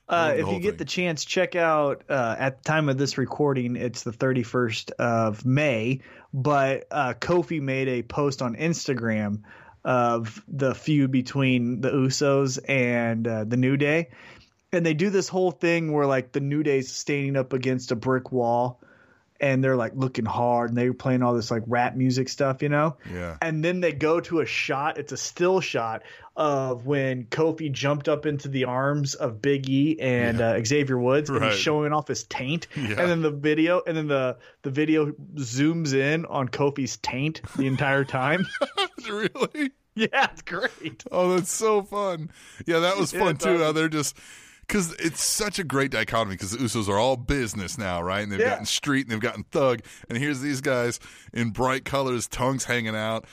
Uh, 0.08 0.36
if 0.38 0.48
you 0.48 0.60
get 0.60 0.72
thing. 0.72 0.78
the 0.78 0.86
chance, 0.86 1.26
check 1.26 1.56
out 1.56 2.04
uh, 2.10 2.36
at 2.38 2.58
the 2.58 2.64
time 2.64 2.90
of 2.90 2.98
this 2.98 3.18
recording, 3.18 3.76
it's 3.76 4.04
the 4.04 4.12
31st 4.12 4.92
of 5.00 5.46
May. 5.46 6.00
But 6.32 6.86
uh, 6.92 7.14
Kofi 7.20 7.60
made 7.60 7.88
a 7.88 8.04
post 8.04 8.42
on 8.44 8.56
Instagram 8.56 9.42
of 9.86 10.44
the 10.48 10.74
feud 10.74 11.12
between 11.12 11.80
the 11.80 11.92
Usos 11.92 12.60
and 12.68 13.28
uh, 13.28 13.44
the 13.44 13.56
New 13.56 13.78
Day, 13.78 14.10
and 14.74 14.86
they 14.86 14.96
do 14.96 15.10
this 15.10 15.30
whole 15.30 15.52
thing 15.52 15.94
where 15.94 16.08
like 16.08 16.32
the 16.32 16.42
New 16.42 16.64
Day's 16.64 16.92
standing 16.92 17.38
up 17.38 17.54
against 17.54 17.92
a 17.92 17.96
brick 17.96 18.32
wall, 18.32 18.82
and 19.40 19.64
they're 19.64 19.76
like 19.76 19.94
looking 19.96 20.26
hard, 20.26 20.72
and 20.72 20.78
they're 20.78 20.94
playing 20.94 21.22
all 21.22 21.36
this 21.36 21.52
like 21.52 21.64
rap 21.68 21.96
music 21.96 22.30
stuff, 22.30 22.64
you 22.64 22.70
know. 22.70 22.98
Yeah. 23.14 23.38
And 23.42 23.64
then 23.64 23.80
they 23.80 23.94
go 23.94 24.20
to 24.22 24.40
a 24.40 24.46
shot. 24.46 24.98
It's 24.98 25.12
a 25.12 25.18
still 25.18 25.62
shot 25.62 26.02
of 26.38 26.86
when 26.86 27.26
Kofi 27.26 27.72
jumped 27.72 28.10
up 28.10 28.26
into 28.26 28.48
the 28.50 28.66
arms 28.66 29.14
of 29.16 29.42
Big 29.42 29.70
E 29.70 30.00
and 30.02 30.42
uh, 30.42 30.64
Xavier 30.64 30.98
Woods, 31.00 31.30
and 31.30 31.40
Right. 31.40 31.52
he's 31.52 31.60
showing 31.60 31.94
off 31.94 32.08
his 32.08 32.24
taint. 32.26 32.68
Yeah. 32.76 32.84
And 33.00 33.10
then 33.10 33.22
the 33.22 33.32
video, 33.32 33.82
and 33.88 33.96
then 33.96 34.08
the 34.08 34.38
the 34.64 34.70
video 34.72 35.12
zooms 35.36 35.94
in 35.94 36.26
on 36.26 36.50
Kofi's 36.50 36.98
taint 36.98 37.42
the 37.56 37.68
entire 37.68 38.04
time. 38.04 38.46
really? 39.10 39.72
yeah, 39.96 40.28
it's 40.32 40.42
great. 40.42 41.04
Oh, 41.12 41.36
that's 41.36 41.52
so 41.52 41.82
fun. 41.84 42.30
Yeah, 42.66 42.80
that 42.80 42.98
was 42.98 43.12
fun 43.12 43.36
it's 43.36 43.44
too. 43.44 43.60
How 43.60 43.72
they're 43.72 43.88
just 43.90 44.18
because 44.68 44.94
it's 44.94 45.24
such 45.24 45.60
a 45.60 45.64
great 45.64 45.92
dichotomy 45.92 46.34
because 46.36 46.52
the 46.52 46.58
Usos 46.58 46.90
are 46.90 46.98
all 46.98 47.16
business 47.18 47.78
now, 47.78 48.02
right? 48.02 48.22
And 48.22 48.32
they've 48.32 48.40
Yeah. 48.40 48.50
gotten 48.50 48.66
street 48.66 49.06
and 49.06 49.12
they've 49.12 49.20
gotten 49.20 49.44
thug, 49.52 49.82
and 50.10 50.18
here's 50.18 50.42
these 50.42 50.60
guys 50.60 51.00
in 51.34 51.52
bright 51.52 51.86
colors, 51.86 52.28
tongues 52.28 52.66
hanging 52.66 52.96
out, 52.96 53.26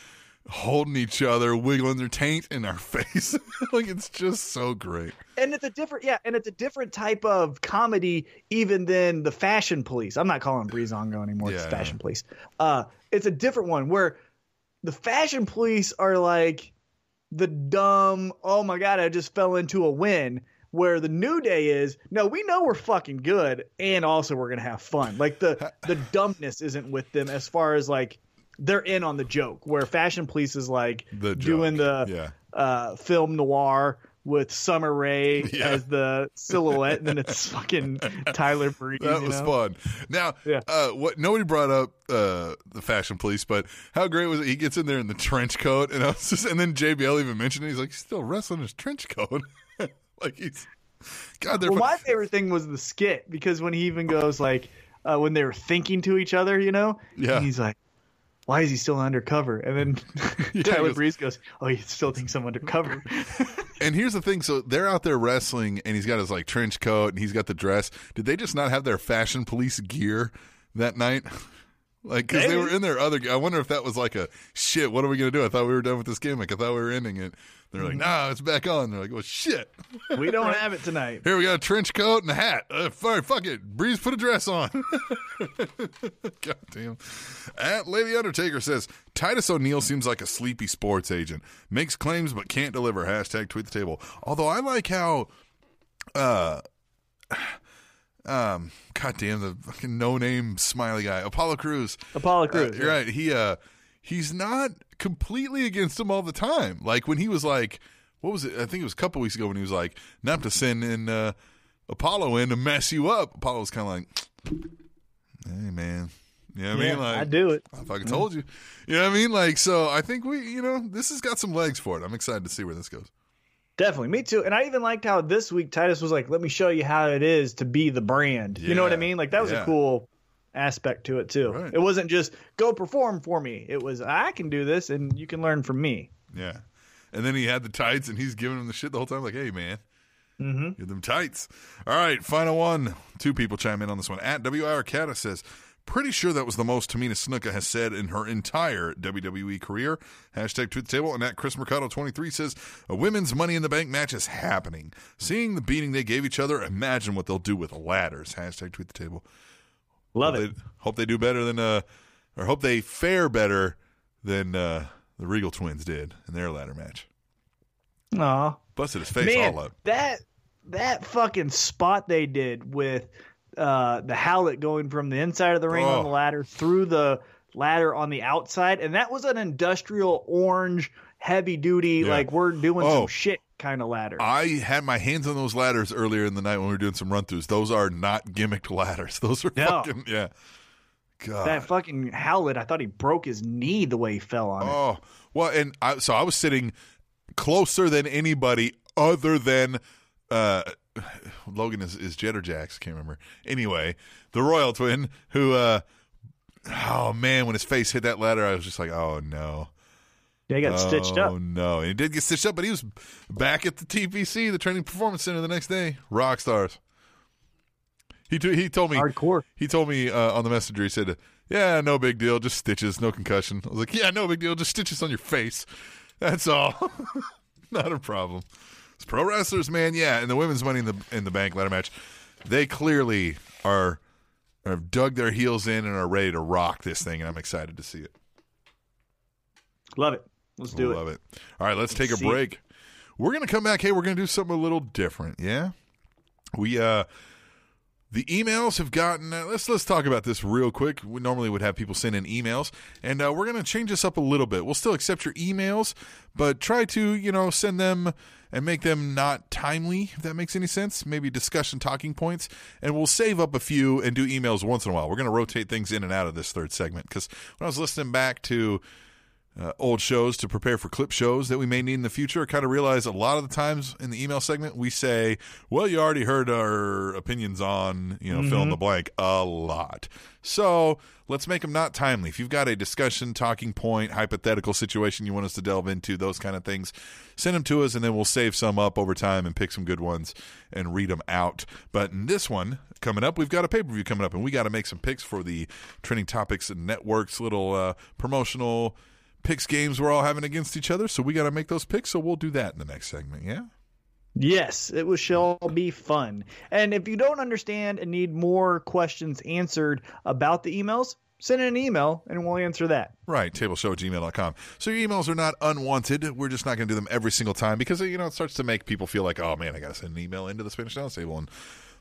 holding 0.48 0.96
each 0.96 1.22
other, 1.22 1.56
wiggling 1.56 1.96
their 1.96 2.08
taint 2.08 2.48
in 2.50 2.64
our 2.64 2.78
face. 2.78 3.36
like 3.72 3.88
it's 3.88 4.08
just 4.08 4.52
so 4.52 4.74
great. 4.74 5.12
And 5.38 5.54
it's 5.54 5.64
a 5.64 5.70
different, 5.70 6.04
yeah, 6.04 6.18
and 6.24 6.36
it's 6.36 6.48
a 6.48 6.52
different 6.52 6.92
type 6.92 7.24
of 7.24 7.60
comedy 7.60 8.26
even 8.50 8.84
than 8.84 9.22
the 9.22 9.32
Fashion 9.32 9.82
Police. 9.84 10.16
I'm 10.16 10.26
not 10.26 10.40
calling 10.40 10.66
them 10.66 10.76
Breezango 10.76 11.22
anymore. 11.22 11.52
it's 11.52 11.62
Yeah, 11.64 11.70
Fashion 11.70 11.96
yeah. 11.96 12.02
Police. 12.02 12.24
Uh, 12.58 12.84
it's 13.10 13.26
a 13.26 13.30
different 13.30 13.68
one 13.68 13.88
where 13.88 14.16
the 14.82 14.92
Fashion 14.92 15.46
Police 15.46 15.92
are 15.98 16.18
like 16.18 16.72
the 17.30 17.46
dumb. 17.46 18.32
Oh 18.42 18.62
my 18.62 18.78
god, 18.78 19.00
I 19.00 19.08
just 19.08 19.34
fell 19.34 19.56
into 19.56 19.84
a 19.84 19.90
win. 19.90 20.42
Where 20.70 21.00
the 21.00 21.08
New 21.10 21.42
Day 21.42 21.66
is, 21.66 21.98
no, 22.10 22.26
we 22.26 22.44
know 22.44 22.62
we're 22.64 22.72
fucking 22.72 23.18
good, 23.18 23.64
and 23.78 24.06
also 24.06 24.34
we're 24.34 24.48
gonna 24.48 24.62
have 24.62 24.80
fun. 24.80 25.18
Like 25.18 25.38
the 25.38 25.70
the 25.86 25.96
dumbness 26.12 26.62
isn't 26.62 26.90
with 26.90 27.12
them 27.12 27.28
as 27.28 27.46
far 27.46 27.74
as 27.74 27.90
like 27.90 28.18
they're 28.58 28.80
in 28.80 29.04
on 29.04 29.16
the 29.16 29.24
joke. 29.24 29.66
Where 29.66 29.86
Fashion 29.86 30.26
Police 30.26 30.56
is 30.56 30.68
like 30.68 31.06
The 31.12 31.34
doing 31.36 31.76
the 31.76 32.06
yeah. 32.08 32.30
uh, 32.58 32.96
film 32.96 33.36
noir 33.36 33.98
with 34.24 34.52
Summer 34.52 34.92
Rae 34.92 35.42
Yeah. 35.52 35.70
as 35.70 35.84
the 35.84 36.28
silhouette, 36.36 36.98
and 37.00 37.08
then 37.08 37.18
it's 37.18 37.48
fucking 37.48 37.98
Tyler 38.34 38.70
Breeze. 38.70 39.00
That 39.02 39.20
was 39.20 39.40
know? 39.40 39.46
fun. 39.46 39.76
Now, 40.08 40.34
Yeah. 40.44 40.60
uh, 40.68 40.90
what 40.90 41.18
nobody 41.18 41.42
brought 41.42 41.70
up 41.70 41.90
uh, 42.08 42.54
the 42.72 42.82
fashion 42.82 43.18
police, 43.18 43.44
but 43.44 43.66
how 43.92 44.06
great 44.06 44.26
was 44.26 44.38
it? 44.38 44.46
He 44.46 44.54
gets 44.54 44.76
in 44.76 44.86
there 44.86 45.00
in 45.00 45.08
the 45.08 45.14
trench 45.14 45.58
coat, 45.58 45.90
and 45.90 46.04
I 46.04 46.08
was 46.08 46.30
just, 46.30 46.44
and 46.46 46.60
then 46.60 46.74
JBL 46.74 47.20
even 47.20 47.36
mentioned 47.36 47.64
it. 47.64 47.70
He's 47.70 47.78
like, 47.80 47.88
he's 47.88 47.98
still 47.98 48.22
wrestling 48.22 48.60
his 48.60 48.72
trench 48.72 49.08
coat, 49.08 49.42
like 50.22 50.36
he's 50.36 50.68
God. 51.40 51.60
Well, 51.60 51.70
fun- 51.72 51.78
my 51.80 51.96
favorite 51.96 52.30
thing 52.30 52.48
was 52.48 52.64
the 52.68 52.78
skit 52.78 53.28
because 53.28 53.60
when 53.60 53.72
he 53.72 53.86
even 53.86 54.06
goes 54.06 54.38
like 54.38 54.68
uh, 55.04 55.18
when 55.18 55.32
they 55.32 55.42
were 55.42 55.52
thinking 55.52 56.00
to 56.02 56.16
each 56.16 56.32
other, 56.32 56.60
you 56.60 56.70
know, 56.70 57.00
Yeah. 57.16 57.38
and 57.38 57.44
he's 57.44 57.58
like. 57.58 57.76
Why 58.46 58.62
is 58.62 58.70
he 58.70 58.76
still 58.76 58.98
undercover? 58.98 59.58
And 59.58 59.76
then 59.76 59.98
Yeah, 60.52 60.62
Tyler 60.74 60.88
goes- 60.88 60.94
Breeze 60.96 61.16
goes, 61.16 61.38
"Oh, 61.60 61.66
he 61.68 61.76
still 61.76 62.10
thinks 62.12 62.34
I'm 62.34 62.46
undercover." 62.46 63.02
And 63.80 63.96
here's 63.96 64.12
the 64.12 64.22
thing: 64.22 64.42
so 64.42 64.60
they're 64.60 64.86
out 64.88 65.02
there 65.02 65.18
wrestling, 65.18 65.80
and 65.84 65.96
he's 65.96 66.06
got 66.06 66.20
his 66.20 66.30
like 66.30 66.46
trench 66.46 66.78
coat, 66.78 67.08
and 67.08 67.18
he's 67.18 67.32
got 67.32 67.46
the 67.46 67.54
dress. 67.54 67.90
Did 68.14 68.26
they 68.26 68.36
just 68.36 68.54
not 68.54 68.70
have 68.70 68.84
their 68.84 68.96
fashion 68.96 69.44
police 69.44 69.80
gear 69.80 70.30
that 70.76 70.96
night? 70.96 71.24
Like, 72.04 72.26
because 72.26 72.48
they 72.48 72.56
were 72.56 72.68
in 72.68 72.82
their 72.82 72.98
other. 72.98 73.20
I 73.30 73.36
wonder 73.36 73.60
if 73.60 73.68
that 73.68 73.84
was 73.84 73.96
like 73.96 74.16
a 74.16 74.28
shit. 74.54 74.90
What 74.90 75.04
are 75.04 75.08
we 75.08 75.16
gonna 75.16 75.30
do? 75.30 75.44
I 75.44 75.48
thought 75.48 75.66
we 75.66 75.72
were 75.72 75.82
done 75.82 75.98
with 75.98 76.06
this 76.06 76.18
gimmick. 76.18 76.50
I 76.50 76.56
thought 76.56 76.74
we 76.74 76.80
were 76.80 76.90
ending 76.90 77.16
it. 77.16 77.34
They're 77.72 77.84
like, 77.84 77.96
nah, 77.96 78.30
it's 78.30 78.42
back 78.42 78.66
on. 78.66 78.90
They're 78.90 79.00
like, 79.00 79.12
well, 79.12 79.22
shit. 79.22 79.72
we 80.18 80.30
don't 80.30 80.52
have 80.54 80.74
it 80.74 80.82
tonight. 80.84 81.22
Here 81.24 81.38
we 81.38 81.44
got 81.44 81.54
a 81.54 81.58
trench 81.58 81.94
coat 81.94 82.22
and 82.22 82.30
a 82.30 82.34
hat. 82.34 82.66
Uh, 82.70 82.90
fuck, 82.90 83.24
fuck 83.24 83.46
it. 83.46 83.62
Breeze, 83.62 83.98
put 83.98 84.12
a 84.12 84.16
dress 84.18 84.46
on. 84.46 84.68
God 86.42 86.56
damn. 86.70 86.98
At 87.56 87.88
Lady 87.88 88.14
Undertaker 88.14 88.60
says 88.60 88.88
Titus 89.14 89.48
O'Neil 89.48 89.80
seems 89.80 90.06
like 90.06 90.20
a 90.20 90.26
sleepy 90.26 90.66
sports 90.66 91.10
agent. 91.10 91.42
Makes 91.70 91.96
claims 91.96 92.34
but 92.34 92.48
can't 92.48 92.74
deliver. 92.74 93.06
Hashtag 93.06 93.48
tweet 93.48 93.64
the 93.64 93.78
table. 93.78 94.02
Although 94.22 94.48
I 94.48 94.60
like 94.60 94.88
how, 94.88 95.28
uh, 96.14 96.60
um, 98.26 98.70
God 98.94 99.16
damn 99.18 99.40
the 99.40 99.56
fucking 99.62 99.98
no 99.98 100.16
name 100.18 100.56
smiley 100.58 101.02
guy, 101.04 101.20
Apollo 101.20 101.56
Crews. 101.56 101.96
Apollo 102.14 102.44
Uh, 102.44 102.48
Crews. 102.48 102.78
you're 102.78 102.88
right. 102.88 103.06
He 103.08 103.32
uh 103.32 103.56
he's 104.00 104.32
not 104.32 104.70
completely 104.98 105.64
against 105.66 105.98
him 105.98 106.10
all 106.10 106.22
the 106.22 106.32
time. 106.32 106.78
Like 106.82 107.06
when 107.08 107.18
he 107.18 107.28
was 107.28 107.44
like 107.44 107.80
what 108.20 108.32
was 108.32 108.44
it? 108.44 108.52
I 108.54 108.66
think 108.66 108.80
it 108.82 108.84
was 108.84 108.92
a 108.92 108.96
couple 108.96 109.20
weeks 109.20 109.34
ago 109.34 109.48
when 109.48 109.56
he 109.56 109.62
was 109.62 109.72
like, 109.72 109.98
not 110.22 110.42
to 110.44 110.50
send 110.50 110.84
in 110.84 111.08
uh 111.08 111.32
Apollo 111.88 112.36
in 112.36 112.48
to 112.50 112.56
mess 112.56 112.92
you 112.92 113.10
up. 113.10 113.34
Apollo 113.34 113.60
was 113.60 113.70
kinda 113.70 113.88
like 113.88 114.08
Hey 115.46 115.70
man. 115.70 116.10
You 116.54 116.64
know 116.64 116.76
what 116.76 116.84
I 116.84 116.88
mean? 116.90 116.98
Like 116.98 117.18
I 117.18 117.24
do 117.24 117.50
it. 117.50 117.64
I 117.72 117.82
fucking 117.84 118.06
told 118.06 118.34
you. 118.34 118.42
You 118.86 118.96
know 118.96 119.02
what 119.04 119.10
I 119.10 119.14
mean? 119.14 119.32
Like 119.32 119.58
so 119.58 119.88
I 119.88 120.00
think 120.02 120.24
we 120.24 120.38
you 120.48 120.62
know, 120.62 120.78
this 120.86 121.08
has 121.08 121.20
got 121.20 121.38
some 121.38 121.52
legs 121.54 121.78
for 121.80 121.98
it. 122.00 122.04
I'm 122.04 122.14
excited 122.14 122.44
to 122.44 122.50
see 122.50 122.62
where 122.62 122.74
this 122.74 122.88
goes. 122.88 123.08
Definitely, 123.82 124.08
me 124.08 124.22
too. 124.22 124.44
And 124.44 124.54
I 124.54 124.64
even 124.64 124.80
liked 124.80 125.04
how 125.04 125.20
this 125.22 125.50
week 125.50 125.72
Titus 125.72 126.00
was 126.00 126.12
like, 126.12 126.30
"Let 126.30 126.40
me 126.40 126.48
show 126.48 126.68
you 126.68 126.84
how 126.84 127.08
it 127.08 127.22
is 127.22 127.54
to 127.54 127.64
be 127.64 127.90
the 127.90 128.00
brand." 128.00 128.58
You 128.58 128.76
know 128.76 128.82
what 128.84 128.92
I 128.92 128.96
mean? 128.96 129.16
Like 129.16 129.32
that 129.32 129.42
was 129.42 129.50
yeah. 129.50 129.62
a 129.62 129.64
cool 129.64 130.08
aspect 130.54 131.04
to 131.06 131.18
it 131.18 131.28
too. 131.28 131.52
Right. 131.52 131.74
It 131.74 131.80
wasn't 131.80 132.08
just 132.08 132.32
go 132.56 132.72
perform 132.72 133.20
for 133.20 133.40
me. 133.40 133.66
It 133.68 133.82
was 133.82 134.00
I 134.00 134.30
can 134.30 134.50
do 134.50 134.64
this, 134.64 134.88
and 134.90 135.18
you 135.18 135.26
can 135.26 135.42
learn 135.42 135.64
from 135.64 135.80
me. 135.80 136.10
Yeah. 136.36 136.58
And 137.12 137.24
then 137.26 137.34
he 137.34 137.46
had 137.46 137.64
the 137.64 137.68
tights 137.68 138.08
and 138.08 138.16
he's 138.16 138.34
giving 138.34 138.58
him 138.58 138.66
the 138.68 138.72
shit 138.72 138.92
the 138.92 138.98
whole 138.98 139.06
time, 139.06 139.22
like, 139.22 139.34
hey, 139.34 139.50
man, 139.50 139.78
Mm-hmm. 140.40 140.70
get 140.70 140.88
them 140.88 141.00
tights. 141.00 141.46
All 141.86 141.94
right, 141.94 142.24
final 142.24 142.56
one. 142.56 142.94
Two 143.18 143.34
people 143.34 143.56
chime 143.56 143.82
in 143.82 143.90
on 143.90 143.96
this 143.96 144.08
one. 144.08 144.18
At 144.20 144.42
WIR 144.42 144.82
Cata 144.82 145.14
says, 145.14 145.44
pretty 145.86 146.10
sure 146.10 146.32
that 146.32 146.46
was 146.46 146.56
the 146.56 146.64
most 146.64 146.90
Tamina 146.90 147.10
Snuka 147.12 147.52
has 147.52 147.66
said 147.66 147.92
in 147.92 148.08
her 148.08 148.26
entire 148.26 148.94
WWE 148.94 149.60
career. 149.60 149.98
Hashtag 150.36 150.70
tweet 150.70 150.86
the 150.86 150.90
table. 150.96 151.14
And 151.14 151.22
at 151.22 151.36
Chris 151.36 151.56
Mercado 151.56 151.88
23 151.88 152.30
says, 152.30 152.54
a 152.88 152.96
women's 152.96 153.34
Money 153.34 153.54
in 153.54 153.62
the 153.62 153.68
Bank 153.68 153.88
match 153.88 154.12
is 154.12 154.26
happening. 154.26 154.92
Seeing 155.18 155.54
the 155.54 155.60
beating 155.60 155.92
they 155.92 156.04
gave 156.04 156.24
each 156.24 156.38
other, 156.40 156.62
imagine 156.62 157.14
what 157.14 157.26
they'll 157.26 157.38
do 157.38 157.56
with 157.56 157.72
ladders. 157.72 158.34
Hashtag 158.34 158.72
tweet 158.72 158.88
the 158.88 158.94
table. 158.94 159.24
Love 160.14 160.34
hope 160.34 160.44
it. 160.44 160.54
They, 160.54 160.62
hope 160.78 160.96
they 160.96 161.06
do 161.06 161.18
better 161.18 161.44
than, 161.44 161.58
uh, 161.58 161.80
or 162.36 162.44
hope 162.46 162.60
they 162.62 162.80
fare 162.80 163.28
better 163.28 163.76
than 164.24 164.54
uh, 164.54 164.86
the 165.18 165.26
Regal 165.26 165.50
twins 165.50 165.84
did 165.84 166.14
in 166.28 166.34
their 166.34 166.50
ladder 166.50 166.74
match. 166.74 167.08
Aw, 168.18 168.56
Busted 168.74 169.00
his 169.00 169.10
face 169.10 169.26
man, 169.26 169.54
all 169.54 169.60
up. 169.60 169.72
that 169.84 170.20
that 170.68 171.04
fucking 171.04 171.50
spot 171.50 172.08
they 172.08 172.26
did 172.26 172.74
with 172.74 173.08
uh, 173.56 174.00
the 174.00 174.14
Howlet 174.14 174.60
going 174.60 174.88
from 174.90 175.10
the 175.10 175.18
inside 175.18 175.54
of 175.54 175.60
the 175.60 175.68
ring 175.68 175.84
on 175.84 176.00
Oh. 176.00 176.02
the 176.04 176.08
ladder 176.08 176.44
through 176.44 176.86
the 176.86 177.20
ladder 177.54 177.94
on 177.94 178.08
the 178.10 178.22
outside, 178.22 178.80
and 178.80 178.94
that 178.94 179.10
was 179.12 179.24
an 179.24 179.36
industrial 179.36 180.24
orange, 180.26 180.90
heavy 181.18 181.56
duty, 181.56 182.02
Yeah. 182.06 182.10
like 182.10 182.32
we're 182.32 182.52
doing 182.52 182.86
Oh. 182.86 183.00
some 183.00 183.06
shit 183.08 183.40
kind 183.58 183.82
of 183.82 183.88
ladder. 183.88 184.16
I 184.20 184.46
had 184.58 184.84
my 184.84 184.98
hands 184.98 185.26
on 185.26 185.34
those 185.36 185.54
ladders 185.54 185.92
earlier 185.92 186.24
in 186.24 186.34
the 186.34 186.42
night 186.42 186.56
when 186.58 186.66
we 186.68 186.72
were 186.74 186.78
doing 186.78 186.94
some 186.94 187.12
run 187.12 187.24
throughs. 187.24 187.46
Those 187.46 187.70
are 187.70 187.90
not 187.90 188.26
gimmicked 188.28 188.70
ladders. 188.70 189.18
Those 189.22 189.44
are 189.44 189.52
No. 189.54 189.66
fucking 189.84 190.04
yeah. 190.08 190.28
God. 191.24 191.46
that 191.46 191.62
fucking 191.64 192.08
Howlet, 192.12 192.56
I 192.56 192.64
thought 192.64 192.80
he 192.80 192.86
broke 192.86 193.24
his 193.26 193.42
knee 193.42 193.84
the 193.84 193.96
way 193.96 194.14
he 194.14 194.18
fell 194.18 194.50
on 194.50 194.66
it. 194.66 194.70
oh 194.72 194.98
well, 195.34 195.50
and 195.50 195.76
I, 195.80 195.98
so 195.98 196.14
I 196.14 196.22
was 196.22 196.34
sitting 196.34 196.72
closer 197.36 197.88
than 197.88 198.06
anybody 198.08 198.72
other 198.96 199.38
than 199.38 199.78
uh, 200.30 200.62
Logan 201.46 201.82
is 201.82 201.96
is 201.96 202.16
Jetter 202.16 202.42
Jacks. 202.42 202.78
Can't 202.78 202.94
remember. 202.94 203.18
Anyway, 203.46 203.96
the 204.32 204.42
Royal 204.42 204.72
Twin 204.72 205.08
who. 205.30 205.52
uh 205.54 205.80
Oh 206.86 207.12
man, 207.12 207.46
when 207.46 207.54
his 207.54 207.64
face 207.64 207.90
hit 207.90 208.04
that 208.04 208.20
ladder, 208.20 208.46
I 208.46 208.54
was 208.54 208.64
just 208.64 208.78
like, 208.78 208.90
"Oh 208.90 209.18
no!" 209.18 209.68
They 210.48 210.60
got 210.60 210.78
stitched 210.78 211.18
up. 211.18 211.32
Oh 211.32 211.38
no, 211.38 211.78
and 211.78 211.88
he 211.88 211.94
did 211.94 212.12
get 212.12 212.22
stitched 212.22 212.46
up, 212.46 212.54
but 212.54 212.64
he 212.64 212.70
was 212.70 212.84
back 213.28 213.66
at 213.66 213.78
the 213.78 213.84
TPC, 213.84 214.52
the 214.52 214.58
Training 214.58 214.84
Performance 214.84 215.22
Center, 215.24 215.40
the 215.40 215.48
next 215.48 215.66
day. 215.66 215.96
Rock 216.08 216.38
stars. 216.38 216.78
He 218.30 218.38
t- 218.38 218.54
he 218.54 218.68
told 218.68 218.90
me 218.90 218.96
Hardcore. 218.96 219.42
He 219.56 219.66
told 219.66 219.88
me 219.88 220.08
uh, 220.08 220.32
on 220.32 220.44
the 220.44 220.50
messenger. 220.50 220.84
He 220.84 220.88
said, 220.88 221.16
"Yeah, 221.50 221.80
no 221.80 221.98
big 221.98 222.18
deal, 222.18 222.38
just 222.38 222.58
stitches, 222.58 223.00
no 223.00 223.10
concussion." 223.10 223.60
I 223.66 223.70
was 223.70 223.78
like, 223.78 223.94
"Yeah, 223.94 224.10
no 224.10 224.28
big 224.28 224.38
deal, 224.38 224.54
just 224.54 224.70
stitches 224.70 225.02
on 225.02 225.08
your 225.08 225.18
face. 225.18 225.66
That's 226.20 226.46
all, 226.46 226.92
not 227.72 227.90
a 227.92 227.98
problem." 227.98 228.42
It's 229.02 229.10
pro 229.10 229.24
wrestlers, 229.24 229.68
man. 229.68 229.94
Yeah, 229.94 230.20
and 230.20 230.30
the 230.30 230.36
women's 230.36 230.62
money 230.62 230.78
in 230.78 230.84
the 230.84 230.94
in 231.10 231.24
the 231.24 231.32
bank 231.32 231.56
ladder 231.56 231.70
match, 231.70 231.90
they 232.46 232.66
clearly 232.66 233.34
are 233.64 233.98
have 234.64 234.92
dug 234.92 235.16
their 235.16 235.32
heels 235.32 235.66
in 235.66 235.84
and 235.84 235.96
are 235.96 236.06
ready 236.06 236.30
to 236.30 236.38
rock 236.38 236.84
this 236.84 237.02
thing, 237.02 237.20
and 237.20 237.28
I'm 237.28 237.36
excited 237.36 237.76
to 237.76 237.82
see 237.82 237.98
it. 237.98 238.14
Love 239.96 240.14
it. 240.14 240.24
Let's 240.56 240.72
do 240.72 240.92
Love 240.92 240.92
it. 240.92 240.96
Love 240.98 241.08
it. 241.08 241.20
All 241.58 241.66
right, 241.66 241.76
let's 241.76 241.94
take 241.94 242.12
a 242.12 242.16
see 242.16 242.24
it. 242.24 242.30
break. 242.30 242.60
We're 243.18 243.32
gonna 243.32 243.48
come 243.48 243.64
back. 243.64 243.82
Hey, 243.82 243.90
we're 243.90 244.02
gonna 244.02 244.14
do 244.14 244.28
something 244.28 244.54
a 244.54 244.60
little 244.60 244.78
different. 244.78 245.40
Yeah, 245.40 245.70
we 246.56 246.78
uh, 246.78 247.02
the 248.12 248.24
emails 248.24 248.76
have 248.76 248.90
gotten. 248.90 249.32
Uh, 249.32 249.46
let's 249.46 249.68
let's 249.68 249.86
talk 249.86 250.04
about 250.04 250.24
this 250.24 250.44
real 250.44 250.70
quick. 250.70 251.00
We 251.02 251.20
normally 251.20 251.48
would 251.48 251.62
have 251.62 251.74
people 251.74 251.94
send 251.94 252.14
in 252.14 252.24
emails, 252.24 252.70
and 253.02 253.22
uh, 253.22 253.32
we're 253.32 253.46
gonna 253.46 253.62
change 253.62 253.88
this 253.88 254.04
up 254.04 254.18
a 254.18 254.20
little 254.20 254.46
bit. 254.46 254.66
We'll 254.66 254.74
still 254.74 254.92
accept 254.92 255.24
your 255.24 255.34
emails, 255.34 255.94
but 256.36 256.60
try 256.60 256.84
to 256.84 257.14
you 257.14 257.32
know 257.32 257.48
send 257.48 257.80
them 257.80 258.12
and 258.52 258.66
make 258.66 258.82
them 258.82 259.14
not 259.14 259.50
timely. 259.50 260.10
If 260.14 260.22
that 260.22 260.34
makes 260.34 260.54
any 260.54 260.66
sense, 260.66 261.06
maybe 261.06 261.30
discussion 261.30 261.78
talking 261.78 262.12
points, 262.12 262.50
and 262.82 262.94
we'll 262.94 263.06
save 263.06 263.40
up 263.40 263.54
a 263.54 263.60
few 263.60 264.02
and 264.02 264.14
do 264.14 264.28
emails 264.28 264.62
once 264.62 264.84
in 264.84 264.92
a 264.92 264.94
while. 264.94 265.08
We're 265.08 265.16
gonna 265.16 265.30
rotate 265.30 265.70
things 265.70 265.90
in 265.90 266.04
and 266.04 266.12
out 266.12 266.26
of 266.26 266.34
this 266.34 266.52
third 266.52 266.70
segment 266.70 267.08
because 267.08 267.28
when 267.56 267.64
I 267.64 267.68
was 267.68 267.78
listening 267.78 268.12
back 268.12 268.42
to 268.42 268.82
uh, 269.60 269.72
old 269.78 270.00
shows 270.00 270.36
to 270.38 270.48
prepare 270.48 270.78
for 270.78 270.88
clip 270.88 271.10
shows 271.10 271.48
that 271.48 271.58
we 271.58 271.66
may 271.66 271.82
need 271.82 271.94
in 271.94 272.02
the 272.02 272.10
future. 272.10 272.42
I 272.42 272.46
kind 272.46 272.64
of 272.64 272.70
realize 272.70 273.04
a 273.04 273.12
lot 273.12 273.36
of 273.36 273.48
the 273.48 273.54
times 273.54 273.94
in 274.00 274.10
the 274.10 274.22
email 274.22 274.40
segment 274.40 274.76
we 274.76 274.88
say, 274.88 275.36
"Well, 275.68 275.86
you 275.86 276.00
already 276.00 276.24
heard 276.24 276.48
our 276.48 277.14
opinions 277.14 277.60
on 277.60 278.18
you 278.20 278.32
know 278.32 278.48
fill 278.48 278.62
in 278.62 278.70
the 278.70 278.76
blank 278.76 279.10
a 279.18 279.44
lot." 279.44 280.08
So 280.40 280.98
let's 281.28 281.46
make 281.46 281.62
them 281.62 281.72
not 281.72 281.92
timely. 281.92 282.30
If 282.30 282.40
you've 282.40 282.48
got 282.48 282.66
a 282.66 282.74
discussion, 282.74 283.34
talking 283.34 283.72
point, 283.72 284.12
hypothetical 284.12 284.72
situation 284.72 285.26
you 285.26 285.34
want 285.34 285.46
us 285.46 285.52
to 285.54 285.62
delve 285.62 285.86
into, 285.86 286.16
those 286.16 286.38
kind 286.38 286.56
of 286.56 286.64
things, 286.64 286.92
send 287.36 287.54
them 287.54 287.62
to 287.64 287.82
us, 287.82 287.94
and 287.94 288.02
then 288.02 288.14
we'll 288.14 288.24
save 288.24 288.56
some 288.56 288.78
up 288.78 288.98
over 288.98 289.14
time 289.14 289.44
and 289.44 289.54
pick 289.54 289.70
some 289.70 289.84
good 289.84 290.00
ones 290.00 290.34
and 290.72 290.94
read 290.94 291.10
them 291.10 291.22
out. 291.28 291.66
But 291.92 292.10
in 292.10 292.24
this 292.26 292.48
one 292.48 292.78
coming 293.00 293.22
up, 293.22 293.36
we've 293.36 293.50
got 293.50 293.66
a 293.66 293.68
pay 293.68 293.82
per 293.82 293.92
view 293.92 294.04
coming 294.04 294.24
up, 294.24 294.32
and 294.32 294.42
we 294.42 294.50
got 294.50 294.62
to 294.62 294.70
make 294.70 294.86
some 294.86 294.98
picks 294.98 295.22
for 295.22 295.42
the 295.42 295.68
Trending 296.02 296.26
Topics 296.26 296.70
and 296.70 296.86
Networks 296.86 297.38
little 297.38 297.74
uh, 297.74 297.94
promotional 298.16 298.96
picks 299.42 299.66
games 299.66 300.00
we're 300.00 300.10
all 300.10 300.22
having 300.22 300.44
against 300.44 300.76
each 300.76 300.90
other. 300.90 301.08
So 301.08 301.22
we 301.22 301.32
got 301.32 301.44
to 301.44 301.50
make 301.50 301.68
those 301.68 301.84
picks. 301.84 302.10
So 302.10 302.18
we'll 302.18 302.36
do 302.36 302.50
that 302.50 302.74
in 302.74 302.78
the 302.78 302.84
next 302.84 303.08
segment. 303.08 303.44
Yeah. 303.44 303.62
Yes, 304.34 304.90
it 304.90 305.06
will 305.06 305.16
shall 305.16 305.58
be 305.74 305.90
fun. 305.90 306.44
And 306.70 306.94
if 306.94 307.06
you 307.06 307.16
don't 307.16 307.38
understand 307.38 307.98
and 307.98 308.10
need 308.10 308.34
more 308.34 308.80
questions 308.80 309.42
answered 309.42 310.00
about 310.24 310.62
the 310.62 310.82
emails, 310.82 311.16
send 311.38 311.60
in 311.60 311.68
an 311.68 311.76
email 311.76 312.22
and 312.28 312.46
we'll 312.46 312.56
answer 312.56 312.86
that. 312.88 313.12
Right, 313.26 313.52
tableshow 313.52 313.92
at 313.92 313.98
gmail.com. 313.98 314.54
So 314.78 314.90
your 314.90 315.06
emails 315.06 315.28
are 315.28 315.34
not 315.34 315.54
unwanted. 315.60 316.36
We're 316.36 316.48
just 316.48 316.64
not 316.64 316.78
going 316.78 316.88
to 316.88 316.92
do 316.92 316.94
them 316.94 317.08
every 317.10 317.30
single 317.32 317.52
time 317.52 317.76
because, 317.76 318.00
you 318.00 318.16
know, 318.16 318.26
it 318.26 318.32
starts 318.32 318.54
to 318.54 318.64
make 318.64 318.86
people 318.86 319.06
feel 319.06 319.22
like, 319.22 319.38
oh, 319.38 319.54
man, 319.56 319.76
I 319.76 319.80
got 319.80 319.88
to 319.88 319.94
send 319.94 320.16
an 320.16 320.22
email 320.22 320.48
into 320.48 320.64
the 320.64 320.70
Spanish 320.70 320.96
Announce 320.96 321.16
Table. 321.16 321.36
And 321.36 321.50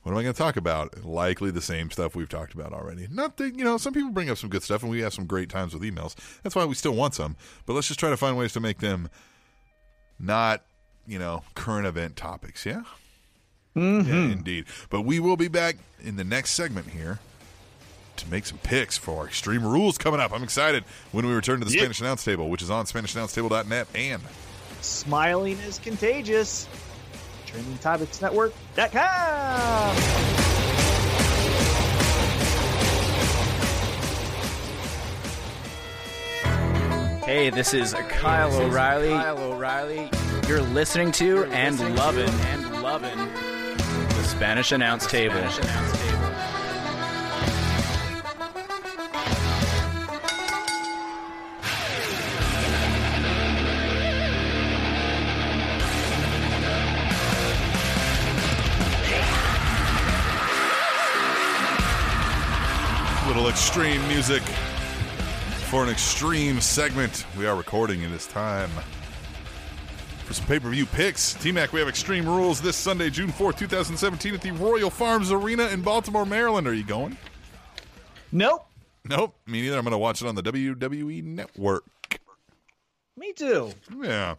what 0.03 0.11
am 0.13 0.17
I 0.17 0.23
going 0.23 0.33
to 0.33 0.37
talk 0.37 0.57
about? 0.57 1.05
Likely 1.05 1.51
the 1.51 1.61
same 1.61 1.91
stuff 1.91 2.15
we've 2.15 2.29
talked 2.29 2.53
about 2.53 2.73
already. 2.73 3.07
Not 3.11 3.37
that, 3.37 3.55
you 3.55 3.63
know, 3.63 3.77
some 3.77 3.93
people 3.93 4.09
bring 4.11 4.29
up 4.29 4.37
some 4.37 4.49
good 4.49 4.63
stuff 4.63 4.81
and 4.81 4.91
we 4.91 5.01
have 5.01 5.13
some 5.13 5.25
great 5.25 5.49
times 5.49 5.73
with 5.73 5.83
emails. 5.83 6.15
That's 6.41 6.55
why 6.55 6.65
we 6.65 6.73
still 6.75 6.93
want 6.93 7.13
some. 7.13 7.35
But 7.65 7.73
let's 7.73 7.87
just 7.87 7.99
try 7.99 8.09
to 8.09 8.17
find 8.17 8.35
ways 8.37 8.53
to 8.53 8.59
make 8.59 8.79
them 8.79 9.09
not, 10.19 10.63
you 11.07 11.19
know, 11.19 11.43
current 11.55 11.85
event 11.85 12.15
topics. 12.15 12.65
Yeah? 12.65 12.83
Mm-hmm. 13.75 14.07
Yeah, 14.09 14.31
indeed. 14.31 14.65
But 14.89 15.01
we 15.01 15.19
will 15.19 15.37
be 15.37 15.47
back 15.47 15.77
in 16.03 16.15
the 16.15 16.23
next 16.23 16.51
segment 16.51 16.87
here 16.89 17.19
to 18.17 18.29
make 18.29 18.45
some 18.45 18.57
picks 18.57 18.97
for 18.97 19.19
our 19.19 19.25
Extreme 19.27 19.63
Rules 19.65 19.97
coming 19.97 20.19
up. 20.19 20.33
I'm 20.33 20.43
excited 20.43 20.83
when 21.11 21.25
we 21.25 21.33
return 21.33 21.59
to 21.59 21.65
the 21.65 21.71
Yep. 21.71 21.79
Spanish 21.79 22.01
Announce 22.01 22.23
Table, 22.23 22.49
which 22.49 22.61
is 22.61 22.69
on 22.69 22.85
SpanishAnnounceTable.net 22.85 23.87
and 23.95 24.21
Smiling 24.81 25.57
is 25.59 25.77
contagious. 25.79 26.67
TrendingTopicsNetwork.com. 27.53 29.95
Hey, 37.23 37.49
this 37.49 37.73
is 37.73 37.93
Kyle 38.09 38.53
O'Reilly. 38.53 39.09
Kyle 39.09 39.37
O'Reilly. 39.37 40.09
You're 40.47 40.61
listening 40.61 41.11
to 41.13 41.45
and 41.45 41.79
loving 41.95 42.27
and 42.27 42.81
loving 42.81 43.17
the 43.17 44.23
Spanish 44.23 44.71
Announce 44.71 45.07
Table. 45.07 45.41
Little 63.41 63.57
extreme 63.57 64.07
music 64.07 64.43
for 65.71 65.81
an 65.81 65.89
extreme 65.89 66.61
segment. 66.61 67.25
We 67.35 67.47
are 67.47 67.55
recording 67.55 68.03
it 68.03 68.09
this 68.09 68.27
time. 68.27 68.69
For 70.25 70.33
some 70.35 70.45
pay 70.45 70.59
per 70.59 70.69
view 70.69 70.85
picks, 70.85 71.33
T 71.33 71.51
Mac, 71.51 71.73
we 71.73 71.79
have 71.79 71.89
Extreme 71.89 72.27
Rules 72.27 72.61
this 72.61 72.75
Sunday, 72.75 73.09
June 73.09 73.31
4th, 73.31 73.57
2017, 73.57 74.35
at 74.35 74.41
the 74.41 74.51
Royal 74.51 74.91
Farms 74.91 75.31
Arena 75.31 75.69
in 75.69 75.81
Baltimore, 75.81 76.23
Maryland. 76.23 76.67
Are 76.67 76.73
you 76.73 76.83
going? 76.83 77.17
Nope. 78.31 78.67
Nope, 79.05 79.35
me 79.47 79.61
neither. 79.61 79.77
I'm 79.77 79.85
going 79.85 79.91
to 79.93 79.97
watch 79.97 80.21
it 80.21 80.27
on 80.27 80.35
the 80.35 80.43
WWE 80.43 81.23
Network. 81.23 81.85
Me 83.17 83.33
too. 83.33 83.71
Yeah. 84.03 84.35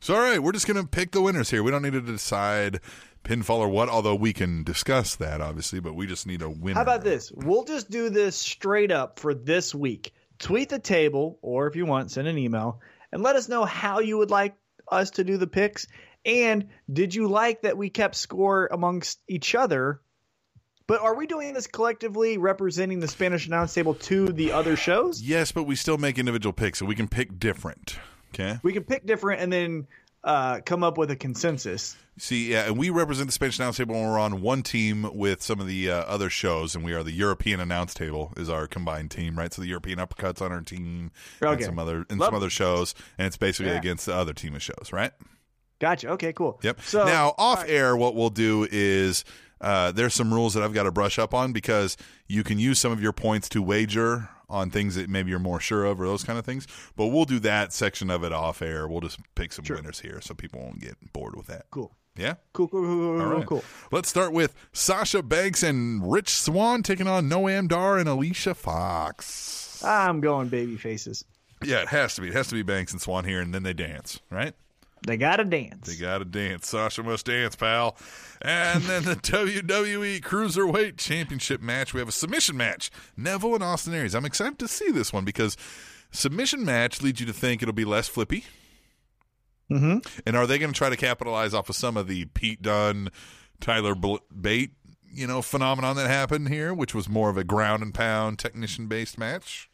So, 0.00 0.14
all 0.14 0.22
right, 0.22 0.42
we're 0.42 0.52
just 0.52 0.66
going 0.66 0.80
to 0.80 0.88
pick 0.88 1.10
the 1.10 1.20
winners 1.20 1.50
here. 1.50 1.62
We 1.62 1.70
don't 1.70 1.82
need 1.82 1.92
to 1.92 2.00
decide 2.00 2.80
pinfall 3.28 3.58
or 3.58 3.68
what, 3.68 3.88
although 3.88 4.14
we 4.14 4.32
can 4.32 4.62
discuss 4.62 5.16
that, 5.16 5.40
obviously, 5.40 5.80
but 5.80 5.94
we 5.94 6.06
just 6.06 6.26
need 6.26 6.42
a 6.42 6.48
winner. 6.48 6.76
How 6.76 6.82
about 6.82 7.04
this? 7.04 7.30
We'll 7.32 7.64
just 7.64 7.90
do 7.90 8.08
this 8.08 8.36
straight 8.36 8.90
up 8.90 9.18
for 9.18 9.34
this 9.34 9.74
week. 9.74 10.14
Tweet 10.38 10.68
the 10.68 10.78
table, 10.78 11.38
or 11.42 11.66
if 11.66 11.76
you 11.76 11.84
want, 11.84 12.10
send 12.10 12.28
an 12.28 12.38
email 12.38 12.80
and 13.12 13.22
let 13.22 13.36
us 13.36 13.48
know 13.48 13.64
how 13.64 14.00
you 14.00 14.18
would 14.18 14.30
like 14.30 14.56
us 14.90 15.10
to 15.12 15.24
do 15.24 15.36
the 15.36 15.46
picks. 15.46 15.86
And 16.24 16.68
did 16.90 17.14
you 17.14 17.28
like 17.28 17.62
that 17.62 17.76
we 17.76 17.90
kept 17.90 18.14
score 18.14 18.68
amongst 18.70 19.20
each 19.28 19.54
other? 19.54 20.00
But 20.86 21.02
are 21.02 21.14
we 21.14 21.26
doing 21.26 21.52
this 21.52 21.66
collectively 21.66 22.38
representing 22.38 22.98
the 22.98 23.08
Spanish 23.08 23.46
announce 23.46 23.74
table 23.74 23.94
to 23.94 24.28
the 24.28 24.52
other 24.52 24.74
shows? 24.74 25.20
Yes, 25.20 25.52
but 25.52 25.64
we 25.64 25.76
still 25.76 25.98
make 25.98 26.18
individual 26.18 26.54
picks, 26.54 26.78
so 26.78 26.86
we 26.86 26.94
can 26.94 27.08
pick 27.08 27.38
different. 27.38 27.98
Okay. 28.32 28.58
We 28.62 28.72
can 28.72 28.84
pick 28.84 29.06
different 29.06 29.42
and 29.42 29.52
then 29.52 29.86
uh, 30.24 30.60
come 30.64 30.82
up 30.82 30.98
with 30.98 31.10
a 31.10 31.16
consensus. 31.16 31.96
See, 32.18 32.50
yeah, 32.50 32.66
and 32.66 32.76
we 32.76 32.90
represent 32.90 33.28
the 33.28 33.32
Spanish 33.32 33.58
announce 33.58 33.76
table 33.76 33.94
when 33.94 34.04
we're 34.04 34.18
on 34.18 34.40
one 34.40 34.62
team 34.62 35.08
with 35.14 35.40
some 35.40 35.60
of 35.60 35.68
the 35.68 35.90
uh, 35.90 36.00
other 36.00 36.28
shows, 36.28 36.74
and 36.74 36.84
we 36.84 36.92
are 36.92 37.04
the 37.04 37.12
European 37.12 37.60
announce 37.60 37.94
table 37.94 38.32
is 38.36 38.50
our 38.50 38.66
combined 38.66 39.12
team, 39.12 39.38
right? 39.38 39.52
So 39.52 39.62
the 39.62 39.68
European 39.68 40.00
uppercuts 40.00 40.42
on 40.42 40.50
our 40.50 40.60
team, 40.60 41.12
and 41.40 41.64
some 41.64 41.78
other 41.78 42.04
and 42.10 42.18
Love 42.18 42.28
some 42.28 42.34
other 42.34 42.50
shows, 42.50 42.94
and 43.18 43.26
it's 43.28 43.36
basically 43.36 43.72
Yeah. 43.72 43.78
against 43.78 44.06
the 44.06 44.14
other 44.14 44.32
team 44.32 44.56
of 44.56 44.62
shows, 44.62 44.90
right? 44.92 45.12
Gotcha. 45.78 46.08
Okay, 46.10 46.32
cool. 46.32 46.58
Yep. 46.64 46.80
So 46.82 47.04
now, 47.04 47.34
off 47.38 47.60
right. 47.60 47.70
air, 47.70 47.96
what 47.96 48.16
we'll 48.16 48.30
do 48.30 48.66
is 48.68 49.24
uh, 49.60 49.92
there's 49.92 50.14
some 50.14 50.32
rules 50.32 50.54
that 50.54 50.62
I've 50.62 50.74
got 50.74 50.84
to 50.84 50.92
brush 50.92 51.18
up 51.18 51.34
on 51.34 51.52
because 51.52 51.96
you 52.26 52.44
can 52.44 52.58
use 52.58 52.78
some 52.78 52.92
of 52.92 53.02
your 53.02 53.12
points 53.12 53.48
to 53.50 53.62
wager 53.62 54.28
on 54.50 54.70
things 54.70 54.94
that 54.94 55.10
maybe 55.10 55.30
you're 55.30 55.38
more 55.38 55.60
sure 55.60 55.84
of 55.84 56.00
or 56.00 56.06
those 56.06 56.24
kind 56.24 56.38
of 56.38 56.44
things. 56.44 56.66
But 56.96 57.06
we'll 57.08 57.26
do 57.26 57.38
that 57.40 57.72
section 57.72 58.10
of 58.10 58.24
it 58.24 58.32
off 58.32 58.62
air. 58.62 58.88
We'll 58.88 59.00
just 59.00 59.18
pick 59.34 59.52
some 59.52 59.64
winners 59.68 60.00
here 60.00 60.20
so 60.22 60.34
people 60.34 60.60
won't 60.60 60.80
get 60.80 60.96
bored 61.12 61.36
with 61.36 61.46
that. 61.48 61.66
Cool. 61.70 61.92
Yeah. 62.16 62.34
Cool, 62.52 62.66
cool, 62.68 62.82
cool, 62.82 63.18
cool, 63.18 63.20
All 63.20 63.34
right. 63.36 63.46
cool. 63.46 63.64
Let's 63.92 64.08
start 64.08 64.32
with 64.32 64.54
Sasha 64.72 65.22
Banks 65.22 65.62
and 65.62 66.10
Rich 66.10 66.30
Swann 66.30 66.82
taking 66.82 67.06
on 67.06 67.28
Noam 67.28 67.68
Dar 67.68 67.98
and 67.98 68.08
Alicia 68.08 68.54
Fox. 68.54 69.82
I'm 69.84 70.20
going 70.20 70.48
baby 70.48 70.76
faces. 70.76 71.24
Yeah, 71.62 71.82
it 71.82 71.88
has 71.88 72.14
to 72.16 72.22
be. 72.22 72.28
It 72.28 72.34
has 72.34 72.48
to 72.48 72.54
be 72.54 72.62
Banks 72.62 72.92
and 72.92 73.00
Swann 73.00 73.24
here, 73.24 73.40
and 73.40 73.52
then 73.54 73.62
they 73.64 73.72
dance, 73.72 74.20
right? 74.30 74.54
They 75.06 75.16
gotta 75.16 75.44
dance. 75.44 75.86
They 75.86 75.96
got 75.96 76.18
to 76.18 76.24
dance. 76.24 76.68
Sasha 76.68 77.02
must 77.02 77.26
dance, 77.26 77.56
pal. 77.56 77.96
And 78.42 78.82
then 78.84 79.04
the 79.04 79.14
WWE 79.16 80.20
Cruiserweight 80.20 80.96
Championship 80.96 81.60
match. 81.60 81.94
We 81.94 82.00
have 82.00 82.08
a 82.08 82.12
submission 82.12 82.56
match. 82.56 82.90
Neville 83.16 83.54
and 83.54 83.64
Austin 83.64 83.94
Aries. 83.94 84.14
I'm 84.14 84.24
excited 84.24 84.58
to 84.58 84.68
see 84.68 84.90
this 84.90 85.12
one 85.12 85.24
because 85.24 85.56
submission 86.10 86.64
match 86.64 87.02
leads 87.02 87.20
you 87.20 87.26
to 87.26 87.32
think 87.32 87.62
it'll 87.62 87.74
be 87.74 87.84
less 87.84 88.08
flippy. 88.08 88.44
mm-hmm. 89.70 89.98
And 90.26 90.36
are 90.36 90.46
they 90.46 90.58
going 90.58 90.72
to 90.72 90.76
try 90.78 90.90
to 90.90 90.96
capitalize 90.96 91.54
off 91.54 91.68
of 91.68 91.76
some 91.76 91.96
of 91.96 92.08
the 92.08 92.26
Pete 92.26 92.62
Dunne, 92.62 93.10
Tyler 93.60 93.94
Bate, 93.94 94.72
you 95.10 95.26
know, 95.26 95.42
phenomenon 95.42 95.96
that 95.96 96.08
happened 96.08 96.48
here, 96.48 96.74
which 96.74 96.94
was 96.94 97.08
more 97.08 97.30
of 97.30 97.36
a 97.36 97.44
ground 97.44 97.82
and 97.82 97.94
pound 97.94 98.38
technician 98.38 98.86
based 98.88 99.18
match? 99.18 99.70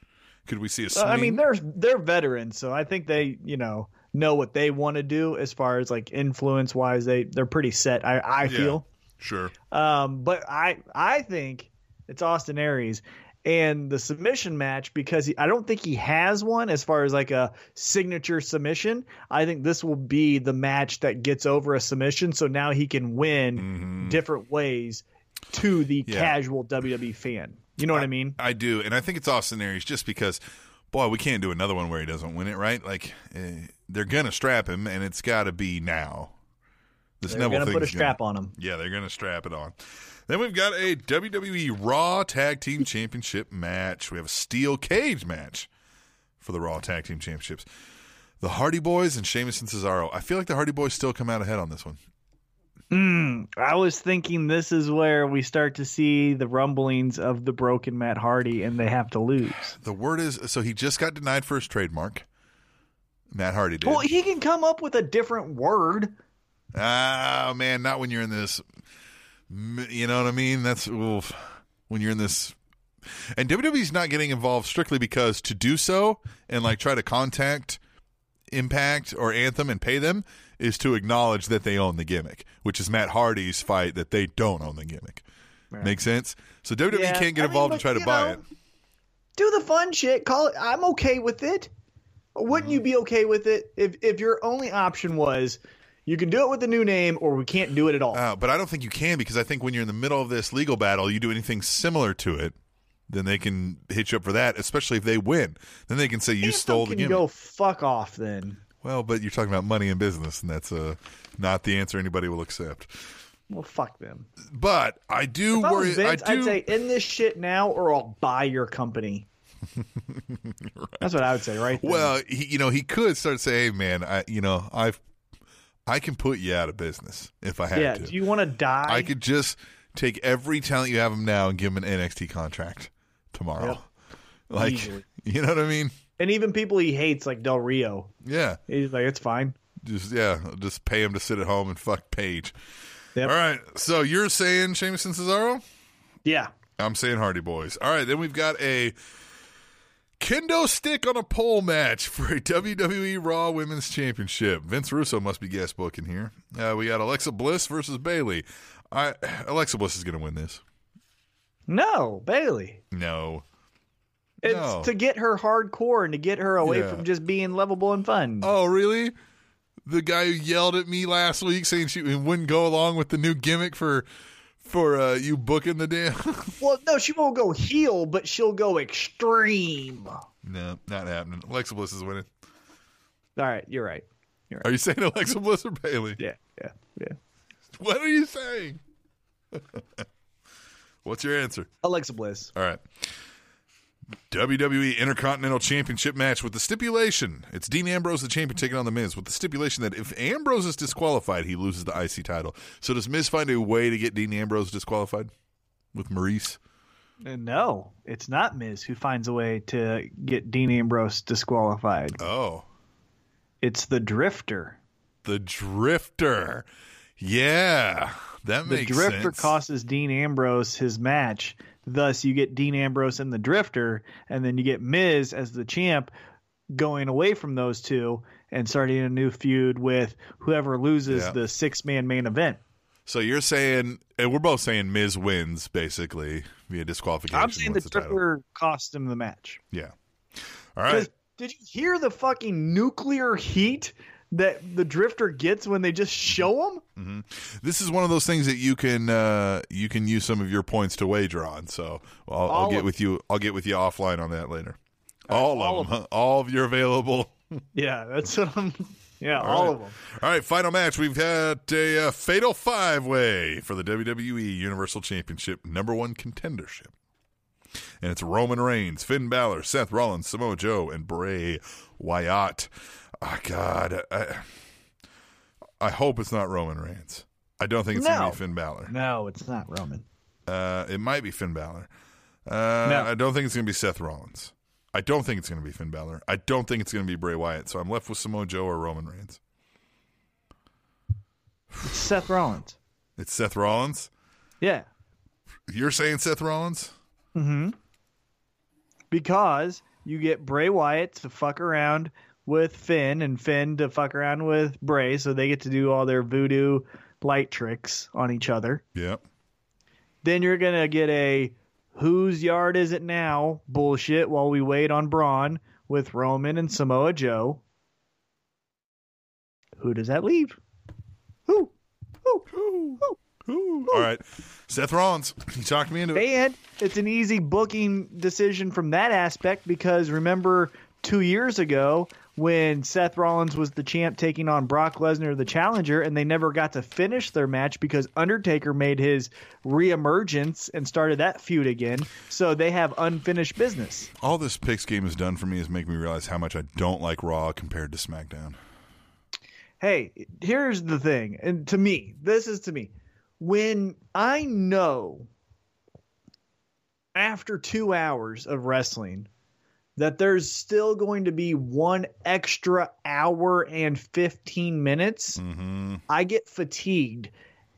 Could 0.47 0.59
we 0.59 0.69
see 0.69 0.87
a 0.87 1.03
I 1.03 1.17
mean, 1.17 1.37
they're 1.37 1.55
they're 1.55 1.99
veterans, 1.99 2.59
so 2.59 2.71
I 2.71 2.85
think 2.85 3.07
they 3.07 3.39
you 3.43 3.57
know 3.57 3.89
know 4.15 4.37
what 4.37 4.55
they 4.55 4.71
want 4.71 4.97
to 4.97 5.03
do 5.03 5.37
as 5.37 5.53
far 5.53 5.79
as 5.81 5.91
like 5.91 6.13
influence 6.13 6.75
wise. 6.75 7.05
They 7.05 7.25
they're 7.25 7.45
pretty 7.47 7.73
set. 7.73 8.07
I 8.07 8.19
I 8.21 8.45
Yeah. 8.45 8.49
feel. 8.57 8.87
sure. 9.19 9.51
Um, 9.73 10.23
but 10.25 10.49
I 10.49 10.79
I 10.95 11.21
think 11.23 11.69
it's 12.09 12.23
Austin 12.23 12.59
Aries, 12.59 13.03
and 13.45 13.91
the 13.91 13.99
submission 13.99 14.57
match 14.57 14.95
because 14.95 15.27
he, 15.27 15.37
I 15.37 15.47
don't 15.47 15.67
think 15.67 15.85
he 15.85 15.97
has 15.97 16.45
one 16.45 16.71
as 16.71 16.85
far 16.85 17.05
as 17.05 17.13
like 17.13 17.31
a 17.31 17.53
signature 17.75 18.41
submission. 18.41 19.05
I 19.31 19.45
think 19.47 19.65
this 19.65 19.83
will 19.83 19.97
be 19.97 20.39
the 20.39 20.53
match 20.53 21.01
that 21.01 21.23
gets 21.23 21.45
over 21.47 21.75
a 21.75 21.81
submission, 21.81 22.33
so 22.33 22.47
now 22.47 22.71
he 22.73 22.87
can 22.87 23.17
win 23.17 24.07
different 24.11 24.51
ways 24.51 25.03
to 25.53 25.85
the 25.85 26.03
Mm-hmm. 26.03 26.13
Yeah. 26.13 26.21
casual 26.21 26.65
WWE 26.65 27.15
fan. 27.15 27.57
You 27.77 27.87
know 27.87 27.95
what 27.95 28.03
I 28.03 28.07
mean? 28.07 28.35
I 28.39 28.53
do, 28.53 28.81
and 28.83 28.95
I 28.95 29.01
think 29.01 29.19
it's 29.19 29.27
Austin 29.29 29.61
Aries 29.61 29.85
just 29.85 30.07
because, 30.07 30.39
boy, 30.95 31.09
we 31.09 31.19
can't 31.19 31.43
do 31.43 31.51
another 31.51 31.75
one 31.75 31.89
where 31.89 31.99
he 31.99 32.07
doesn't 32.07 32.37
win 32.37 32.47
it, 32.47 32.57
right? 32.57 32.83
Like 32.83 33.13
eh, 33.35 33.67
they're 33.89 34.05
gonna 34.05 34.33
strap 34.33 34.69
him, 34.69 34.87
and 34.87 35.03
it's 35.03 35.21
got 35.21 35.45
to 35.45 35.53
be 35.53 35.81
now. 35.81 36.31
This 37.21 37.33
They're 37.33 37.41
Neville 37.41 37.61
gonna 37.61 37.73
put 37.73 37.83
a 37.83 37.87
strap 37.87 38.21
on 38.21 38.37
him. 38.37 38.53
Yeah, 38.57 38.77
they're 38.77 38.91
gonna 38.91 39.11
strap 39.11 39.45
it 39.45 39.53
on. 39.53 39.73
Then 40.29 40.39
we've 40.39 40.55
got 40.55 40.73
a 40.75 40.95
WWE 40.95 41.77
Raw 41.79 42.23
Tag 42.23 42.61
Team 42.61 42.85
Championship 42.87 43.51
match. 43.51 44.13
We 44.13 44.19
have 44.19 44.27
a 44.27 44.31
steel 44.31 44.77
cage 44.77 45.27
match 45.27 45.69
for 46.39 46.53
the 46.53 46.61
Raw 46.61 46.79
Tag 46.79 47.05
Team 47.05 47.19
Championships. 47.19 47.65
The 48.41 48.51
Hardy 48.51 48.79
Boys 48.79 49.17
and 49.17 49.27
Sheamus 49.27 49.61
and 49.61 49.69
Cesaro. 49.69 50.11
I 50.13 50.21
feel 50.21 50.39
like 50.39 50.47
the 50.47 50.55
Hardy 50.55 50.73
Boys 50.73 50.95
still 50.95 51.13
come 51.13 51.29
out 51.29 51.43
ahead 51.43 51.59
on 51.59 51.71
this 51.71 51.85
one. 51.85 51.99
I 52.91 53.75
was 53.75 53.99
thinking 53.99 54.47
this 54.47 54.71
is 54.71 54.91
where 54.91 55.27
we 55.27 55.43
start 55.43 55.77
to 55.77 55.85
see 55.85 56.35
the 56.35 56.47
rumblings 56.47 57.19
of 57.19 57.45
the 57.45 57.53
broken 57.53 57.99
Matt 57.99 58.19
Hardy, 58.19 58.63
and 58.63 58.79
they 58.79 58.89
have 58.89 59.11
to 59.11 59.19
lose. 59.19 59.53
The 59.83 59.93
word 59.93 60.21
is 60.21 60.39
so 60.47 60.61
he 60.61 60.75
just 60.75 60.99
got 61.01 61.15
denied 61.15 61.45
for 61.45 61.57
his 61.57 61.67
trademark. 61.67 62.27
Matt 63.33 63.55
Hardy 63.55 63.79
did. 63.79 63.89
Well, 63.89 64.01
he 64.01 64.23
can 64.23 64.41
come 64.41 64.63
up 64.63 64.81
with 64.81 64.95
a 64.95 65.03
different 65.03 65.55
word. 65.55 66.15
Ah, 66.77 67.53
man, 67.57 67.83
not 67.83 67.99
when 68.01 68.11
you're 68.11 68.23
in 68.23 68.31
this. 68.31 68.61
You 69.51 70.07
know 70.07 70.23
what 70.23 70.29
I 70.29 70.33
mean? 70.33 70.63
That's 70.63 70.87
oof, 70.89 71.33
when 71.89 72.01
you're 72.01 72.13
in 72.13 72.19
this. 72.19 72.55
And 73.37 73.49
WWE's 73.49 73.93
not 73.93 74.09
getting 74.09 74.31
involved 74.31 74.67
strictly 74.67 74.99
because 74.99 75.41
to 75.43 75.55
do 75.55 75.77
so 75.77 76.21
and 76.49 76.63
like 76.63 76.79
try 76.79 76.95
to 76.95 77.03
contact 77.03 77.79
Impact 78.53 79.15
or 79.17 79.33
Anthem 79.33 79.69
and 79.69 79.81
pay 79.81 79.99
them 79.99 80.25
is 80.59 80.79
to 80.79 80.95
acknowledge 80.95 81.47
that 81.47 81.65
they 81.65 81.79
own 81.79 81.97
the 81.97 82.05
gimmick, 82.05 82.45
which 82.63 82.81
is 82.81 82.89
Matt 82.91 83.11
Hardy's 83.11 83.63
fight 83.63 83.95
that 83.95 84.11
they 84.11 84.27
don't 84.27 84.63
own 84.63 84.77
the 84.77 84.85
gimmick. 84.85 85.23
Make 85.71 86.01
sense? 86.01 86.37
So 86.63 86.75
WWE 86.77 87.01
Yeah, 87.01 87.19
can't 87.19 87.35
get 87.35 87.43
I 87.43 87.47
mean, 87.47 87.51
involved 87.51 87.71
but, 87.71 87.75
and 87.75 87.81
try 87.81 87.93
to 87.95 88.05
buy 88.05 88.27
know, 88.27 88.33
it. 88.35 88.41
Do 89.37 89.51
the 89.59 89.65
fun 89.65 89.93
shit. 89.93 90.25
Call 90.25 90.47
it. 90.47 90.55
I'm 90.59 90.85
okay 90.85 91.19
with 91.19 91.43
it. 91.43 91.69
Wouldn't 92.37 92.71
you 92.71 92.81
be 92.81 92.97
okay 92.99 93.25
with 93.25 93.47
it 93.47 93.73
if 93.77 93.97
if 94.03 94.21
your 94.21 94.39
only 94.43 94.71
option 94.71 95.17
was 95.17 95.59
you 96.05 96.17
can 96.17 96.31
do 96.31 96.43
it 96.43 96.51
with 96.51 96.61
the 96.61 96.67
new 96.69 96.85
name 96.85 97.19
or 97.21 97.35
we 97.35 97.45
can't 97.45 97.75
do 97.75 97.89
it 97.89 97.95
at 97.97 98.03
all? 98.03 98.17
Uh, 98.17 98.37
but 98.37 98.51
I 98.51 98.57
don't 98.57 98.69
think 98.69 98.85
you 98.85 98.91
can 98.91 99.19
because 99.19 99.37
I 99.37 99.43
think 99.43 99.63
when 99.63 99.75
you're 99.75 99.83
in 99.83 99.89
the 99.89 99.93
middle 99.93 100.21
of 100.21 100.29
this 100.29 100.53
legal 100.53 100.77
battle, 100.77 101.11
you 101.11 101.19
do 101.19 101.31
anything 101.33 101.63
similar 101.63 102.15
to 102.15 102.37
it, 102.37 102.55
then 103.11 103.25
they 103.25 103.39
can 103.39 103.79
hit 103.89 104.13
you 104.13 104.17
up 104.19 104.25
for 104.25 104.33
that. 104.33 104.59
Especially 104.59 104.97
if 104.97 105.05
they 105.05 105.19
win, 105.19 105.57
then 105.89 105.99
they 105.99 106.09
can 106.09 106.21
say 106.21 106.33
you 106.35 106.47
Anthem 106.47 106.53
stole 106.61 106.87
the 106.87 106.91
can 106.91 106.99
gimmick. 106.99 107.11
go 107.11 107.27
fuck 107.27 107.83
off 107.83 108.15
then. 108.17 108.59
Well, 108.85 109.03
but 109.03 109.23
you're 109.23 109.31
talking 109.31 109.51
about 109.51 109.65
money 109.65 109.89
and 109.89 109.99
business, 109.99 110.43
and 110.43 110.51
that's 110.51 110.71
uh, 110.71 110.95
not 111.39 111.65
the 111.65 111.79
answer 111.79 111.99
anybody 111.99 112.29
will 112.29 112.43
accept. 112.43 112.87
Well, 113.51 113.63
fuck 113.63 113.99
them. 113.99 114.27
But 114.53 114.99
I 115.09 115.27
do 115.27 115.59
If 115.61 115.65
I 115.65 115.73
worry. 115.73 115.89
was 115.89 115.97
Vince, 115.97 116.23
I 116.25 116.35
do. 116.35 116.41
I'd 116.41 116.45
say 116.45 116.65
end 116.69 116.91
this 116.91 117.03
shit 117.03 117.39
now 117.39 117.71
or 117.71 117.93
I'll 117.95 118.17
buy 118.21 118.45
your 118.45 118.67
company. 118.67 119.27
That's 121.01 121.15
what 121.15 121.23
I 121.23 121.33
would 121.33 121.43
say, 121.43 121.57
right? 121.59 121.81
then. 121.81 121.91
well, 121.91 122.21
he, 122.29 122.45
you 122.47 122.59
know, 122.59 122.69
he 122.71 122.83
could 122.83 123.17
start 123.17 123.41
saying, 123.41 123.73
"Hey, 123.73 123.77
man, 123.77 124.05
I, 124.05 124.25
you 124.29 124.41
know, 124.41 124.69
I've, 124.73 125.01
I 125.87 126.01
can 126.01 126.15
put 126.17 126.39
you 126.39 126.55
out 126.55 126.69
of 126.69 126.77
business 126.77 127.33
if 127.43 127.61
I 127.61 127.67
had 127.67 127.81
yeah. 127.81 127.95
to. 127.95 128.07
Do 128.07 128.15
you 128.15 128.25
want 128.25 128.41
to 128.41 128.47
die? 128.47 128.87
I 128.89 129.03
could 129.03 129.21
just 129.21 129.59
take 129.97 130.19
every 130.23 130.61
talent 130.61 130.91
you 130.91 130.99
have 130.99 131.13
them 131.13 131.25
now 131.25 131.49
and 131.49 131.57
give 131.57 131.73
them 131.73 131.83
an 131.83 131.89
NXT 131.89 132.29
contract 132.31 132.91
tomorrow. 133.33 133.67
Yep. 133.67 133.79
Like, 134.51 134.73
Easily. 134.75 135.05
you 135.25 135.43
know 135.43 135.49
what 135.49 135.59
I 135.59 135.69
mean? 135.69 135.91
And 136.19 136.31
even 136.31 136.53
people 136.53 136.79
he 136.79 136.93
hates, 136.95 137.27
like 137.27 137.43
Del 137.43 137.59
Rio, 137.61 138.09
Yeah. 138.25 138.57
he's 138.67 138.93
like, 138.93 139.05
it's 139.05 139.19
fine. 139.19 139.55
Just 139.83 140.13
yeah, 140.13 140.39
just 140.61 140.85
pay 140.85 141.03
him 141.03 141.13
to 141.15 141.21
sit 141.21 141.39
at 141.39 141.47
home 141.47 141.69
and 141.69 141.79
fuck 141.79 142.11
Paige. 142.11 142.55
Yep. 143.15 143.29
All 143.31 143.37
right. 143.37 143.61
So 143.77 144.01
you're 144.03 144.29
saying 144.29 144.75
Sheamus 144.75 145.05
and 145.05 145.15
Cesaro? 145.15 145.63
Yeah. 146.25 146.49
I'm 146.79 146.95
saying 146.95 147.19
Hardy 147.19 147.41
Boys. 147.41 147.77
All 147.83 147.91
right, 147.91 148.07
then 148.07 148.19
we've 148.19 148.33
got 148.33 148.61
a 148.61 148.93
kendo 150.21 150.67
stick 150.67 151.07
on 151.07 151.17
a 151.17 151.23
pole 151.23 151.61
match 151.63 152.09
for 152.09 152.35
a 152.35 152.41
WWE 152.41 153.19
Raw 153.25 153.51
Women's 153.51 153.91
Championship. 153.91 154.63
Vince 154.63 154.91
Russo 154.93 155.21
must 155.21 155.41
be 155.41 155.49
guest 155.49 155.77
booking 155.77 156.07
here. 156.07 156.33
Uh, 156.59 156.75
we 156.77 156.87
got 156.87 157.01
Alexa 157.01 157.33
Bliss 157.33 157.67
versus 157.67 157.99
Bayley. 157.99 158.45
I 158.91 159.15
Alexa 159.47 159.77
Bliss 159.79 159.97
is 159.97 160.05
going 160.05 160.17
to 160.19 160.23
win 160.25 160.35
this. 160.35 160.61
No, 161.67 162.23
Bayley. 162.25 162.81
No, 162.93 163.45
It's 164.45 164.55
No. 164.55 164.83
to 164.85 164.95
get 164.95 165.19
her 165.19 165.37
hardcore 165.39 166.05
and 166.05 166.13
to 166.13 166.19
get 166.19 166.39
her 166.39 166.57
away 166.57 166.81
Yeah. 166.81 166.89
from 166.91 167.05
just 167.05 167.25
being 167.27 167.53
lovable 167.53 167.93
and 167.93 168.05
fun. 168.05 168.41
Oh, 168.43 168.67
really? 168.67 169.11
The 169.87 170.03
guy 170.03 170.27
who 170.27 170.33
yelled 170.33 170.77
at 170.77 170.87
me 170.87 171.07
last 171.07 171.43
week 171.43 171.67
saying 171.67 171.89
she 171.89 172.03
wouldn't 172.03 172.49
go 172.49 172.67
along 172.67 172.97
with 172.97 173.09
the 173.09 173.19
new 173.19 173.35
gimmick 173.35 173.75
for 173.77 174.05
for 174.59 174.99
uh, 175.01 175.15
you 175.15 175.37
booking 175.37 175.77
the 175.79 175.87
damn. 175.87 176.15
Well, 176.61 176.79
no, 176.87 176.97
she 176.99 177.13
won't 177.13 177.37
go 177.37 177.53
heel, 177.53 178.07
but 178.07 178.27
she'll 178.27 178.53
go 178.55 178.79
extreme. 178.79 180.09
No, 180.43 180.79
not 180.89 181.07
happening. 181.07 181.43
Alexa 181.51 181.75
Bliss 181.75 181.93
is 181.93 182.03
winning. 182.03 182.25
All 183.39 183.45
right, 183.45 183.65
you're 183.69 183.85
right, 183.85 184.05
you're 184.49 184.59
right. 184.59 184.67
Are 184.67 184.71
you 184.73 184.79
saying 184.79 184.99
Alexa 185.03 185.39
Bliss 185.41 185.65
or 185.67 185.71
Bayley? 185.71 186.17
Yeah, 186.19 186.35
yeah, 186.63 186.71
yeah. 187.01 187.13
What 187.79 187.99
are 187.99 188.09
you 188.09 188.25
saying? 188.25 188.79
What's 191.03 191.23
your 191.25 191.39
answer? 191.39 191.67
Alexa 191.83 192.13
Bliss. 192.15 192.51
All 192.57 192.63
right. 192.63 192.79
WWE 194.31 194.99
Intercontinental 194.99 195.59
Championship 195.59 196.17
match 196.17 196.43
with 196.43 196.53
the 196.53 196.61
stipulation 196.61 197.45
it's 197.53 197.69
Dean 197.69 197.87
Ambrose, 197.89 198.23
the 198.23 198.29
champion, 198.29 198.57
taking 198.57 198.77
on 198.77 198.85
The 198.85 198.91
Miz, 198.91 199.17
with 199.17 199.25
the 199.27 199.31
stipulation 199.33 199.83
that 199.83 199.95
if 199.95 200.17
Ambrose 200.19 200.67
is 200.67 200.77
disqualified, 200.77 201.45
he 201.45 201.57
loses 201.57 201.85
the 201.85 201.93
IC 201.99 202.25
title. 202.25 202.55
So 202.81 202.95
does 202.95 203.09
Miz 203.09 203.29
find 203.29 203.49
a 203.51 203.61
way 203.61 203.91
to 203.91 203.99
get 203.99 204.15
Dean 204.15 204.33
Ambrose 204.33 204.71
disqualified 204.71 205.31
with 205.95 206.09
Maryse? 206.11 206.59
Uh, 207.25 207.37
No, 207.37 207.93
it's 208.05 208.29
not 208.29 208.57
Miz 208.59 208.83
who 208.83 208.95
finds 208.95 209.29
a 209.29 209.33
way 209.33 209.61
to 209.69 210.09
get 210.25 210.51
Dean 210.51 210.71
Ambrose 210.71 211.23
disqualified. 211.23 212.11
Oh, 212.21 212.65
It's 213.63 213.87
the 213.87 214.01
Drifter. 214.01 214.79
the 215.23 215.39
Drifter. 215.39 216.65
Yeah, 217.17 218.11
that 218.45 218.67
makes 218.67 218.89
sense. 218.89 218.89
The 218.89 218.95
Drifter 219.11 219.23
sense. 219.23 219.41
costs 219.41 219.85
Dean 219.85 220.11
Ambrose 220.11 220.75
his 220.77 220.99
match. 220.99 221.57
Thus, 221.87 222.25
you 222.25 222.35
get 222.35 222.55
Dean 222.55 222.75
Ambrose 222.75 223.21
and 223.21 223.33
the 223.33 223.39
Drifter, 223.39 224.03
and 224.29 224.45
then 224.45 224.57
you 224.59 224.65
get 224.65 224.81
Miz 224.81 225.33
as 225.33 225.53
the 225.53 225.65
champ 225.65 226.11
going 226.75 227.09
away 227.09 227.35
from 227.35 227.55
those 227.55 227.83
two 227.83 228.23
and 228.51 228.69
starting 228.69 228.99
a 228.99 229.09
new 229.09 229.31
feud 229.31 229.79
with 229.79 230.15
whoever 230.39 230.79
loses 230.79 231.25
Yeah. 231.25 231.31
the 231.33 231.49
six 231.49 231.85
man 231.85 232.07
main 232.07 232.27
event. 232.27 232.57
so 233.05 233.19
you're 233.19 233.43
saying, 233.43 233.99
and 234.19 234.33
we're 234.33 234.39
both 234.39 234.61
saying 234.61 234.91
Miz 234.91 235.19
wins 235.19 235.69
basically 235.69 236.43
via 236.71 236.85
disqualification. 236.87 237.39
I'm 237.43 237.51
saying 237.51 237.73
the 237.75 237.81
the. 237.81 237.91
Drifter 237.91 238.43
cost 238.55 238.95
him 238.95 239.07
the 239.07 239.17
match. 239.17 239.61
Yeah. 239.71 239.91
All 240.77 240.83
right. 240.85 241.07
Did 241.37 241.53
you 241.53 241.59
hear 241.69 241.99
the 241.99 242.11
fucking 242.11 242.73
nuclear 242.73 243.35
heat 243.35 243.93
that 244.39 244.77
the 244.77 244.85
Drifter 244.85 245.29
gets 245.29 245.67
when 245.67 245.83
they 245.83 245.93
just 245.93 246.13
show 246.13 246.81
him? 246.97 247.25
This 247.63 247.81
is 247.81 247.91
one 247.91 248.05
of 248.05 248.11
those 248.11 248.27
things 248.27 248.47
that 248.47 248.57
you 248.57 248.77
can 248.77 249.11
uh, 249.11 249.63
you 249.71 249.89
can 249.89 250.07
use 250.09 250.25
some 250.25 250.41
of 250.41 250.51
your 250.51 250.63
points 250.63 250.97
to 250.97 251.07
wager 251.07 251.45
on. 251.45 251.67
So 251.67 252.01
I'll, 252.29 252.51
I'll 252.51 252.71
get 252.71 252.81
of 252.81 252.85
with 252.85 253.01
you. 253.01 253.21
I'll 253.29 253.39
get 253.39 253.55
with 253.55 253.67
you 253.67 253.75
offline 253.75 254.21
on 254.21 254.31
that 254.31 254.49
later. 254.51 254.77
All, 255.29 255.61
all 255.63 255.81
of 255.81 255.89
them. 255.89 256.01
huh? 256.01 256.07
All 256.13 256.41
of 256.41 256.51
your 256.51 256.65
available. 256.65 257.31
Yeah, 257.73 258.05
that's 258.07 258.37
what 258.37 258.57
I'm. 258.57 258.73
Yeah, 259.21 259.41
all, 259.41 259.65
right. 259.67 259.73
of 259.75 259.79
them. 259.81 259.91
All 260.23 260.31
right, 260.31 260.45
final 260.45 260.73
match. 260.73 260.99
We've 260.99 261.15
had 261.15 261.61
a 261.71 262.09
uh, 262.09 262.11
fatal 262.11 262.53
five 262.53 263.07
way 263.07 263.61
for 263.61 263.77
the 263.77 263.85
WWE 263.85 264.57
Universal 264.57 265.03
Championship 265.03 265.65
number 265.65 265.95
one 265.95 266.15
contendership. 266.15 266.89
And 268.03 268.11
it's 268.11 268.23
Roman 268.23 268.61
Reigns, 268.61 269.05
Finn 269.05 269.29
Balor, 269.29 269.63
Seth 269.63 269.93
Rollins, 269.93 270.27
Samoa 270.27 270.57
Joe, 270.57 270.91
and 270.91 271.07
Bray 271.07 271.61
Wyatt. 271.99 272.69
Oh, 273.25 273.39
God. 273.45 274.03
I, 274.11 274.37
I 275.81 275.91
hope 275.91 276.19
it's 276.19 276.31
not 276.33 276.49
Roman 276.51 276.79
Reigns. 276.79 277.25
I 277.59 277.67
don't 277.67 277.85
think 277.85 277.99
it's 277.99 278.07
No. 278.07 278.31
be 278.31 278.37
Finn 278.37 278.55
Balor. 278.55 278.89
No, 278.91 279.27
it's 279.29 279.49
not 279.49 279.65
Roman. 279.69 280.05
Uh, 280.47 280.85
it 280.91 280.99
might 281.01 281.23
be 281.23 281.31
Finn 281.31 281.55
Balor. 281.55 281.89
Uh, 282.47 282.87
No. 282.91 283.05
I 283.07 283.15
don't 283.15 283.33
think 283.33 283.47
it's 283.47 283.55
going 283.55 283.65
to 283.65 283.69
be 283.71 283.73
Seth 283.75 284.01
Rollins. 284.01 284.53
I 284.93 285.01
don't 285.01 285.25
think 285.25 285.39
it's 285.39 285.49
going 285.49 285.61
to 285.61 285.65
be 285.65 285.73
Finn 285.73 285.91
Balor. 285.91 286.21
I 286.29 286.37
don't 286.37 286.69
think 286.69 286.81
it's 286.83 286.93
going 286.93 287.05
to 287.05 287.11
be 287.11 287.17
Bray 287.17 287.35
Wyatt. 287.35 287.69
So 287.69 287.79
I'm 287.81 287.89
left 287.89 288.09
with 288.09 288.19
Samoa 288.19 288.45
Joe 288.47 288.65
or 288.67 288.79
Roman 288.79 289.07
Reigns. 289.07 289.41
It's 291.73 291.97
Seth 291.97 292.29
Rollins. 292.29 292.77
It's 293.19 293.33
Seth 293.33 293.57
Rollins. 293.57 294.11
Yeah, 294.61 294.83
You're 295.73 295.91
saying 295.91 296.19
Seth 296.19 296.41
Rollins? 296.41 296.93
Mm-hmm. 297.37 297.71
because 299.11 299.83
you 300.05 300.19
get 300.19 300.47
Bray 300.47 300.69
Wyatt 300.69 301.15
to 301.17 301.29
fuck 301.31 301.61
around 301.61 302.11
with 302.47 302.77
Finn 302.77 303.23
and 303.23 303.41
Finn 303.41 303.77
to 303.79 303.89
fuck 303.89 304.15
around 304.15 304.45
with 304.47 304.81
Bray, 304.81 305.19
so 305.19 305.33
they 305.33 305.49
get 305.49 305.63
to 305.63 305.71
do 305.71 305.91
all 305.91 306.07
their 306.07 306.23
voodoo 306.23 306.81
light 307.23 307.51
tricks 307.51 308.09
on 308.15 308.31
each 308.31 308.51
other. 308.51 308.83
Yep. 308.95 309.25
Then 310.23 310.43
you're 310.43 310.59
gonna 310.59 310.89
get 310.89 311.09
a 311.11 311.53
whose 311.97 312.43
yard 312.43 312.77
is 312.77 312.93
it 312.93 313.03
now? 313.03 313.61
Bullshit. 313.69 314.29
While 314.29 314.51
we 314.51 314.61
wait 314.61 314.91
on 314.91 315.09
Braun 315.09 315.59
with 315.89 316.15
Roman 316.15 316.59
and 316.59 316.71
Samoa 316.71 317.13
Joe. 317.13 317.61
Who 319.79 319.95
does 319.95 320.09
that 320.09 320.25
leave? 320.25 320.59
Who? 321.47 321.71
Who? 322.25 322.45
Who? 322.51 322.99
Who? 323.47 323.87
All 323.95 324.01
right, 324.01 324.21
Seth 324.69 324.93
Rollins. 324.93 325.35
You 325.57 325.63
talked 325.63 325.91
me 325.91 326.01
into 326.01 326.17
it. 326.17 326.25
And 326.25 326.55
it's 326.81 326.97
an 326.97 327.07
easy 327.07 327.39
booking 327.39 328.09
decision 328.17 328.71
from 328.71 328.91
that 328.91 329.13
aspect 329.13 329.69
because 329.69 330.11
remember 330.11 330.71
two 331.03 331.21
years 331.21 331.59
ago 331.59 332.09
when 332.37 332.83
Seth 332.83 333.17
Rollins 333.17 333.57
was 333.57 333.71
the 333.71 333.83
champ 333.83 334.17
taking 334.17 334.49
on 334.49 334.67
Brock 334.67 334.97
Lesnar, 334.97 335.37
the 335.37 335.45
challenger, 335.45 336.03
and 336.03 336.17
they 336.17 336.25
never 336.25 336.53
got 336.53 336.73
to 336.73 336.83
finish 336.83 337.31
their 337.31 337.47
match 337.47 337.79
because 337.79 338.09
Undertaker 338.17 338.75
made 338.75 338.99
his 338.99 339.31
reemergence 339.65 340.69
and 340.75 340.87
started 340.87 341.19
that 341.19 341.41
feud 341.41 341.67
again. 341.67 342.01
So 342.29 342.55
they 342.55 342.71
have 342.73 342.95
unfinished 342.99 343.57
business. 343.57 344.11
All 344.23 344.39
this 344.39 344.57
picks 344.57 344.85
game 344.85 345.05
has 345.05 345.15
done 345.15 345.37
for 345.37 345.47
me 345.47 345.61
is 345.61 345.69
make 345.69 345.87
me 345.87 345.97
realize 345.97 346.27
how 346.27 346.39
much 346.39 346.57
I 346.57 346.63
don't 346.77 347.01
like 347.01 347.23
Raw 347.23 347.53
compared 347.53 347.93
to 347.93 347.99
SmackDown. 347.99 348.55
Hey, 349.81 350.13
here's 350.41 350.83
the 350.83 350.99
thing, 350.99 351.39
and 351.43 351.67
to 351.69 351.79
me, 351.79 352.15
this 352.23 352.49
is 352.49 352.61
to 352.61 352.73
me. 352.73 352.91
When 353.39 353.97
I 354.15 354.45
know 354.45 355.29
after 357.15 357.59
two 357.59 357.93
hours 357.93 358.47
of 358.47 358.65
wrestling 358.65 359.29
that 359.97 360.19
there's 360.19 360.51
still 360.51 360.95
going 360.95 361.27
to 361.27 361.33
be 361.33 361.55
one 361.55 362.07
extra 362.25 362.91
hour 363.05 363.67
and 363.69 363.99
15 363.99 364.83
minutes, 364.83 365.39
Mm-hmm. 365.39 365.97
I 366.09 366.25
get 366.25 366.49
fatigued. 366.49 367.31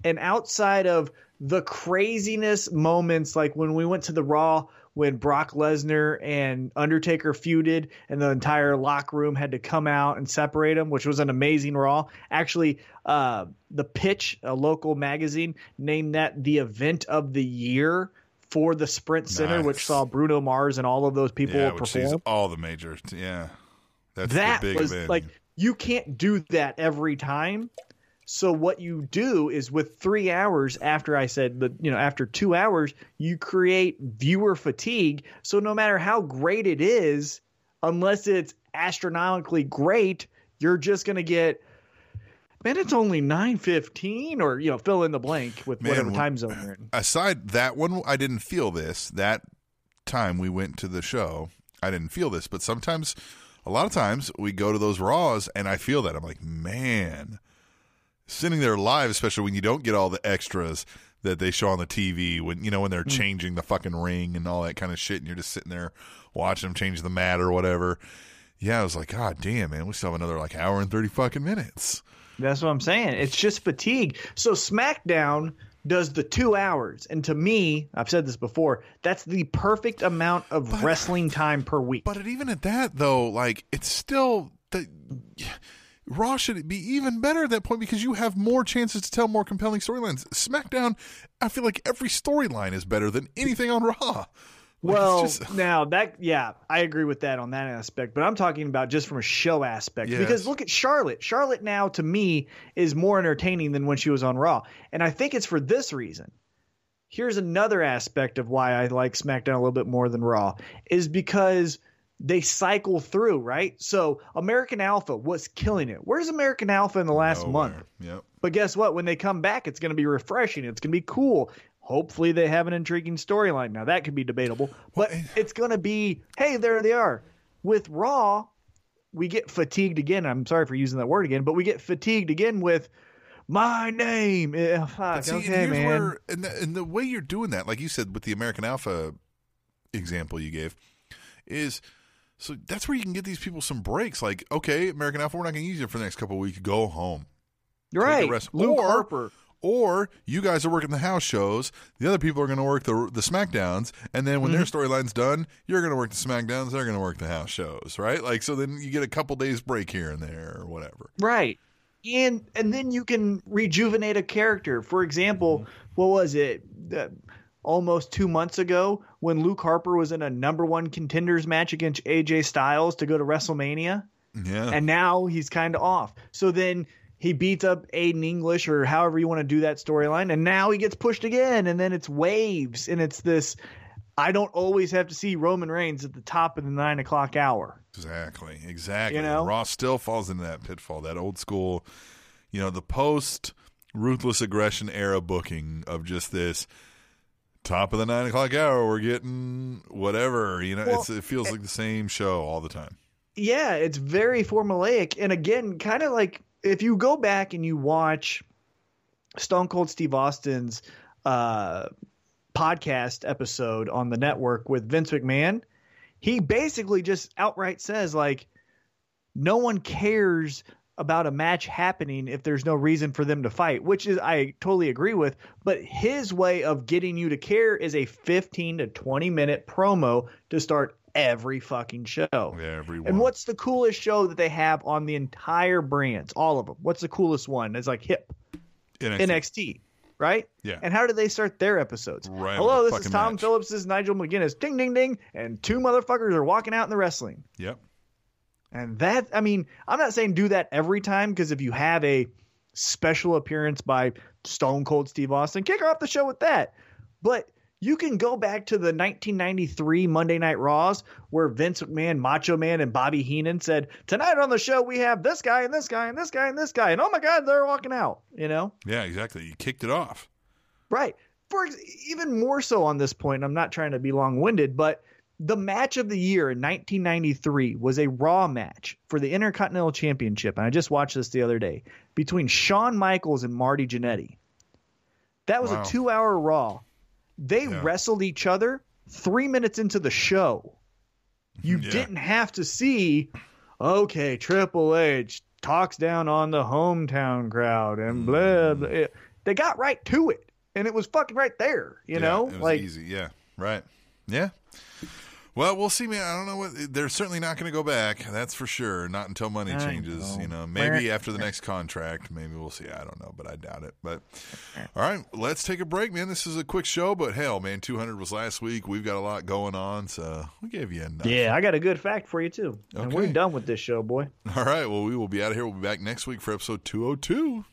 And 0.04 0.18
outside 0.18 0.86
of 0.86 1.10
the 1.40 1.62
craziness 1.62 2.70
moments, 2.70 3.36
like 3.36 3.54
when 3.54 3.74
we 3.74 3.84
went 3.84 4.04
to 4.04 4.12
the 4.12 4.22
Raw 4.22 4.66
when 4.96 5.16
Brock 5.18 5.50
Lesnar 5.50 6.16
and 6.22 6.72
Undertaker 6.74 7.34
feuded, 7.34 7.88
and 8.08 8.20
the 8.20 8.30
entire 8.30 8.78
locker 8.78 9.18
room 9.18 9.34
had 9.34 9.50
to 9.50 9.58
come 9.58 9.86
out 9.86 10.16
and 10.16 10.26
separate 10.26 10.72
them, 10.72 10.88
which 10.88 11.04
was 11.04 11.18
an 11.18 11.28
amazing 11.28 11.76
Raw. 11.76 12.06
Actually, 12.30 12.78
uh, 13.04 13.44
the 13.70 13.84
Pitch, 13.84 14.38
a 14.42 14.54
local 14.54 14.94
magazine, 14.94 15.54
named 15.76 16.14
that 16.14 16.42
the 16.42 16.58
event 16.58 17.04
of 17.04 17.34
the 17.34 17.44
year 17.44 18.10
for 18.50 18.74
the 18.74 18.86
Sprint 18.86 19.28
Center, 19.28 19.62
which 19.62 19.84
saw 19.84 20.04
Bruno 20.04 20.40
Mars 20.40 20.78
and 20.78 20.86
all 20.86 21.06
of 21.06 21.14
those 21.14 21.32
people 21.32 21.56
Yeah, 21.56 21.70
perform. 21.72 22.20
all 22.26 22.48
the 22.48 22.56
majors. 22.56 23.00
Yeah, 23.14 23.48
that's 24.14 24.34
that 24.34 24.62
was 24.62 24.92
event. 24.92 25.08
like 25.10 25.24
you 25.56 25.74
can't 25.74 26.16
do 26.18 26.40
that 26.50 26.78
every 26.78 27.16
time. 27.16 27.70
So 28.28 28.52
what 28.52 28.80
you 28.80 29.02
do 29.02 29.50
is 29.50 29.70
with 29.70 29.98
three 30.00 30.32
hours 30.32 30.76
after 30.78 31.16
i 31.16 31.26
said 31.26 31.60
that 31.60 31.72
you 31.80 31.92
know 31.92 31.96
after 31.96 32.26
two 32.26 32.56
hours 32.56 32.92
you 33.18 33.38
create 33.38 33.98
viewer 34.00 34.56
fatigue. 34.56 35.24
So 35.42 35.60
no 35.60 35.74
matter 35.74 35.96
how 35.96 36.20
great 36.22 36.66
it 36.66 36.80
is 36.80 37.40
unless 37.82 38.26
it's 38.26 38.54
astronomically 38.74 39.62
great 39.64 40.26
you're 40.58 40.78
just 40.78 41.04
going 41.06 41.16
to 41.16 41.22
get 41.22 41.60
man 42.66 42.76
it's 42.76 42.92
only 42.92 43.22
9.15 43.22 44.40
or 44.40 44.58
you 44.58 44.70
know 44.70 44.78
fill 44.78 45.02
in 45.04 45.12
the 45.12 45.18
blank 45.18 45.62
with 45.66 45.80
Man, 45.82 45.90
whatever 45.90 46.10
time 46.10 46.36
zone 46.36 46.58
you're 46.62 46.74
in 46.74 46.88
aside 46.92 47.48
that 47.50 47.76
one, 47.76 48.02
I 48.06 48.16
didn't 48.16 48.40
feel 48.40 48.70
this. 48.70 49.08
That 49.10 49.42
time 50.04 50.38
we 50.38 50.48
went 50.48 50.76
to 50.78 50.88
the 50.88 51.02
show, 51.02 51.50
I 51.82 51.90
didn't 51.90 52.08
feel 52.10 52.30
this. 52.30 52.46
But 52.46 52.62
sometimes, 52.62 53.14
a 53.64 53.70
lot 53.70 53.86
of 53.86 53.92
times, 53.92 54.30
we 54.38 54.52
go 54.52 54.72
to 54.72 54.78
those 54.78 55.00
Raws 55.00 55.48
and 55.56 55.68
I 55.68 55.76
feel 55.76 56.02
that. 56.02 56.14
I'm 56.16 56.22
like, 56.22 56.42
man, 56.42 57.38
sitting 58.26 58.60
there 58.60 58.76
live, 58.76 59.10
especially 59.10 59.44
when 59.44 59.54
you 59.54 59.60
don't 59.60 59.82
get 59.82 59.94
all 59.94 60.08
the 60.10 60.24
extras 60.26 60.86
that 61.22 61.38
they 61.38 61.50
show 61.50 61.68
on 61.68 61.78
the 61.78 61.86
TV 61.86 62.40
when 62.40 62.62
you 62.64 62.70
know 62.70 62.80
when 62.80 62.90
they're 62.90 63.04
Mm. 63.04 63.10
changing 63.10 63.54
the 63.56 63.62
fucking 63.62 63.96
ring 63.96 64.36
and 64.36 64.46
all 64.46 64.62
that 64.62 64.76
kind 64.76 64.92
of 64.92 64.98
shit, 64.98 65.18
and 65.18 65.26
you're 65.26 65.36
just 65.36 65.50
sitting 65.50 65.70
there 65.70 65.92
watching 66.34 66.68
them 66.68 66.74
change 66.74 67.02
the 67.02 67.10
mat 67.10 67.40
or 67.40 67.50
whatever. 67.50 67.98
Yeah, 68.58 68.80
I 68.80 68.84
was 68.84 68.96
like, 68.96 69.08
God 69.08 69.38
damn, 69.40 69.70
man, 69.70 69.86
we 69.86 69.92
still 69.92 70.12
have 70.12 70.20
another 70.20 70.38
like 70.38 70.54
hour 70.54 70.80
and 70.80 70.90
thirty 70.90 71.08
fucking 71.08 71.44
minutes. 71.44 72.02
That's 72.38 72.62
what 72.62 72.70
I'm 72.70 72.80
saying. 72.80 73.14
It's 73.14 73.36
just 73.36 73.64
fatigue. 73.64 74.18
So 74.34 74.52
SmackDown 74.52 75.52
does 75.86 76.12
the 76.12 76.22
two 76.22 76.56
hours, 76.56 77.06
and 77.06 77.24
to 77.24 77.34
me, 77.34 77.88
I've 77.94 78.10
said 78.10 78.26
this 78.26 78.36
before, 78.36 78.82
that's 79.02 79.24
the 79.24 79.44
perfect 79.44 80.02
amount 80.02 80.44
of 80.50 80.82
wrestling 80.82 81.30
time 81.30 81.62
per 81.62 81.78
week. 81.78 82.04
But 82.04 82.26
even 82.26 82.48
at 82.48 82.62
that, 82.62 82.96
though, 82.96 83.28
like 83.28 83.64
it's 83.70 83.90
still 83.90 84.50
the 84.72 84.86
Raw 86.08 86.36
should 86.36 86.68
be 86.68 86.76
even 86.94 87.20
better 87.20 87.44
at 87.44 87.50
that 87.50 87.64
point 87.64 87.80
because 87.80 88.02
you 88.02 88.14
have 88.14 88.36
more 88.36 88.62
chances 88.62 89.02
to 89.02 89.10
tell 89.10 89.26
more 89.26 89.44
compelling 89.44 89.80
storylines. 89.80 90.26
SmackDown, 90.28 90.96
I 91.40 91.48
feel 91.48 91.64
like 91.64 91.80
every 91.84 92.08
storyline 92.08 92.72
is 92.72 92.84
better 92.84 93.10
than 93.10 93.28
anything 93.36 93.70
on 93.70 93.82
Raw. 93.82 94.26
Well, 94.92 95.22
just- 95.22 95.52
now 95.54 95.86
that 95.86 96.16
yeah, 96.18 96.52
I 96.68 96.80
agree 96.80 97.04
with 97.04 97.20
that 97.20 97.38
on 97.38 97.50
that 97.50 97.66
aspect, 97.68 98.14
but 98.14 98.22
I'm 98.22 98.34
talking 98.34 98.68
about 98.68 98.88
just 98.88 99.06
from 99.06 99.18
a 99.18 99.22
show 99.22 99.64
aspect. 99.64 100.10
Yes. 100.10 100.20
Because 100.20 100.46
look 100.46 100.60
at 100.60 100.70
Charlotte. 100.70 101.22
Charlotte 101.22 101.62
now 101.62 101.88
to 101.88 102.02
me 102.02 102.48
is 102.74 102.94
more 102.94 103.18
entertaining 103.18 103.72
than 103.72 103.86
when 103.86 103.96
she 103.96 104.10
was 104.10 104.22
on 104.22 104.36
Raw, 104.36 104.62
and 104.92 105.02
I 105.02 105.10
think 105.10 105.34
it's 105.34 105.46
for 105.46 105.60
this 105.60 105.92
reason. 105.92 106.30
Here's 107.08 107.36
another 107.36 107.82
aspect 107.82 108.38
of 108.38 108.48
why 108.48 108.72
I 108.72 108.86
like 108.88 109.14
SmackDown 109.14 109.54
a 109.54 109.58
little 109.58 109.70
bit 109.70 109.86
more 109.86 110.08
than 110.08 110.24
Raw 110.24 110.56
is 110.90 111.06
because 111.06 111.78
they 112.18 112.40
cycle 112.40 112.98
through, 113.00 113.40
right? 113.40 113.80
So 113.80 114.20
American 114.34 114.80
Alpha 114.80 115.16
was 115.16 115.48
killing 115.48 115.88
it. 115.88 115.98
Where's 116.02 116.28
American 116.28 116.70
Alpha 116.70 116.98
in 116.98 117.06
the 117.06 117.12
last 117.12 117.46
nowhere. 117.46 117.52
month? 117.52 117.84
Yep. 118.00 118.24
But 118.40 118.52
guess 118.52 118.76
what? 118.76 118.94
When 118.94 119.04
they 119.04 119.16
come 119.16 119.42
back, 119.42 119.68
it's 119.68 119.80
going 119.80 119.90
to 119.90 119.96
be 119.96 120.06
refreshing. 120.06 120.64
It's 120.64 120.80
going 120.80 120.92
to 120.92 120.96
be 120.98 121.04
cool. 121.06 121.50
Hopefully, 121.86 122.32
they 122.32 122.48
have 122.48 122.66
an 122.66 122.72
intriguing 122.72 123.14
storyline. 123.14 123.70
Now, 123.70 123.84
that 123.84 124.02
could 124.02 124.16
be 124.16 124.24
debatable, 124.24 124.70
but 124.96 125.12
it's 125.36 125.52
going 125.52 125.70
to 125.70 125.78
be 125.78 126.22
hey, 126.36 126.56
there 126.56 126.82
they 126.82 126.90
are. 126.92 127.22
With 127.62 127.88
Raw, 127.88 128.46
we 129.12 129.28
get 129.28 129.48
fatigued 129.48 130.00
again. 130.00 130.26
I'm 130.26 130.44
sorry 130.46 130.66
for 130.66 130.74
using 130.74 130.98
that 130.98 131.06
word 131.06 131.24
again, 131.26 131.42
but 131.44 131.52
we 131.52 131.62
get 131.62 131.80
fatigued 131.80 132.28
again 132.30 132.60
with 132.60 132.88
my 133.46 133.90
name. 133.90 134.56
Eh, 134.56 134.84
fuck, 134.86 135.22
See, 135.22 135.30
and 135.30 135.38
okay, 135.44 135.52
here's 135.52 135.70
man. 135.70 135.86
where, 135.86 136.18
and 136.28 136.42
the, 136.44 136.50
and 136.60 136.74
the 136.74 136.82
way 136.82 137.04
you're 137.04 137.20
doing 137.20 137.50
that, 137.50 137.68
like 137.68 137.78
you 137.80 137.88
said 137.88 138.12
with 138.14 138.24
the 138.24 138.32
American 138.32 138.64
Alpha 138.64 139.14
example 139.92 140.40
you 140.40 140.50
gave, 140.50 140.74
is 141.46 141.80
so 142.36 142.56
that's 142.66 142.88
where 142.88 142.96
you 142.96 143.02
can 143.04 143.12
get 143.12 143.24
these 143.24 143.38
people 143.38 143.60
some 143.60 143.80
breaks. 143.80 144.22
Like, 144.22 144.44
okay, 144.50 144.88
American 144.88 145.20
Alpha, 145.20 145.36
we're 145.36 145.44
not 145.44 145.52
going 145.54 145.64
to 145.64 145.68
use 145.70 145.78
you 145.78 145.86
for 145.86 145.98
the 145.98 146.04
next 146.04 146.16
couple 146.16 146.34
of 146.34 146.40
weeks. 146.40 146.58
Go 146.58 146.88
home. 146.88 147.26
You're 147.92 148.02
right. 148.02 148.28
rest. 148.28 148.50
Luke 148.52 148.76
Or- 148.78 148.86
Harper. 148.88 149.30
Or 149.62 150.08
you 150.24 150.40
guys 150.42 150.64
are 150.64 150.70
working 150.70 150.90
the 150.90 150.98
house 150.98 151.22
shows. 151.22 151.72
The 151.98 152.06
other 152.08 152.18
people 152.18 152.42
are 152.42 152.46
going 152.46 152.58
to 152.58 152.62
work 152.64 152.84
the 152.84 153.10
the 153.12 153.20
Smackdowns, 153.20 153.92
and 154.12 154.26
then 154.26 154.40
when 154.40 154.52
their 154.52 154.62
Mm-hmm. 154.62 154.76
storyline's 154.78 155.12
done, 155.12 155.46
you're 155.66 155.80
going 155.80 155.90
to 155.90 155.96
work 155.96 156.10
the 156.10 156.16
Smackdowns. 156.16 156.70
They're 156.72 156.84
going 156.84 156.96
to 156.96 157.00
work 157.00 157.18
the 157.18 157.28
house 157.28 157.50
shows, 157.50 157.96
right? 157.98 158.22
Like 158.22 158.42
so, 158.42 158.54
then 158.54 158.78
you 158.80 158.90
get 158.90 159.02
a 159.02 159.08
couple 159.08 159.34
days 159.36 159.60
break 159.60 159.90
here 159.90 160.10
and 160.10 160.22
there, 160.22 160.56
or 160.60 160.66
whatever. 160.66 161.10
Right. 161.18 161.58
And 162.08 162.46
and 162.54 162.72
then 162.72 162.92
you 162.92 163.04
can 163.04 163.42
rejuvenate 163.46 164.16
a 164.16 164.22
character. 164.22 164.82
For 164.82 165.02
example, 165.02 165.66
what 165.96 166.06
was 166.08 166.34
it? 166.36 166.62
Uh, 166.96 167.08
almost 167.64 168.12
2 168.12 168.28
months 168.28 168.60
ago 168.60 169.04
when 169.18 169.40
Luke 169.42 169.60
Harper 169.60 169.96
was 169.96 170.12
in 170.12 170.22
a 170.22 170.30
number 170.30 170.64
1 170.64 170.86
contenders 170.90 171.48
match 171.48 171.72
against 171.72 172.04
AJ 172.04 172.44
Styles 172.44 172.94
to 172.96 173.06
go 173.06 173.18
to 173.18 173.24
WrestleMania 173.24 174.04
Yeah, 174.44 174.70
and 174.72 174.86
now 174.86 175.26
he's 175.26 175.48
kind 175.48 175.74
of 175.74 175.82
off. 175.82 176.14
So 176.30 176.52
then 176.52 176.86
he 177.18 177.32
beats 177.32 177.64
up 177.64 177.90
Aiden 177.92 178.24
English 178.24 178.68
or 178.68 178.84
however 178.84 179.18
you 179.18 179.28
want 179.28 179.40
to 179.40 179.44
do 179.44 179.60
that 179.60 179.76
storyline 179.78 180.32
and 180.32 180.44
now 180.44 180.70
he 180.70 180.78
gets 180.78 180.94
pushed 180.94 181.24
again 181.24 181.66
and 181.66 181.78
then 181.80 181.92
it's 181.92 182.08
waves 182.08 182.88
and 182.88 183.00
it's 183.00 183.20
this 183.22 183.56
I 184.18 184.32
don't 184.32 184.52
always 184.52 184.90
have 184.92 185.08
to 185.08 185.14
see 185.14 185.36
Roman 185.36 185.70
Reigns 185.70 186.04
at 186.04 186.14
the 186.14 186.22
top 186.22 186.56
of 186.56 186.64
the 186.64 186.70
nine 186.70 186.98
o'clock 186.98 187.36
hour. 187.36 187.82
exactly, 187.94 188.58
exactly. 188.66 189.16
You 189.18 189.22
know? 189.22 189.40
And 189.40 189.46
Ross 189.48 189.68
still 189.68 189.98
falls 189.98 190.30
into 190.30 190.42
that 190.42 190.62
pitfall, 190.64 191.02
that 191.02 191.18
old 191.18 191.36
school, 191.36 191.84
you 192.50 192.58
know, 192.60 192.70
the 192.70 192.80
post 192.80 193.52
ruthless 193.92 194.40
aggression 194.40 194.88
era 194.88 195.20
booking 195.20 195.84
of 195.86 196.04
just 196.04 196.32
this. 196.32 196.66
Top 197.62 197.92
of 197.92 197.98
the 197.98 198.06
nine 198.06 198.26
o'clock 198.26 198.54
hour, 198.54 198.86
we're 198.86 199.00
getting 199.00 199.82
whatever. 199.88 200.62
You 200.62 200.76
know, 200.76 200.86
Well, 200.86 201.00
it's, 201.00 201.10
it 201.10 201.24
feels 201.24 201.48
eh 201.48 201.50
like 201.50 201.62
the 201.62 201.68
same 201.68 202.06
show 202.08 202.40
all 202.42 202.60
the 202.60 202.68
time. 202.68 202.96
yeah, 203.34 203.74
it's 203.74 203.98
very 203.98 204.44
formulaic. 204.44 205.16
And 205.18 205.30
again, 205.32 205.78
kind 205.78 206.02
of 206.02 206.12
like 206.12 206.40
if 206.66 206.82
you 206.82 206.96
go 206.96 207.16
back 207.16 207.54
and 207.54 207.64
you 207.64 207.76
watch 207.76 208.42
Stone 209.38 209.68
Cold 209.68 209.88
Steve 209.88 210.14
Austin's 210.14 210.82
uh, 211.24 211.86
podcast 212.54 213.28
episode 213.28 213.88
on 213.88 214.10
the 214.10 214.16
network 214.16 214.68
with 214.68 214.88
Vince 214.88 215.10
McMahon, 215.12 215.62
he 216.20 216.40
basically 216.40 217.02
just 217.02 217.32
outright 217.38 217.80
says, 217.80 218.14
like, 218.14 218.46
no 219.34 219.58
one 219.58 219.78
cares 219.78 220.64
about 220.98 221.26
a 221.26 221.30
match 221.30 221.66
happening 221.66 222.26
if 222.26 222.42
there's 222.42 222.64
no 222.64 222.74
reason 222.74 223.12
for 223.12 223.24
them 223.24 223.42
to 223.42 223.50
fight, 223.50 223.84
which 223.84 224.06
is 224.06 224.18
I 224.18 224.54
totally 224.60 224.88
agree 224.88 225.12
with. 225.12 225.36
But 225.62 225.82
his 225.82 226.32
way 226.32 226.64
of 226.64 226.86
getting 226.86 227.18
you 227.18 227.28
to 227.28 227.36
care 227.36 227.76
is 227.76 227.94
a 227.94 228.06
15 228.06 228.78
to 228.78 228.86
20 228.86 229.30
minute 229.30 229.66
promo 229.66 230.28
to 230.50 230.58
start 230.58 230.96
every 231.16 231.60
fucking 231.60 232.04
show. 232.04 232.26
Everyone. 232.32 233.08
And 233.08 233.18
what's 233.18 233.44
the 233.44 233.54
coolest 233.54 234.00
show 234.00 234.26
that 234.28 234.36
they 234.36 234.48
have 234.48 234.84
on 234.84 235.06
the 235.06 235.16
entire 235.16 235.80
brands? 235.80 236.32
All 236.34 236.58
of 236.58 236.66
them. 236.66 236.76
What's 236.82 237.00
the 237.00 237.08
coolest 237.08 237.48
one? 237.48 237.74
It's 237.76 237.86
like 237.88 238.02
hip 238.02 238.32
NXT. 239.00 239.26
NXT. 239.26 239.80
right? 240.18 240.48
Yeah. 240.62 240.78
And 240.82 240.92
how 240.92 241.06
did 241.06 241.16
they 241.16 241.28
start 241.28 241.58
their 241.58 241.78
episodes? 241.78 242.28
Right 242.28 242.56
Hello, 242.56 242.88
this 242.88 243.06
is 243.06 243.10
Tom 243.10 243.34
match. 243.34 243.40
Phillips. 243.40 243.68
This 243.68 243.80
is 243.80 243.86
Nigel 243.86 244.14
McGuinness. 244.14 244.58
Ding, 244.58 244.76
ding, 244.76 244.94
ding. 244.94 245.18
And 245.34 245.62
two 245.62 245.78
motherfuckers 245.78 246.32
are 246.32 246.44
walking 246.44 246.74
out 246.74 246.84
in 246.84 246.90
the 246.90 246.96
wrestling. 246.96 247.44
Yep. 247.58 247.78
And 248.72 248.98
that, 248.98 249.28
I 249.32 249.40
mean, 249.40 249.66
I'm 249.86 249.98
not 249.98 250.12
saying 250.12 250.34
do 250.34 250.48
that 250.48 250.68
every 250.72 251.00
time 251.00 251.30
because 251.30 251.50
if 251.52 251.60
you 251.60 251.72
have 251.72 252.04
a 252.04 252.26
special 252.74 253.36
appearance 253.36 253.80
by 253.80 254.12
Stone 254.44 254.84
Cold 254.84 255.08
Steve 255.08 255.32
Austin, 255.32 255.62
kick 255.62 255.82
off 255.82 255.98
the 255.98 256.06
show 256.06 256.26
with 256.26 256.40
that. 256.40 256.74
But 257.22 257.48
you 257.80 257.96
can 257.96 258.16
go 258.16 258.36
back 258.36 258.66
to 258.66 258.78
the 258.78 258.86
1993 258.92 260.06
Monday 260.06 260.38
Night 260.38 260.58
Raws 260.58 261.04
where 261.30 261.48
Vince 261.48 261.82
McMahon, 261.82 262.18
Macho 262.18 262.56
Man, 262.56 262.80
and 262.80 262.92
Bobby 262.92 263.22
Heenan 263.22 263.60
said, 263.60 263.88
Tonight 264.06 264.38
on 264.38 264.48
the 264.50 264.58
show, 264.58 264.82
we 264.82 264.98
have 265.00 265.22
this 265.22 265.42
guy 265.42 265.62
and 265.62 265.72
this 265.74 265.88
guy 265.88 266.08
and 266.08 266.16
this 266.16 266.30
guy 266.30 266.48
and 266.48 266.56
this 266.56 266.72
guy. 266.72 266.92
And 266.92 267.00
oh 267.00 267.10
my 267.10 267.20
God, 267.20 267.46
they're 267.46 267.66
walking 267.66 267.92
out, 267.92 268.20
you 268.34 268.48
know? 268.48 268.72
Yeah, 268.86 269.02
exactly. 269.02 269.44
You 269.44 269.54
kicked 269.56 269.84
it 269.84 269.90
off. 269.90 270.28
Right. 270.88 271.16
For 271.50 271.64
ex- 271.66 271.76
even 272.08 272.40
more 272.40 272.60
so 272.62 272.84
on 272.84 272.96
this 272.98 273.12
point, 273.12 273.44
I'm 273.44 273.54
not 273.54 273.72
trying 273.72 273.92
to 273.92 273.98
be 273.98 274.12
long 274.12 274.40
winded, 274.40 274.76
but 274.76 275.02
the 275.38 275.56
match 275.56 275.98
of 275.98 276.08
the 276.08 276.18
year 276.18 276.50
in 276.50 276.58
1993 276.62 277.76
was 277.76 277.98
a 277.98 278.08
Raw 278.08 278.48
match 278.48 278.98
for 279.08 279.20
the 279.20 279.30
Intercontinental 279.32 279.92
Championship. 279.92 280.56
And 280.56 280.66
I 280.66 280.70
just 280.70 280.90
watched 280.90 281.14
this 281.14 281.28
the 281.28 281.42
other 281.42 281.58
day 281.58 281.84
between 282.14 282.46
Shawn 282.46 282.96
Michaels 282.96 283.44
and 283.44 283.52
Marty 283.54 283.86
Jannetty. 283.86 284.38
That 285.44 285.60
was 285.62 285.70
Wow. 285.72 285.82
a 285.82 285.84
two 285.84 286.08
hour 286.10 286.38
Raw. 286.38 286.80
They 287.38 287.64
Yeah. 287.64 287.82
wrestled 287.82 288.22
each 288.22 288.46
other 288.46 288.82
three 289.08 289.48
minutes 289.48 289.78
into 289.78 289.98
the 289.98 290.10
show. 290.10 290.76
You 291.62 291.78
Yeah. 291.78 291.90
didn't 291.90 292.16
have 292.16 292.52
to 292.52 292.64
see, 292.64 293.30
okay, 293.80 294.36
Triple 294.36 294.96
H 294.96 295.42
talks 295.62 295.96
down 295.96 296.28
on 296.28 296.50
the 296.50 296.62
hometown 296.62 297.50
crowd 297.50 297.98
and 297.98 298.26
blah, 298.26 298.36
mm. 298.74 298.78
blah. 298.80 298.88
It- 298.88 299.14
They 299.44 299.54
got 299.54 299.78
right 299.78 300.04
to 300.06 300.30
it. 300.30 300.42
And 300.74 300.86
it 300.86 300.92
was 300.92 301.06
fucking 301.06 301.36
right 301.36 301.56
there, 301.58 301.96
you 302.06 302.16
Yeah, 302.16 302.20
know? 302.20 302.44
like, 302.44 302.80
easy. 302.80 303.04
Yeah, 303.04 303.28
right. 303.56 303.82
Yeah. 304.26 304.50
Well, 305.56 305.74
we'll 305.74 305.88
see, 305.88 306.06
man. 306.06 306.22
I 306.22 306.36
don't 306.36 306.44
know 306.46 306.58
what 306.58 306.92
they're 306.92 307.08
certainly 307.08 307.40
not 307.40 307.56
going 307.56 307.64
to 307.64 307.72
go 307.72 307.82
back. 307.82 308.18
That's 308.30 308.52
for 308.52 308.66
sure. 308.66 309.08
Not 309.08 309.28
until 309.28 309.48
money 309.48 309.72
I 309.72 309.78
changes. 309.78 310.36
know. 310.36 310.42
You 310.42 310.48
know, 310.48 310.66
maybe 310.66 311.10
after 311.16 311.32
the 311.32 311.38
next 311.38 311.62
contract. 311.62 312.30
Maybe 312.30 312.54
we'll 312.54 312.68
see. 312.68 312.84
I 312.88 312.98
don't 312.98 313.18
know, 313.18 313.32
but 313.34 313.50
I 313.50 313.56
doubt 313.56 313.82
it. 313.82 313.94
But 314.02 314.20
all 314.94 315.02
right, 315.02 315.24
let's 315.32 315.62
take 315.62 315.80
a 315.80 315.86
break, 315.86 316.12
man. 316.12 316.28
This 316.28 316.46
is 316.46 316.58
a 316.58 316.62
quick 316.64 316.84
show, 316.84 317.14
but 317.14 317.32
hell, 317.32 317.58
man, 317.60 317.80
200 317.80 318.18
was 318.18 318.32
last 318.32 318.60
week. 318.60 318.86
We've 318.86 319.02
got 319.02 319.16
a 319.16 319.20
lot 319.20 319.46
going 319.46 319.74
on, 319.74 320.08
so 320.08 320.44
we 320.60 320.68
gave 320.68 320.92
you 320.92 321.02
enough. 321.02 321.26
yeah, 321.26 321.54
I 321.54 321.62
got 321.62 321.74
a 321.74 321.80
good 321.80 321.98
fact 321.98 322.28
for 322.28 322.42
you, 322.42 322.50
too. 322.50 322.78
And 322.94 323.10
we're 323.10 323.26
done 323.26 323.52
with 323.52 323.64
this 323.64 323.80
show, 323.80 324.02
boy. 324.02 324.28
All 324.54 324.64
right. 324.64 324.84
Well, 324.86 325.04
we 325.04 325.16
will 325.16 325.26
be 325.28 325.42
out 325.42 325.52
of 325.52 325.56
here. 325.56 325.64
We'll 325.64 325.74
be 325.80 325.80
back 325.80 326.02
next 326.02 326.26
week 326.26 326.42
for 326.42 326.52
episode 326.52 326.84
202. 326.84 327.64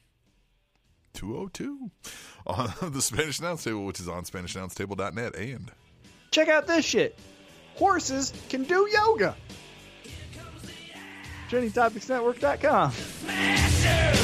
202 1.13 1.91
on 2.47 2.91
the 2.93 3.01
Spanish 3.01 3.39
Announce 3.39 3.63
Table, 3.65 3.85
which 3.85 3.99
is 3.99 4.07
on 4.07 4.23
SpanishAnnounceTable.net 4.23 5.35
and 5.35 5.71
Check 6.31 6.47
out 6.47 6.65
this 6.65 6.83
shit. 6.83 7.19
Horses 7.75 8.33
can 8.49 8.63
do 8.63 8.87
yoga. 8.91 9.35
TrendingTopicsNetwork.com. 11.49 12.91
Smasher! 12.91 14.22